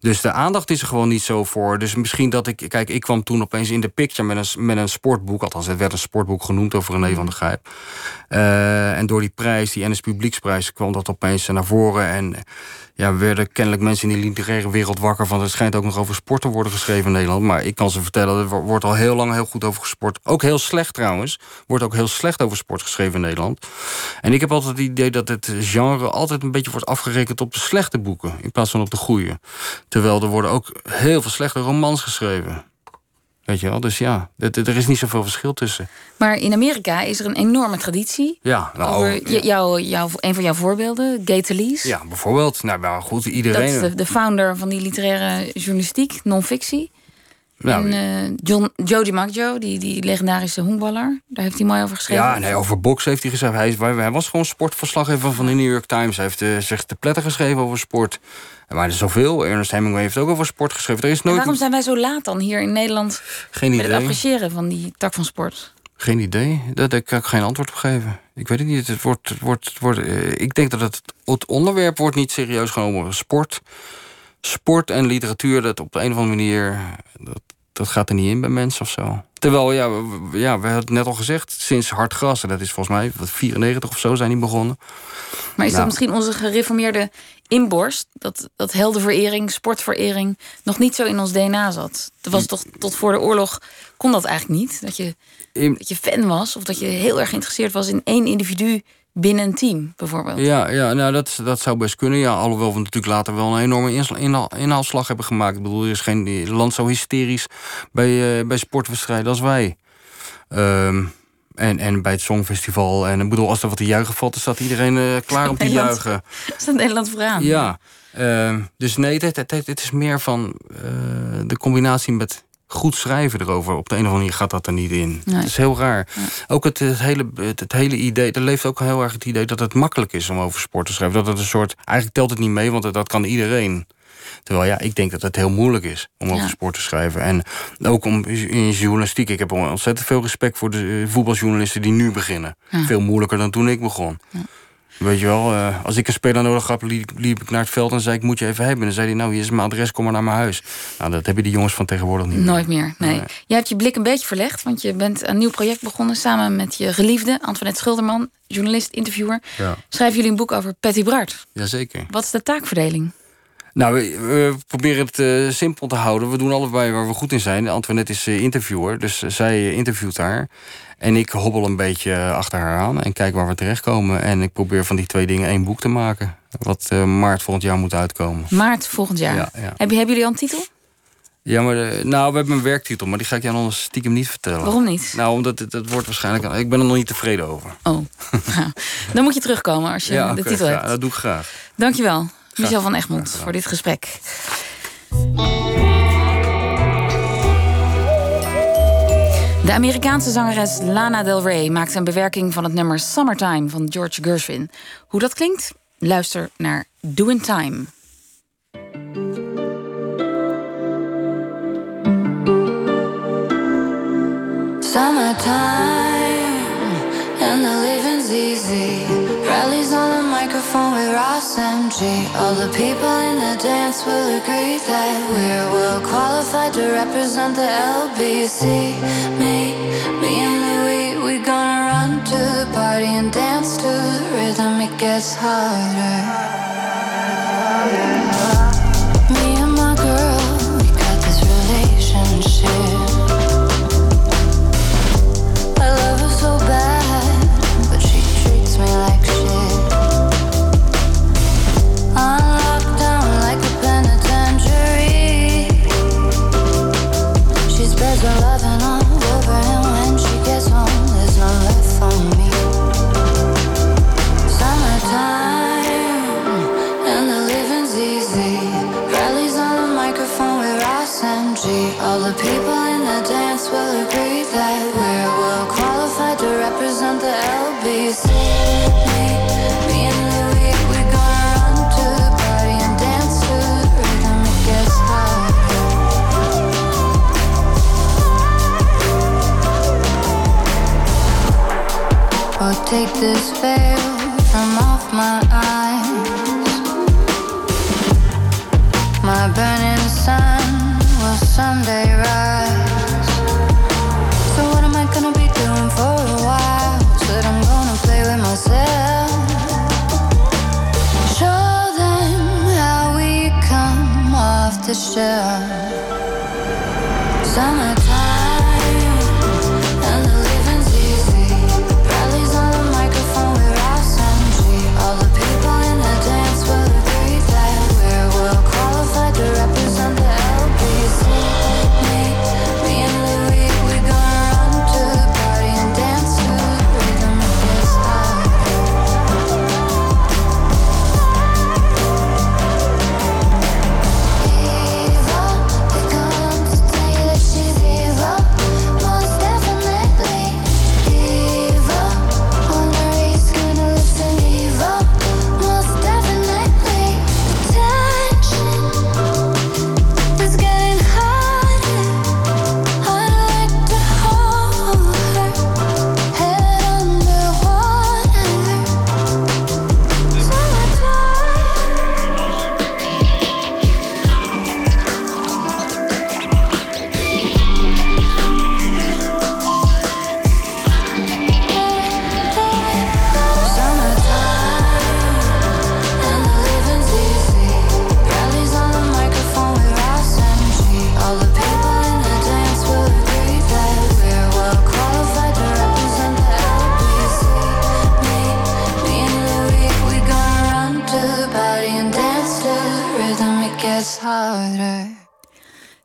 [0.00, 1.78] Dus de aandacht is er gewoon niet zo voor.
[1.78, 2.64] Dus misschien dat ik...
[2.68, 5.42] Kijk, ik kwam toen opeens in de picture met een, met een sportboek.
[5.42, 7.68] Althans, het werd een sportboek genoemd over René van der Gijp.
[8.28, 10.72] Eh, en door die prijs, die NS Publieksprijs...
[10.72, 12.06] kwam dat opeens naar voren.
[12.06, 12.36] En
[12.94, 15.26] ja, werden kennelijk mensen in die literaire wereld wakker...
[15.26, 17.42] van het schijnt ook nog over sport te worden geschreven in Nederland.
[17.42, 20.18] Maar ik kan ze vertellen, er wo- wordt al heel lang heel goed over gesport.
[20.22, 21.40] Ook heel slecht trouwens.
[21.66, 23.66] Wordt ook heel slecht over sport geschreven in Nederland.
[24.20, 27.40] En ik heb altijd het idee dat het genre altijd een beetje wordt afgerekend...
[27.40, 29.38] op de slechte boeken, in plaats van op de goede.
[29.88, 32.64] Terwijl er worden ook heel veel slechte romans geschreven.
[33.44, 33.80] Weet je wel?
[33.80, 35.88] Dus ja, er, is niet zoveel verschil tussen.
[36.16, 38.38] Maar in Amerika is er een enorme traditie.
[38.42, 39.38] Ja, nou, over ja.
[39.38, 41.78] j- jou, jou, een van jouw voorbeelden, Gay.
[41.82, 42.62] Ja, bijvoorbeeld.
[42.62, 43.74] Nou, maar goed, Dat iedereen...
[43.74, 46.90] is de, de founder van die literaire journalistiek, non-fictie.
[47.58, 51.20] nou, en eh, John, Joe DiMaggio, die, die legendarische honkballer.
[51.26, 52.24] Daar heeft hij mooi over geschreven.
[52.24, 53.52] Ja, nee, over boksen heeft hij gezegd.
[53.52, 56.16] Hij, is, hij was gewoon sportverslaggever van de New York Times.
[56.16, 58.20] Hij heeft eh, zich te pletten geschreven over sport.
[58.74, 59.46] Maar er is zoveel.
[59.46, 61.02] Ernest Hemingway heeft ook over sport geschreven.
[61.02, 63.22] Er is En nooit waarom zijn wij zo laat dan hier in Nederland...
[63.50, 64.00] geen met het idee.
[64.00, 65.72] appreciëren van die tak van sport?
[65.96, 66.62] Geen idee.
[66.74, 68.20] Daar, kan ik geen antwoord op geven.
[68.34, 68.86] Ik weet het niet.
[68.86, 72.32] Het wordt, het wordt, het wordt, eh, ik denk dat het, het onderwerp wordt niet
[72.32, 73.14] serieus genomen.
[73.14, 73.60] Sport,
[74.40, 76.78] sport en literatuur, dat op de een of andere manier...
[77.20, 77.40] Dat,
[77.72, 79.22] dat gaat er niet in bij mensen of zo.
[79.32, 81.52] Terwijl, ja, we, we- ja, we hadden het net al gezegd...
[81.58, 84.78] sinds Hard Gras, en dat is volgens mij wat, 94 of zo zijn die begonnen.
[85.56, 85.76] Maar is Nou.
[85.76, 87.10] dat misschien onze gereformeerde
[87.50, 88.06] inborst?
[88.12, 90.38] Dat, dat heldenverering, sportverering...
[90.62, 92.10] nog niet zo in ons DNA zat?
[92.20, 93.58] Dat was toch tot voor de oorlog...
[93.96, 94.80] kon dat eigenlijk niet?
[94.80, 95.16] Dat je,
[95.52, 97.88] In- dat je fan was of dat je heel erg geïnteresseerd was...
[97.88, 98.82] in één individu
[99.12, 100.38] binnen een team, bijvoorbeeld.
[100.38, 102.18] Ja, ja nou, dat, dat zou best kunnen.
[102.18, 105.56] Ja, alhoewel we natuurlijk later wel een enorme inhaal- inhaalslag hebben gemaakt.
[105.56, 107.46] Ik bedoel, er is geen land zo hysterisch
[107.92, 109.76] bij, eh, bij sportwedstrijden als wij.
[110.48, 111.04] Ehm,
[111.60, 113.08] en, en bij het Songfestival.
[113.08, 115.56] En ik bedoel, als er wat te juichen valt, dan staat iedereen eh, klaar om
[115.56, 116.02] te Nederland.
[116.02, 116.22] juichen.
[116.56, 117.42] Staat Nederland vooraan?
[117.44, 117.78] Ja,
[118.12, 120.80] ehm, dus nee, het, het is meer van eh,
[121.46, 123.74] de combinatie met goed schrijven erover.
[123.74, 125.22] Op de een of andere manier gaat dat er niet in.
[125.24, 125.36] Nee.
[125.36, 126.08] Het is heel raar.
[126.46, 129.44] Ook het, het, hele, het, het hele idee, er leeft ook heel erg het idee
[129.44, 131.18] dat het makkelijk is om over sport te schrijven.
[131.18, 133.86] Dat het een soort, eigenlijk telt het niet mee, want dat, dat kan iedereen.
[134.42, 137.22] Terwijl ja, ik denk dat het heel moeilijk is om over sport te schrijven.
[137.22, 137.42] En
[137.82, 139.30] ook om in journalistiek.
[139.30, 142.56] Ik heb ontzettend veel respect voor de eh, voetbaljournalisten die nu beginnen.
[142.70, 142.84] Ja.
[142.84, 144.18] Veel moeilijker dan toen ik begon.
[145.00, 147.70] Weet je wel, eh, als ik een speler nodig had, liep, liep ik naar het
[147.70, 148.80] veld en zei ik, moet je even hebben.
[148.80, 150.62] En dan zei hij, nou, hier is mijn adres, kom maar naar mijn huis.
[150.98, 152.38] Nou, dat hebben die jongens van tegenwoordig niet.
[152.38, 153.10] Nooit meer, nee.
[153.10, 153.22] Nee.
[153.46, 156.56] Je hebt je blik een beetje verlegd, want je bent een nieuw project begonnen samen
[156.56, 159.42] met je geliefde Antoinette Schilderman, journalist, interviewer.
[159.56, 159.76] Ja.
[159.88, 161.46] Schrijven jullie een boek over Patty Bart.
[161.52, 162.06] Jazeker.
[162.10, 163.12] Wat is de taakverdeling?
[163.72, 166.30] Nou, we, we proberen het eh, simpel te houden.
[166.30, 167.68] We doen allebei waar we goed in zijn.
[167.68, 170.48] Antoinette is eh, interviewer, dus eh, zij interviewt haar.
[170.98, 174.22] En ik hobbel een beetje achter haar aan en kijk waar we terechtkomen.
[174.22, 176.36] En ik probeer van die twee dingen één boek te maken.
[176.58, 178.46] Wat maart volgend jaar moet uitkomen.
[178.50, 179.34] Maart volgend jaar.
[179.34, 179.72] Ja, ja.
[179.76, 180.64] Hebben jullie al een titel?
[181.42, 184.28] Ja, maar nou, we hebben een werktitel, maar die ga ik jou anders stiekem niet
[184.28, 184.64] vertellen.
[184.64, 185.12] Waarom niet?
[185.16, 186.54] Nou, omdat het, het wordt waarschijnlijk...
[186.54, 187.76] Ik ben er nog niet tevreden over.
[187.82, 188.06] Oh,
[189.14, 190.86] dan moet je terugkomen als je ja, de titel ja, hebt.
[190.86, 191.52] dat doe ik graag.
[191.76, 192.28] Dankjewel,
[192.60, 194.20] Michel van Egmond voor dit gesprek.
[199.64, 204.22] De Amerikaanse zangeres Lana Del Rey maakt een bewerking van het nummer Summertime van George
[204.22, 204.70] Gershwin.
[205.08, 205.72] Hoe dat klinkt?
[205.98, 207.84] Luister naar Doin' Time.
[214.80, 216.09] Summertime
[220.60, 222.28] microphone with Ross MG.
[222.36, 227.62] All the people in the dance will agree that we're well qualified to represent the
[227.62, 228.64] LBC.
[229.38, 229.72] Me,
[230.20, 234.80] me and Louis, we gonna run to the party and dance to the rhythm.
[234.82, 236.79] It gets harder.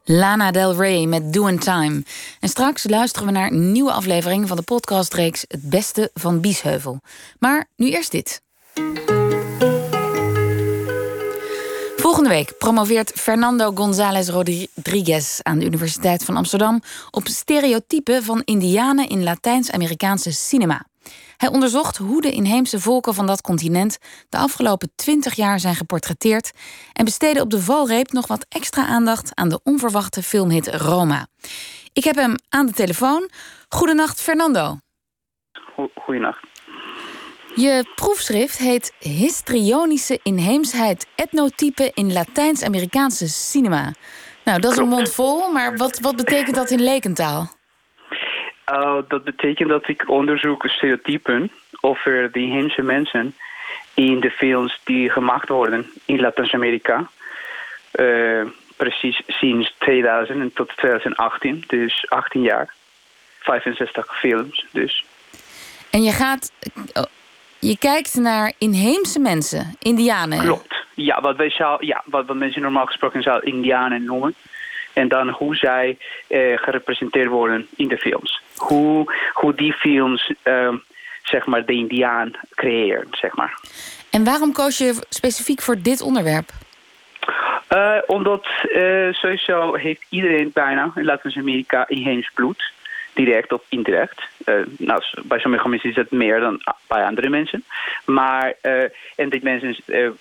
[0.08, 2.04] Lana Del Rey met Doing Time.
[2.40, 7.00] En straks luisteren we naar een nieuwe aflevering van de podcastreeks Het Beste van Biesheuvel.
[7.40, 8.42] Maar nu eerst dit.
[11.96, 16.82] Volgende week promoveert Fernando González Rodriguez aan de Universiteit van Amsterdam
[17.12, 20.86] op stereotypen van Indianen in Latijns-Amerikaanse cinema.
[21.38, 23.98] Hij onderzocht hoe de inheemse volken van dat continent
[24.30, 26.52] de afgelopen 20 jaar zijn geportretteerd
[26.94, 31.28] en besteedde op de valreep nog wat extra aandacht aan de onverwachte filmhit Roma.
[31.94, 33.30] Ik heb hem aan de telefoon.
[33.70, 34.78] Goedenacht, Fernando.
[35.96, 36.48] Goedenacht.
[37.56, 43.94] Je proefschrift heet Histrionische inheemsheid etnotypen in Latijns-Amerikaanse cinema.
[44.44, 47.50] Nou, dat is een mond vol, maar wat, wat betekent dat in lekentaal?
[48.72, 51.52] Uh, dat betekent dat ik onderzoek stereotypen
[51.82, 53.36] over de inheemse mensen
[53.94, 57.10] in de films die gemaakt worden in Latijns-Amerika.
[57.94, 58.46] Uh,
[58.78, 62.74] precies sinds 2000 tot 2018, dus 18 jaar.
[63.40, 65.06] 65 films dus.
[65.90, 66.52] En je gaat,
[67.60, 70.40] je kijkt naar inheemse mensen, indianen.
[70.40, 70.76] Klopt.
[70.94, 74.36] Ja, wat, wij zou, ja, wat, wat mensen normaal gesproken zouden indianen noemen.
[74.96, 75.98] En dan hoe zij
[76.30, 78.42] uh, gerepresenteerd worden in de films.
[78.56, 80.74] Hoe, hoe die films, uh,
[81.24, 83.60] zeg maar, de indiaan creëren, zeg maar.
[84.10, 86.50] En waarom koos je specifiek voor dit onderwerp?
[87.70, 88.46] Uh, omdat
[89.12, 92.74] sowieso heeft iedereen bijna in Latijns-Amerika inheems bloed.
[93.14, 94.22] Direct of indirect.
[94.78, 97.64] nou, bij sommige mensen is het meer dan bij andere mensen.
[98.06, 98.54] Maar,
[99.16, 99.76] en die mensen,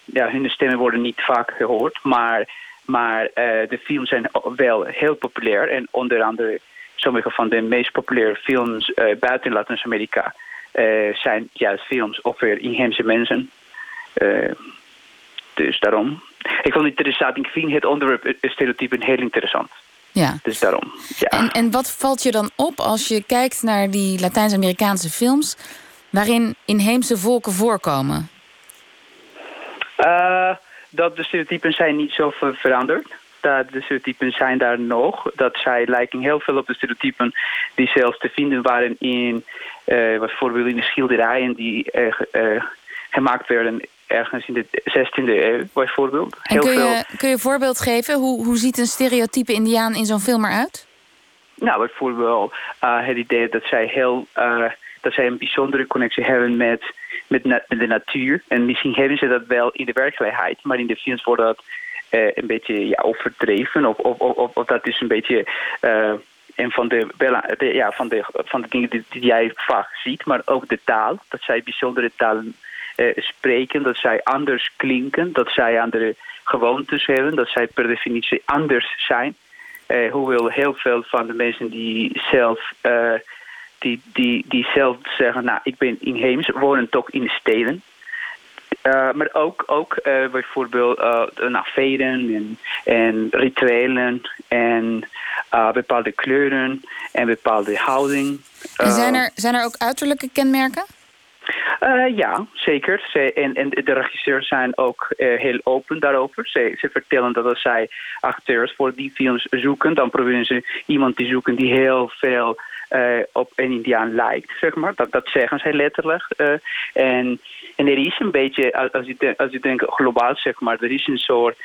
[0.04, 1.98] ja, hun stemmen worden niet vaak gehoord.
[2.02, 2.48] Maar
[2.84, 3.30] maar uh,
[3.68, 5.70] de films zijn wel heel populair.
[5.70, 6.60] En onder andere
[6.94, 10.34] sommige van de meest populaire films uh, buiten Latijns-Amerika
[10.72, 13.50] uh, zijn juist films over inheemse mensen.
[15.54, 16.22] Dus daarom.
[16.62, 17.36] Ik vond het interessant.
[17.36, 19.70] Ik vind het onderwerp stereotypen heel interessant.
[20.12, 20.38] Ja.
[20.42, 20.92] Dus daarom.
[21.18, 21.28] Ja.
[21.28, 25.56] En, en wat valt je dan op als je kijkt naar die Latijns-Amerikaanse films
[26.10, 28.28] waarin inheemse volken voorkomen?
[29.98, 30.50] Uh,
[30.94, 33.14] dat de stereotypen zijn niet zo veranderd.
[33.40, 35.30] Dat de stereotypen zijn daar nog.
[35.34, 37.32] Dat zij lijken heel veel op de stereotypen
[37.74, 39.44] die zelfs te vinden waren in,
[39.84, 41.90] uh, bijvoorbeeld in de schilderijen die
[42.32, 42.62] uh,
[43.10, 46.36] gemaakt werden ergens in de 16e eeuw bijvoorbeeld.
[46.42, 48.14] En kun, je, kun je een voorbeeld geven?
[48.14, 50.86] Hoe, hoe ziet een stereotype indiaan in zo'n film eruit?
[51.54, 54.64] Nou, bijvoorbeeld uh, het idee dat zij, heel, uh,
[55.04, 56.82] dat zij een bijzondere connectie hebben met,
[57.26, 58.42] met, met, de natuur.
[58.48, 61.62] En misschien hebben ze dat wel in de werkelijkheid, maar in de films wordt dat
[62.10, 63.86] uh, een beetje ja, overdreven.
[63.86, 64.18] Of, of,
[64.54, 65.46] of, dat is een beetje
[66.54, 67.06] een van de,
[67.58, 71.18] ja, van, de, van de dingen die, die jij vaak ziet, maar ook de taal.
[71.28, 72.42] Dat zij bijzondere taal
[72.96, 78.42] uh, spreken, dat zij anders klinken, dat zij andere gewoontes hebben, dat zij per definitie
[78.44, 79.36] anders zijn.
[79.88, 83.12] Uh, hoewel heel veel van de mensen die zelf, uh,
[83.84, 87.82] die, die, die zelf zeggen, nou ik ben inheems, wonen toch in de steden.
[88.82, 89.98] maar ook, ook
[90.32, 90.98] bijvoorbeeld
[91.48, 95.08] naar veden en, en rituelen en
[95.72, 96.82] bepaalde kleuren
[97.12, 98.40] en bepaalde houding.
[98.76, 100.84] En zijn, er, zijn er ook uiterlijke kenmerken?
[101.80, 103.08] Uh, ja, zeker.
[103.12, 106.48] Ze, en, en de regisseurs zijn ook uh, heel open daarover.
[106.48, 107.88] Ze, ze vertellen dat als zij
[108.20, 109.94] acteurs voor die films zoeken...
[109.94, 112.56] dan proberen ze iemand te zoeken die heel veel
[112.94, 114.94] uh, op een indiaan lijkt, zeg maar.
[114.94, 116.26] Dat, dat zeggen ze letterlijk.
[116.92, 117.40] en,
[117.76, 120.76] en er is een beetje, als, als, je, als je denkt globaal, zeg maar...
[120.80, 121.56] er is een soort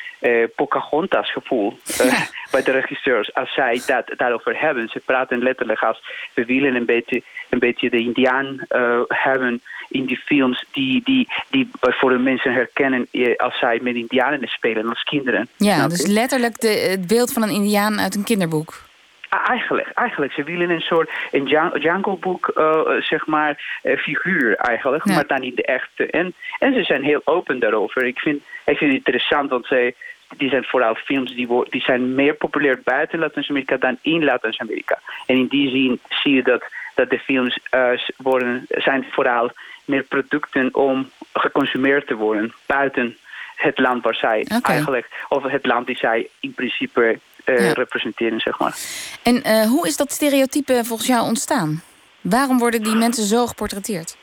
[0.56, 2.28] Pocahontas gevoel ja.
[2.52, 3.34] bij de regisseurs...
[3.34, 4.90] als zij dat daarover hebben.
[4.90, 6.02] Ze praten letterlijk als...
[6.34, 8.60] we willen een beetje, een beetje de indiaan
[9.08, 13.08] hebben in die films die, die, die bijvoorbeeld mensen herkennen
[13.38, 15.50] als zij met indianen spelen als kinderen.
[15.58, 18.89] Ja, dus letterlijk de, het beeld van een indiaan uit een kinderboek.
[19.30, 20.34] Eigenlijk, eigenlijk.
[20.34, 21.46] Ze willen een soort een
[21.80, 25.14] Jungle Book, uh, zeg maar, uh, figuur eigenlijk, ja.
[25.14, 26.06] maar dan niet de echte.
[26.06, 28.06] En, en ze zijn heel open daarover.
[28.06, 29.94] Ik vind, ik vind het interessant, want zij,
[30.38, 35.00] die zijn vooral films die, die zijn meer populair buiten Latijns-Amerika dan in Latijns-Amerika.
[35.26, 36.64] En in die zin zie je dat,
[36.96, 39.52] dat de films uh, worden, zijn vooral
[39.86, 43.18] meer producten om geconsumeerd te worden buiten
[43.56, 44.74] het land waar zij okay.
[44.76, 47.74] eigenlijk, of het land die zij in principe uh, ja.
[47.74, 48.78] representeren, zeg maar.
[49.24, 51.82] En uh, hoe is dat stereotype volgens jou ontstaan?
[52.22, 54.18] Waarom worden die mensen zo geportretteerd?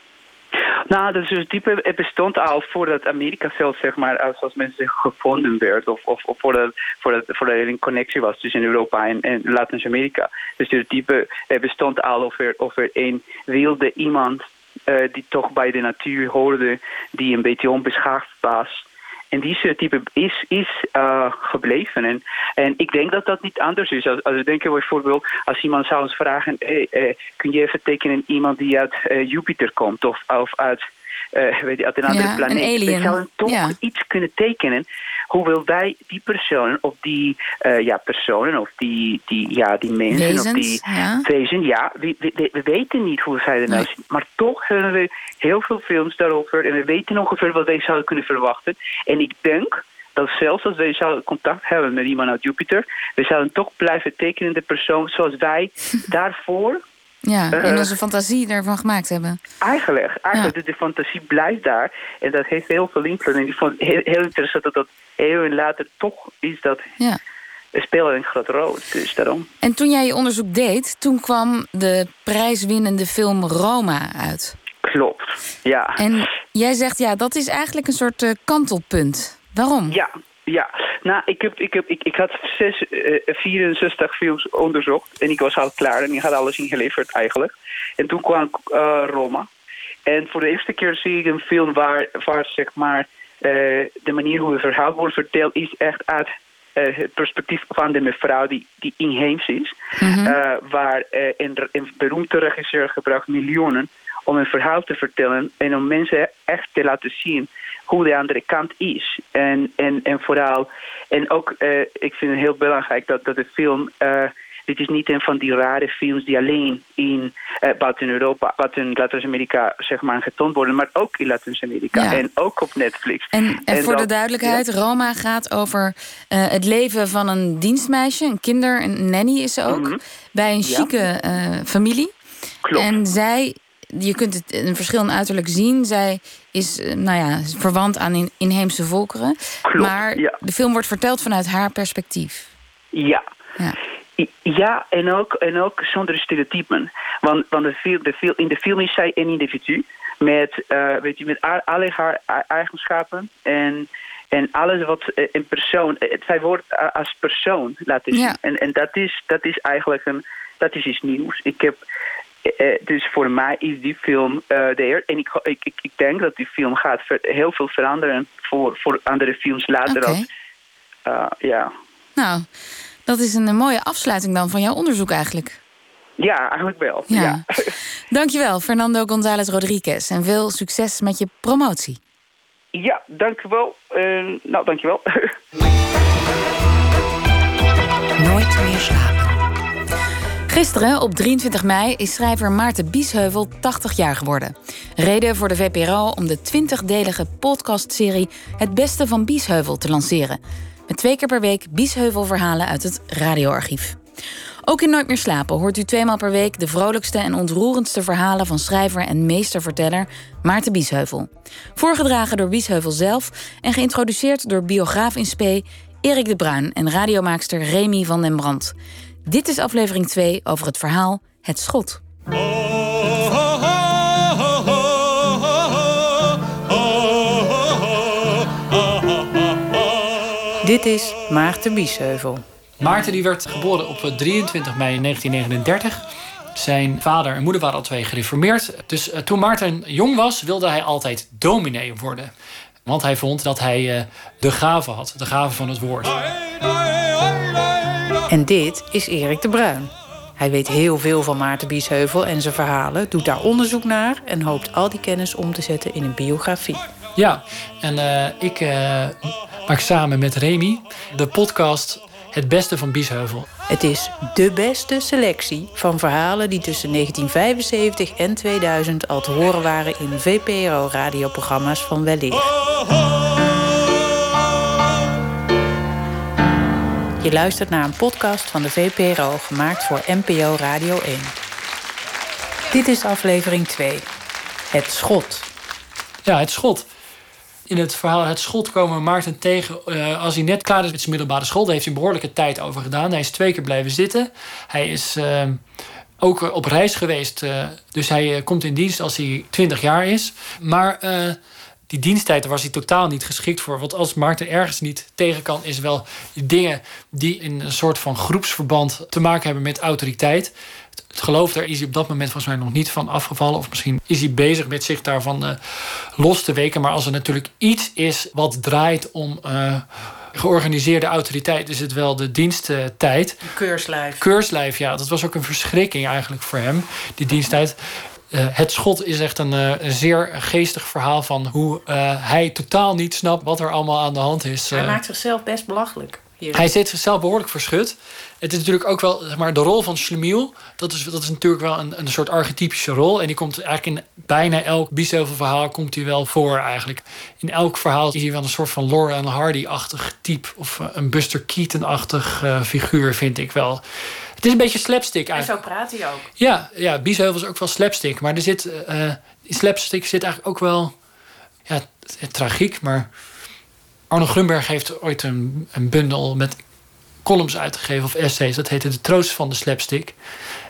[0.87, 5.57] Nou, dat stereotype het bestond al voordat Amerika zelf, zeg maar, als, als mensen gevonden
[5.57, 5.87] werd.
[5.87, 10.29] Of, of, of voordat, voordat, voordat er een connectie was tussen Europa en, en Latijns-Amerika.
[10.57, 14.43] De stereotype het bestond al over, over een wilde iemand
[14.85, 16.79] uh, die toch bij de natuur hoorde,
[17.11, 18.85] die een beetje onbeschaafd was.
[19.29, 22.05] En die stereotype is, is uh, gebleven.
[22.05, 22.23] En,
[22.55, 24.07] en ik denk dat dat niet anders is.
[24.07, 26.57] Als, als we denken bijvoorbeeld, als iemand zou ons vragen...
[26.59, 30.83] Uh, kun je even tekenen iemand die uit uh, Jupiter komt of, of uit,
[31.29, 32.83] weet je, uit een andere ja, planeet?
[32.83, 33.69] We zouden toch ja.
[33.79, 34.85] iets kunnen tekenen
[35.27, 40.27] hoewel wij die personen of die uh, ja, personen of die, die, ja, die mensen
[40.27, 41.21] Wezens, of die ja.
[41.23, 43.85] wezen, ja, we, we, we, weten niet hoe zij er nou Nee.
[43.95, 44.05] zien.
[44.07, 48.05] Maar toch hebben we heel veel films daarover en we weten ongeveer wat wij zouden
[48.05, 48.75] kunnen verwachten.
[49.05, 49.83] En ik denk
[50.13, 54.13] dat zelfs als wij zouden contact hebben met iemand uit Jupiter, we zouden toch blijven
[54.15, 55.71] tekenen de persoon zoals wij
[56.17, 56.81] daarvoor
[57.19, 59.39] Ja, in Eh, onze fantasie ervan gemaakt hebben.
[59.59, 61.91] Eigenlijk, eigenlijk dus de fantasie blijft daar.
[62.19, 63.35] En dat heeft heel veel invloed.
[63.35, 67.17] En ik vond het heel, heel interessant dat dat eeuwen later toch is dat Ja.
[67.71, 68.77] speelde een grote rol.
[68.91, 69.47] Dus daarom.
[69.59, 74.55] En toen jij je onderzoek deed, toen kwam de prijswinnende film Roma uit.
[74.81, 75.95] Klopt, ja.
[75.95, 79.39] En jij zegt, ja, dat is eigenlijk een soort eh, kantelpunt.
[79.53, 79.91] Waarom?
[79.91, 80.09] Ja,
[80.51, 80.69] ja.
[81.01, 85.21] Nou, ik, heb, ik, heb, ik, ik had zes, eh, 64 films onderzocht.
[85.21, 87.55] En ik was al klaar en ik had alles ingeleverd eigenlijk.
[87.95, 89.47] En toen kwam eh, Roma.
[90.03, 93.07] En voor de eerste keer zie ik een film waar, waar zeg maar,
[93.37, 93.51] eh,
[94.03, 96.29] de manier hoe het verhaal wordt verteld is echt uit
[96.77, 99.73] eh, het perspectief van de mevrouw die, die inheems is.
[99.99, 100.25] Mhm.
[100.25, 103.89] Eh, waar eh, een, een beroemde regisseur gebruikt miljoenen
[104.27, 107.47] om een verhaal te vertellen en om mensen echt te laten zien
[107.85, 109.19] hoe de andere kant is.
[109.31, 110.69] En, en, en vooral,
[111.09, 114.23] en ook, eh, ik vind het heel belangrijk dat, dat de film eh,
[114.65, 118.91] dit is niet een van die rare films die alleen in uh, buiten Europa, buiten
[118.93, 122.13] Latijns-Amerika zeg maar getoond worden, maar ook in Latijns-Amerika Ja.
[122.17, 123.27] en ook op Netflix.
[123.29, 125.93] En, en voor de duidelijkheid, Roma gaat over
[126.27, 129.97] eh, het leven van een dienstmeisje, een kinder, een nanny is ze ook, Mhm.
[130.31, 130.75] bij een Ja.
[130.75, 132.11] chique eh, familie.
[132.61, 132.85] Klopt.
[132.85, 133.55] En zij,
[133.87, 135.85] je kunt het een verschil in uiterlijk zien.
[135.85, 136.19] Zij
[136.51, 139.35] is, eh, nou ja, verwant aan in, inheemse volkeren.
[139.61, 140.37] Klopt, maar ja.
[140.39, 142.49] de film wordt verteld vanuit haar perspectief.
[142.89, 143.23] Ja.
[143.57, 143.73] Ja.
[144.41, 146.91] Ja, en ook, en ook zonder stereotypen.
[147.19, 149.85] Want, want de film, de film, in de film is zij een individu
[150.17, 153.87] met, eh, weet je, met alle haar eigenschappen en,
[154.29, 158.21] en alles wat eh, een persoon, zij wordt als persoon laten zien.
[158.21, 158.35] Ja.
[158.41, 160.25] En, en dat, is, dat is eigenlijk een,
[160.57, 161.39] dat is iets nieuws.
[161.43, 161.77] Ik heb,
[162.83, 165.03] dus voor mij is die film eh de eer.
[165.05, 168.77] En ik, ik, ik, ik denk dat die film gaat ver- heel veel veranderen voor,
[168.77, 169.97] voor andere films later.
[169.97, 170.07] Oké.
[170.07, 170.25] Als,
[171.01, 171.71] eh, ja.
[172.15, 172.41] Nou,
[173.03, 175.61] dat is een, mooie afsluiting dan van jouw onderzoek eigenlijk.
[176.15, 177.03] ja, eigenlijk wel.
[177.07, 177.21] Ja.
[177.21, 177.43] ja.
[178.19, 180.11] Dankjewel, Fernando González Rodriguez.
[180.11, 181.97] En veel succes met je promotie.
[182.71, 183.75] Ja, dankjewel.
[183.95, 185.01] Uh, nou, dankjewel.
[188.23, 189.36] Nooit meer slapen.
[190.57, 194.55] Gisteren, op 23 mei, is schrijver Maarten Biesheuvel 80 jaar geworden.
[194.95, 200.39] Reden voor de VPRO om de 20-delige podcastserie Het Beste van Biesheuvel te lanceren.
[200.87, 203.95] Met twee keer per week Biesheuvel-verhalen uit het radioarchief.
[204.65, 208.45] Ook in Nooit meer slapen hoort u tweemaal per week de vrolijkste en ontroerendste verhalen
[208.45, 210.07] van schrijver en meesterverteller
[210.41, 211.29] Maarten Biesheuvel.
[211.75, 213.31] Voorgedragen door Biesheuvel zelf
[213.61, 215.63] en geïntroduceerd door biograaf in spe
[216.01, 218.73] Erik de Bruin en radiomaakster Remy van den Brand.
[219.29, 222.01] Dit is aflevering 2 over het verhaal Het Schot.
[230.65, 232.37] Dit is Maarten Biesheuvel.
[232.77, 236.05] Maarten die werd geboren op 23 mei 1939.
[236.53, 238.73] Zijn vader en moeder waren al twee gereformeerd.
[238.85, 242.33] Dus eh, toen Maarten jong was, wilde hij altijd dominee worden.
[242.83, 244.03] Want hij vond dat hij eh,
[244.39, 246.07] de gave had, de gave van het woord.
[248.37, 249.89] En dit is Erik de Bruin.
[250.33, 254.41] Hij weet heel veel van Maarten Biesheuvel en zijn verhalen, doet daar onderzoek naar en
[254.41, 256.77] hoopt al die kennis om te zetten in een biografie.
[257.15, 257.43] Ja,
[257.81, 258.69] en eh, ik eh,
[259.67, 260.81] maak samen met Remy
[261.15, 263.47] de podcast Het Beste van Biesheuvel.
[263.57, 269.63] Het is de beste selectie van verhalen die tussen 1975 en 2000 al te horen
[269.63, 273.16] waren in VPRO-radioprogramma's van Weleer.
[277.21, 281.19] Je luistert naar een podcast van de VPRO gemaakt voor NPO Radio 1.
[282.71, 283.99] Dit is aflevering 2.
[284.69, 285.39] Het schot.
[286.23, 286.85] Ja, het schot.
[287.63, 290.91] In het verhaal Het Schot komen we Maarten tegen eh, als hij net klaar is
[290.91, 291.63] met zijn middelbare school.
[291.63, 293.11] Daar heeft hij behoorlijke tijd over gedaan.
[293.11, 294.31] Hij is twee keer blijven zitten.
[294.67, 295.43] Hij is eh,
[296.19, 297.45] ook eh, op reis geweest.
[297.91, 300.33] dus hij komt in dienst als hij 20 jaar is.
[300.59, 300.99] Maar
[301.87, 303.79] die diensttijd was hij totaal niet geschikt voor.
[303.79, 308.15] Want als Maarten ergens niet tegen kan, is wel dingen die in een soort van
[308.15, 310.53] groepsverband te maken hebben met autoriteit.
[311.07, 313.59] Het geloof, daar is hij op dat moment volgens mij nog niet van afgevallen.
[313.59, 315.51] Of misschien is hij bezig met zich daarvan eh,
[316.15, 316.81] los te weken.
[316.81, 319.75] Maar als er natuurlijk iets is wat draait om eh,
[320.33, 323.37] georganiseerde autoriteit, is het wel de diensttijd.
[323.55, 324.17] Keurslijf.
[324.17, 326.85] Keurslijf, ja, dat was ook een verschrikking eigenlijk voor hem,
[327.15, 327.75] die diensttijd.
[328.29, 332.49] Eh, het schot is echt een, eh, een zeer geestig verhaal van hoe eh, hij
[332.49, 334.69] totaal niet snapt wat er allemaal aan de hand is.
[334.69, 336.21] Hij maakt zichzelf best belachelijk.
[336.37, 336.57] Hier.
[336.57, 337.95] hij zit zichzelf behoorlijk verschut.
[338.39, 340.53] Het is natuurlijk ook wel, zeg maar, de rol van Schlemiel.
[340.75, 343.21] Dat is, dat is natuurlijk wel een, een soort archetypische rol.
[343.21, 347.01] En die komt eigenlijk in bijna elk Biesheuvel verhaal komt hij wel voor eigenlijk.
[347.37, 350.47] In elk verhaal is hij wel een soort van Laura Hardy-achtig type.
[350.55, 353.81] Of een Buster Keaton-achtig figuur, vind ik wel.
[354.37, 355.63] Het is een beetje slapstick En eigenlijk.
[355.63, 356.19] zo praat hij ook.
[356.33, 358.19] Ja, ja Biesheuvel is ook wel slapstick.
[358.21, 359.03] Maar er zit, eh,
[359.41, 360.95] in slapstick zit eigenlijk ook wel
[361.63, 361.79] ja,
[362.31, 362.81] tragiek.
[362.81, 363.09] Maar
[364.07, 366.55] Arno Grunberg heeft ooit een, een bundel met
[367.23, 368.55] columns uitgegeven of essays.
[368.55, 370.13] Dat heette De Troost van de Slapstick.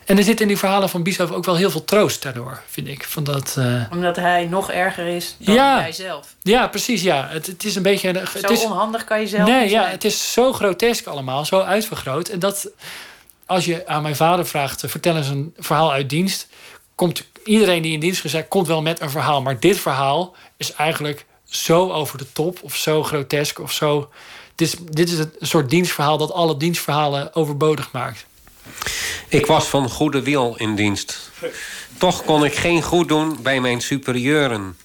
[0.05, 2.87] En er zit in die verhalen van Biesheuvel ook wel heel veel troost daardoor, vind
[2.87, 3.03] ik.
[3.03, 5.79] Van dat, eh, Omdat hij nog erger is dan Ja.
[5.79, 6.35] jij zelf.
[6.41, 7.01] Ja, precies.
[7.01, 7.27] Ja.
[7.31, 8.13] Het, het is een beetje...
[8.13, 9.91] Zo het is, onhandig kan je zelf Nee, ja, zijn.
[9.91, 12.27] het is zo grotesk allemaal, zo uitvergroot.
[12.27, 12.69] En dat,
[13.47, 16.47] als je aan mijn vader vraagt, eh, vertel eens een verhaal uit dienst,
[16.95, 19.41] komt iedereen die in dienst gezegd komt wel met een verhaal.
[19.41, 24.09] Maar dit verhaal is eigenlijk zo over de top, of zo grotesk, of zo.
[24.55, 28.25] Dit is, dit is het soort dienstverhaal dat alle dienstverhalen overbodig maakt.
[29.27, 31.31] Ik was van goede wil in dienst.
[31.97, 34.77] Toch kon ik geen goed doen bij mijn superieuren.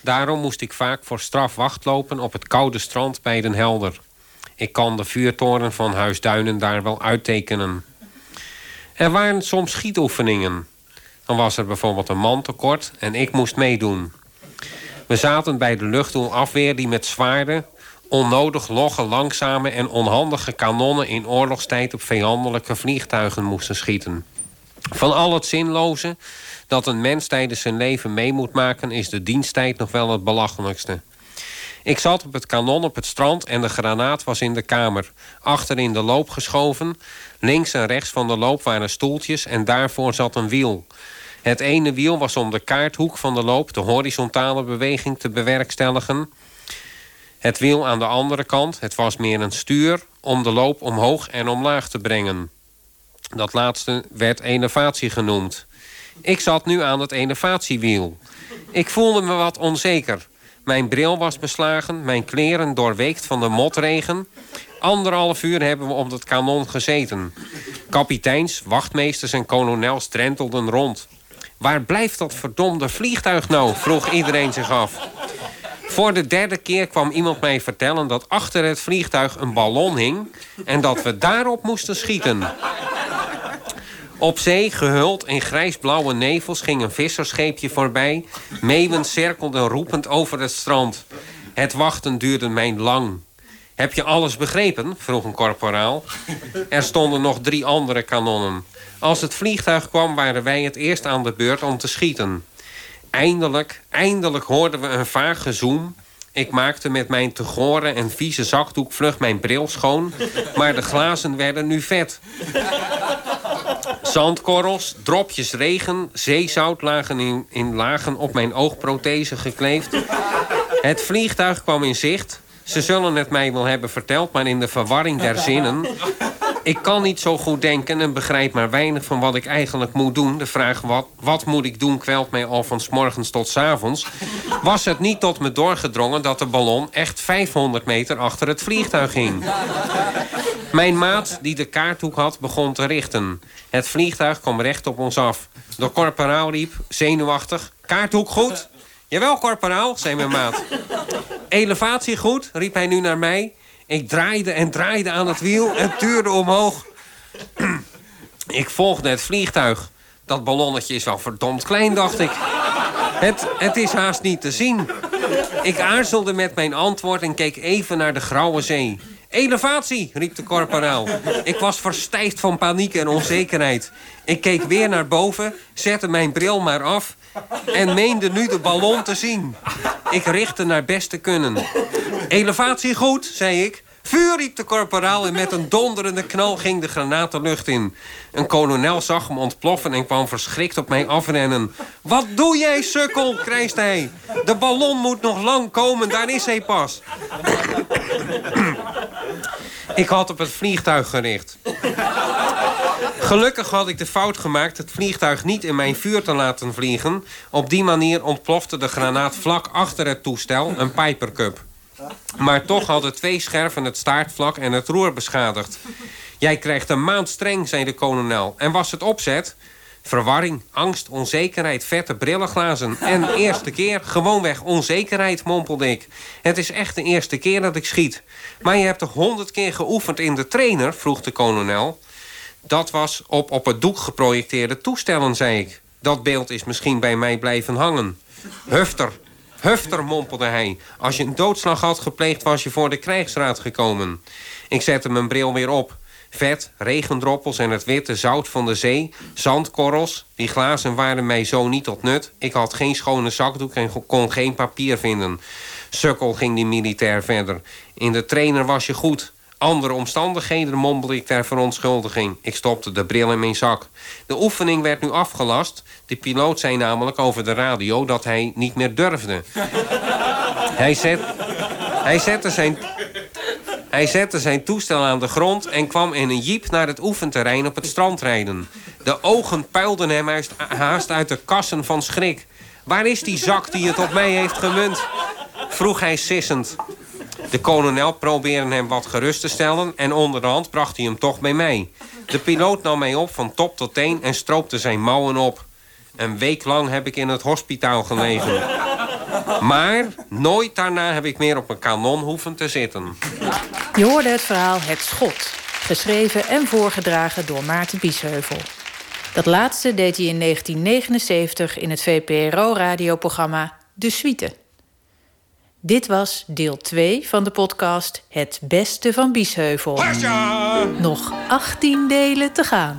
[0.00, 4.00] Daarom moest ik vaak voor straf wachtlopen op het koude strand bij Den Helder.
[4.54, 7.84] Ik kan de vuurtoren van Huis Duinen daar wel uittekenen.
[9.00, 10.66] Er waren soms schietoefeningen.
[11.26, 14.12] Dan was er bijvoorbeeld een man tekort en ik moest meedoen.
[15.06, 17.66] We zaten bij de luchtdoelafweer die met zwaarden,
[18.08, 24.24] onnodig logge, langzame en onhandige kanonnen in oorlogstijd op vijandelijke vliegtuigen moesten schieten.
[24.80, 26.16] Van al het zinloze
[26.66, 30.24] dat een mens tijdens zijn leven mee moet maken, is de diensttijd nog wel het
[30.24, 31.00] belachelijkste.
[31.82, 35.12] Ik zat op het kanon op het strand en de granaat was in de kamer.
[35.40, 36.96] Achter in de loop geschoven.
[37.40, 40.86] Links en rechts van de loop waren stoeltjes en daarvoor zat een wiel.
[41.42, 46.30] Het ene wiel was om de kaarthoek van de loop de horizontale beweging te bewerkstelligen.
[47.38, 51.28] Het wiel aan de andere kant, het was meer een stuur, om de loop omhoog
[51.28, 52.50] en omlaag te brengen.
[53.36, 55.66] Dat laatste werd elevatie genoemd.
[56.20, 58.18] Ik zat nu aan het elevatiewiel.
[58.70, 60.28] Ik voelde me wat onzeker.
[60.64, 64.26] Mijn bril was beslagen, mijn kleren doorweekt van de motregen.
[64.80, 67.34] Anderhalf uur hebben we op het kanon gezeten.
[67.90, 71.08] Kapiteins, wachtmeesters en kolonels drentelden rond.
[71.56, 73.74] Waar blijft dat verdomde vliegtuig nou?
[73.74, 75.08] vroeg iedereen zich af.
[75.86, 80.32] Voor de derde keer kwam iemand mij vertellen dat achter het vliegtuig een ballon hing
[80.64, 82.54] en dat we daarop moesten schieten.
[84.18, 88.24] Op zee, gehuld in grijsblauwe nevels, ging een visserscheepje voorbij.
[88.60, 91.04] Meeuwen cirkelden roepend over het strand.
[91.54, 93.18] Het wachten duurde mij lang.
[93.80, 94.94] Heb je alles begrepen?
[94.98, 96.04] vroeg een korporaal.
[96.68, 98.64] Er stonden nog drie andere kanonnen.
[98.98, 102.44] Als het vliegtuig kwam, waren wij het eerst aan de beurt om te schieten.
[103.10, 105.94] Eindelijk, eindelijk hoorden we een vaag gezoem.
[106.32, 110.12] Ik maakte met mijn te gore en vieze zakdoek vlug mijn bril schoon.
[110.56, 112.20] Maar de glazen werden nu vet.
[114.02, 119.96] Zandkorrels, dropjes regen, zeezout lagen in, in lagen op mijn oogprothese gekleefd.
[120.80, 122.40] Het vliegtuig kwam in zicht.
[122.70, 125.86] Ze zullen het mij wel hebben verteld, maar in de verwarring der zinnen...
[126.62, 130.14] Ik kan niet zo goed denken en begrijp maar weinig van wat ik eigenlijk moet
[130.14, 130.38] doen.
[130.38, 133.56] De vraag wat, wat moet ik doen kwelt mij al van s morgens tot s
[133.56, 134.06] avonds.
[134.62, 139.12] Was het niet tot me doorgedrongen dat de ballon echt 500 meter achter het vliegtuig
[139.12, 139.44] hing.
[140.72, 143.42] Mijn maat, die de kaarthoek had, begon te richten.
[143.70, 145.48] Het vliegtuig kwam recht op ons af.
[145.76, 147.72] De korporaal riep, zenuwachtig...
[147.86, 148.68] Kaarthoek goed?
[149.08, 150.62] Jawel, korporaal, zei mijn maat.
[151.50, 153.52] Elevatie goed, riep hij nu naar mij.
[153.86, 156.86] Ik draaide en draaide aan het wiel en tuurde omhoog.
[158.46, 159.90] ik volgde het vliegtuig.
[160.24, 162.30] Dat ballonnetje is wel verdomd klein, dacht ik.
[163.20, 164.90] Het, het is haast niet te zien.
[165.62, 168.98] Ik aarzelde met mijn antwoord en keek even naar de grauwe zee.
[169.30, 171.08] Elevatie, riep de korporaal.
[171.44, 173.92] Ik was verstijfd van paniek en onzekerheid.
[174.24, 177.16] Ik keek weer naar boven, zette mijn bril maar af...
[177.66, 179.54] en meende nu de ballon te zien.
[180.10, 181.66] Ik richtte naar beste kunnen.
[182.28, 183.84] Elevatie goed, zei ik.
[184.02, 187.94] Vuur, riep de korporaal en met een donderende knal ging de granaat de lucht in.
[188.32, 191.74] Een kolonel zag hem ontploffen en kwam verschrikt op mij afrennen.
[192.00, 194.10] Wat doe jij, sukkel, krijst hij.
[194.44, 197.02] De ballon moet nog lang komen, daar is hij pas.
[199.94, 201.58] ik had op het vliegtuig gericht.
[203.18, 207.24] Gelukkig had ik de fout gemaakt het vliegtuig niet in mijn vuur te laten vliegen.
[207.50, 211.68] Op die manier ontplofte de granaat vlak achter het toestel, een Piper Cup.
[212.36, 215.78] Maar toch hadden twee scherven het staartvlak en het roer beschadigd.
[216.38, 218.54] Jij krijgt een maand streng, zei de kolonel.
[218.56, 219.56] En was het opzet?
[220.02, 222.96] Verwarring, angst, onzekerheid, vette brillenglazen.
[223.00, 226.08] En eerste keer, gewoonweg onzekerheid, mompelde ik.
[226.42, 228.22] Het is echt de eerste keer dat ik schiet.
[228.60, 230.94] Maar je hebt toch honderd keer geoefend in de trainer?
[230.94, 232.00] vroeg de kolonel.
[232.60, 235.80] Dat was op op het doek geprojecteerde toestellen, zei ik.
[236.00, 238.18] Dat beeld is misschien bij mij blijven hangen.
[238.68, 239.12] Hufter,
[239.60, 240.78] Hufter, mompelde hij.
[240.98, 244.22] Als je een doodslag had gepleegd, was je voor de krijgsraad gekomen.
[244.68, 245.96] Ik zette mijn bril weer op.
[246.30, 249.14] Vet, regendroppels en het witte zout van de zee.
[249.34, 250.26] Zandkorrels.
[250.34, 252.32] Die glazen waren mij zo niet tot nut.
[252.38, 255.40] Ik had geen schone zakdoek en kon geen papier vinden.
[255.90, 257.60] Sukkel ging die militair verder.
[257.94, 259.32] In de trainer was je goed.
[259.60, 262.36] Andere omstandigheden mompelde ik ter verontschuldiging.
[262.42, 263.88] Ik stopte de bril in mijn zak.
[264.26, 265.82] De oefening werd nu afgelast.
[266.06, 269.42] De piloot zei namelijk over de radio dat hij niet meer durfde.
[270.84, 271.20] hij, zet,
[272.02, 272.78] hij, zette zijn,
[273.90, 277.66] hij zette zijn toestel aan de grond en kwam in een jeep naar het oefenterrein
[277.66, 278.68] op het strand rijden.
[279.04, 280.28] De ogen puilden hem
[280.68, 282.46] haast uit de kassen van schrik.
[282.84, 285.02] Waar is die zak die het op mij heeft gemunt?
[285.68, 286.76] Vroeg hij sissend.
[287.50, 289.92] De kolonel probeerde hem wat gerust te stellen...
[289.96, 291.90] en onderhand bracht hij hem toch bij mij.
[292.26, 295.64] De piloot nam mij op van top tot teen en stroopte zijn mouwen op.
[296.16, 298.62] Een week lang heb ik in het hospitaal gelegen.
[299.60, 303.16] Maar nooit daarna heb ik meer op een kanon hoeven te zitten.
[303.94, 305.50] Je hoorde het verhaal Het Schot.
[305.80, 308.56] Geschreven en voorgedragen door Maarten Biesheuvel.
[309.34, 314.59] Dat laatste deed hij in 1979 in het VPRO-radioprogramma De Suite.
[315.82, 319.98] Dit was deel 2 van de podcast Het Beste van Biesheuvel.
[321.00, 322.98] Nog 18 delen te gaan.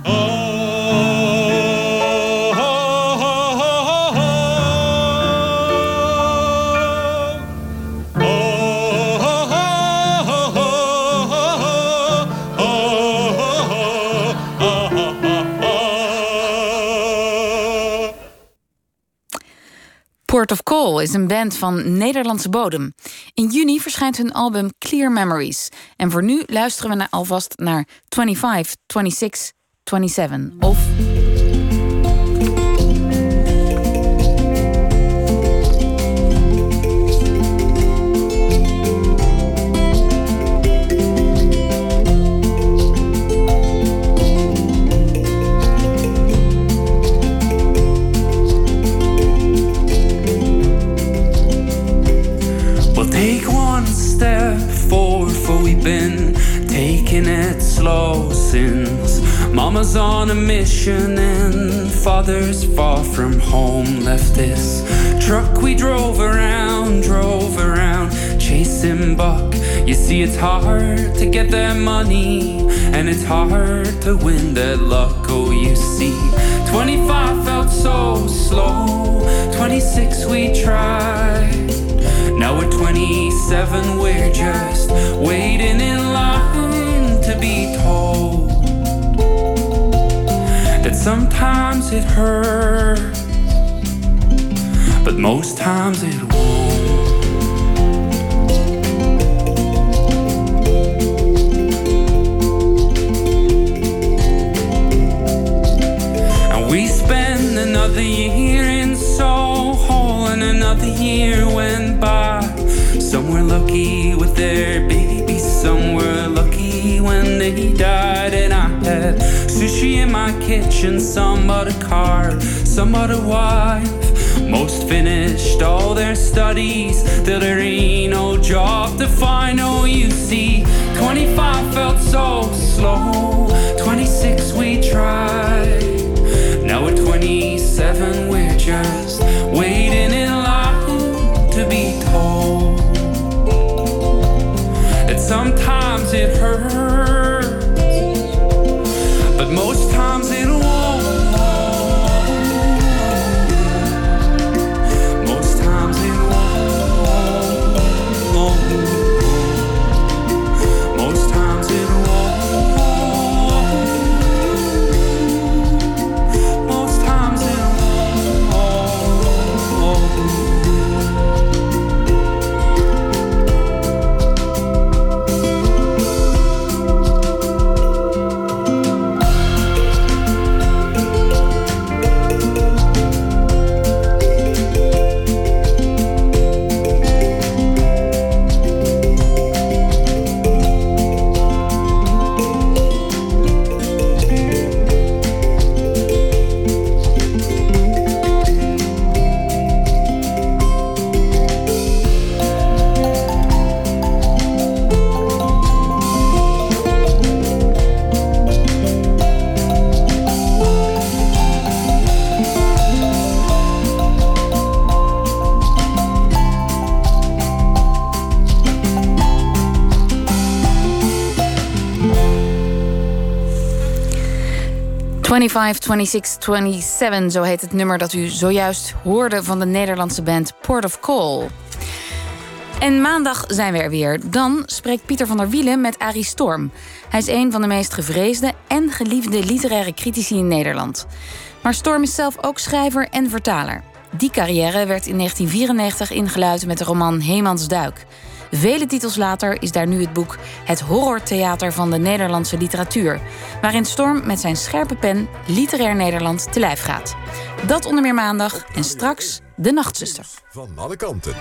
[20.42, 22.94] Port of Call is een band van Nederlandse bodem.
[23.34, 25.68] In juni verschijnt hun album Clear Memories.
[25.96, 29.52] En voor nu luisteren we alvast naar 25, 26,
[29.84, 31.21] 27 of...
[59.72, 64.00] Mama's on a mission and Father's far from home.
[64.00, 64.84] Left this
[65.26, 69.54] truck we drove around, drove around, chasing buck.
[69.86, 75.16] You see, it's hard to get that money, and it's hard to win that luck.
[75.30, 76.12] Oh, you see,
[76.70, 79.22] 25 felt so slow,
[79.56, 81.72] 26 we tried.
[82.38, 85.91] Now we're 27, we're just waiting in
[91.02, 93.24] sometimes it hurts,
[95.04, 96.32] but most times it won't.
[106.52, 112.42] And we spend another year in Soho, and another year went by.
[113.00, 115.01] Some were lucky with their baby,
[120.22, 123.90] my kitchen, some a car, some a wife.
[124.48, 129.58] Most finished all their studies, till there ain't no job to find.
[129.60, 130.64] Oh, you see,
[130.96, 133.48] 25 felt so slow,
[133.82, 135.82] 26 we tried.
[136.62, 139.20] Now we're 27, we're just
[139.58, 142.78] waiting in line to be told
[145.08, 146.81] that sometimes it hurts,
[225.32, 230.52] 25, 26, 27, zo heet het nummer dat u zojuist hoorde van de Nederlandse band
[230.60, 231.48] Port of Call.
[232.80, 234.20] En maandag zijn we er weer.
[234.30, 236.70] Dan spreekt Pieter van der Wielen met Arie Storm.
[237.08, 241.06] Hij is een van de meest gevreesde en geliefde literaire critici in Nederland.
[241.62, 243.82] Maar Storm is zelf ook schrijver en vertaler.
[244.16, 248.06] Die carrière werd in 1994 ingeluid met de roman Hemans Duik.
[248.54, 253.20] Vele titels later is daar nu het boek Het horrortheater van de Nederlandse literatuur,
[253.60, 257.16] waarin Storm met zijn scherpe pen literair Nederland te lijf gaat.
[257.66, 260.26] Dat onder meer maandag en straks de Nachtzuster.
[260.50, 261.34] Van alle kanten.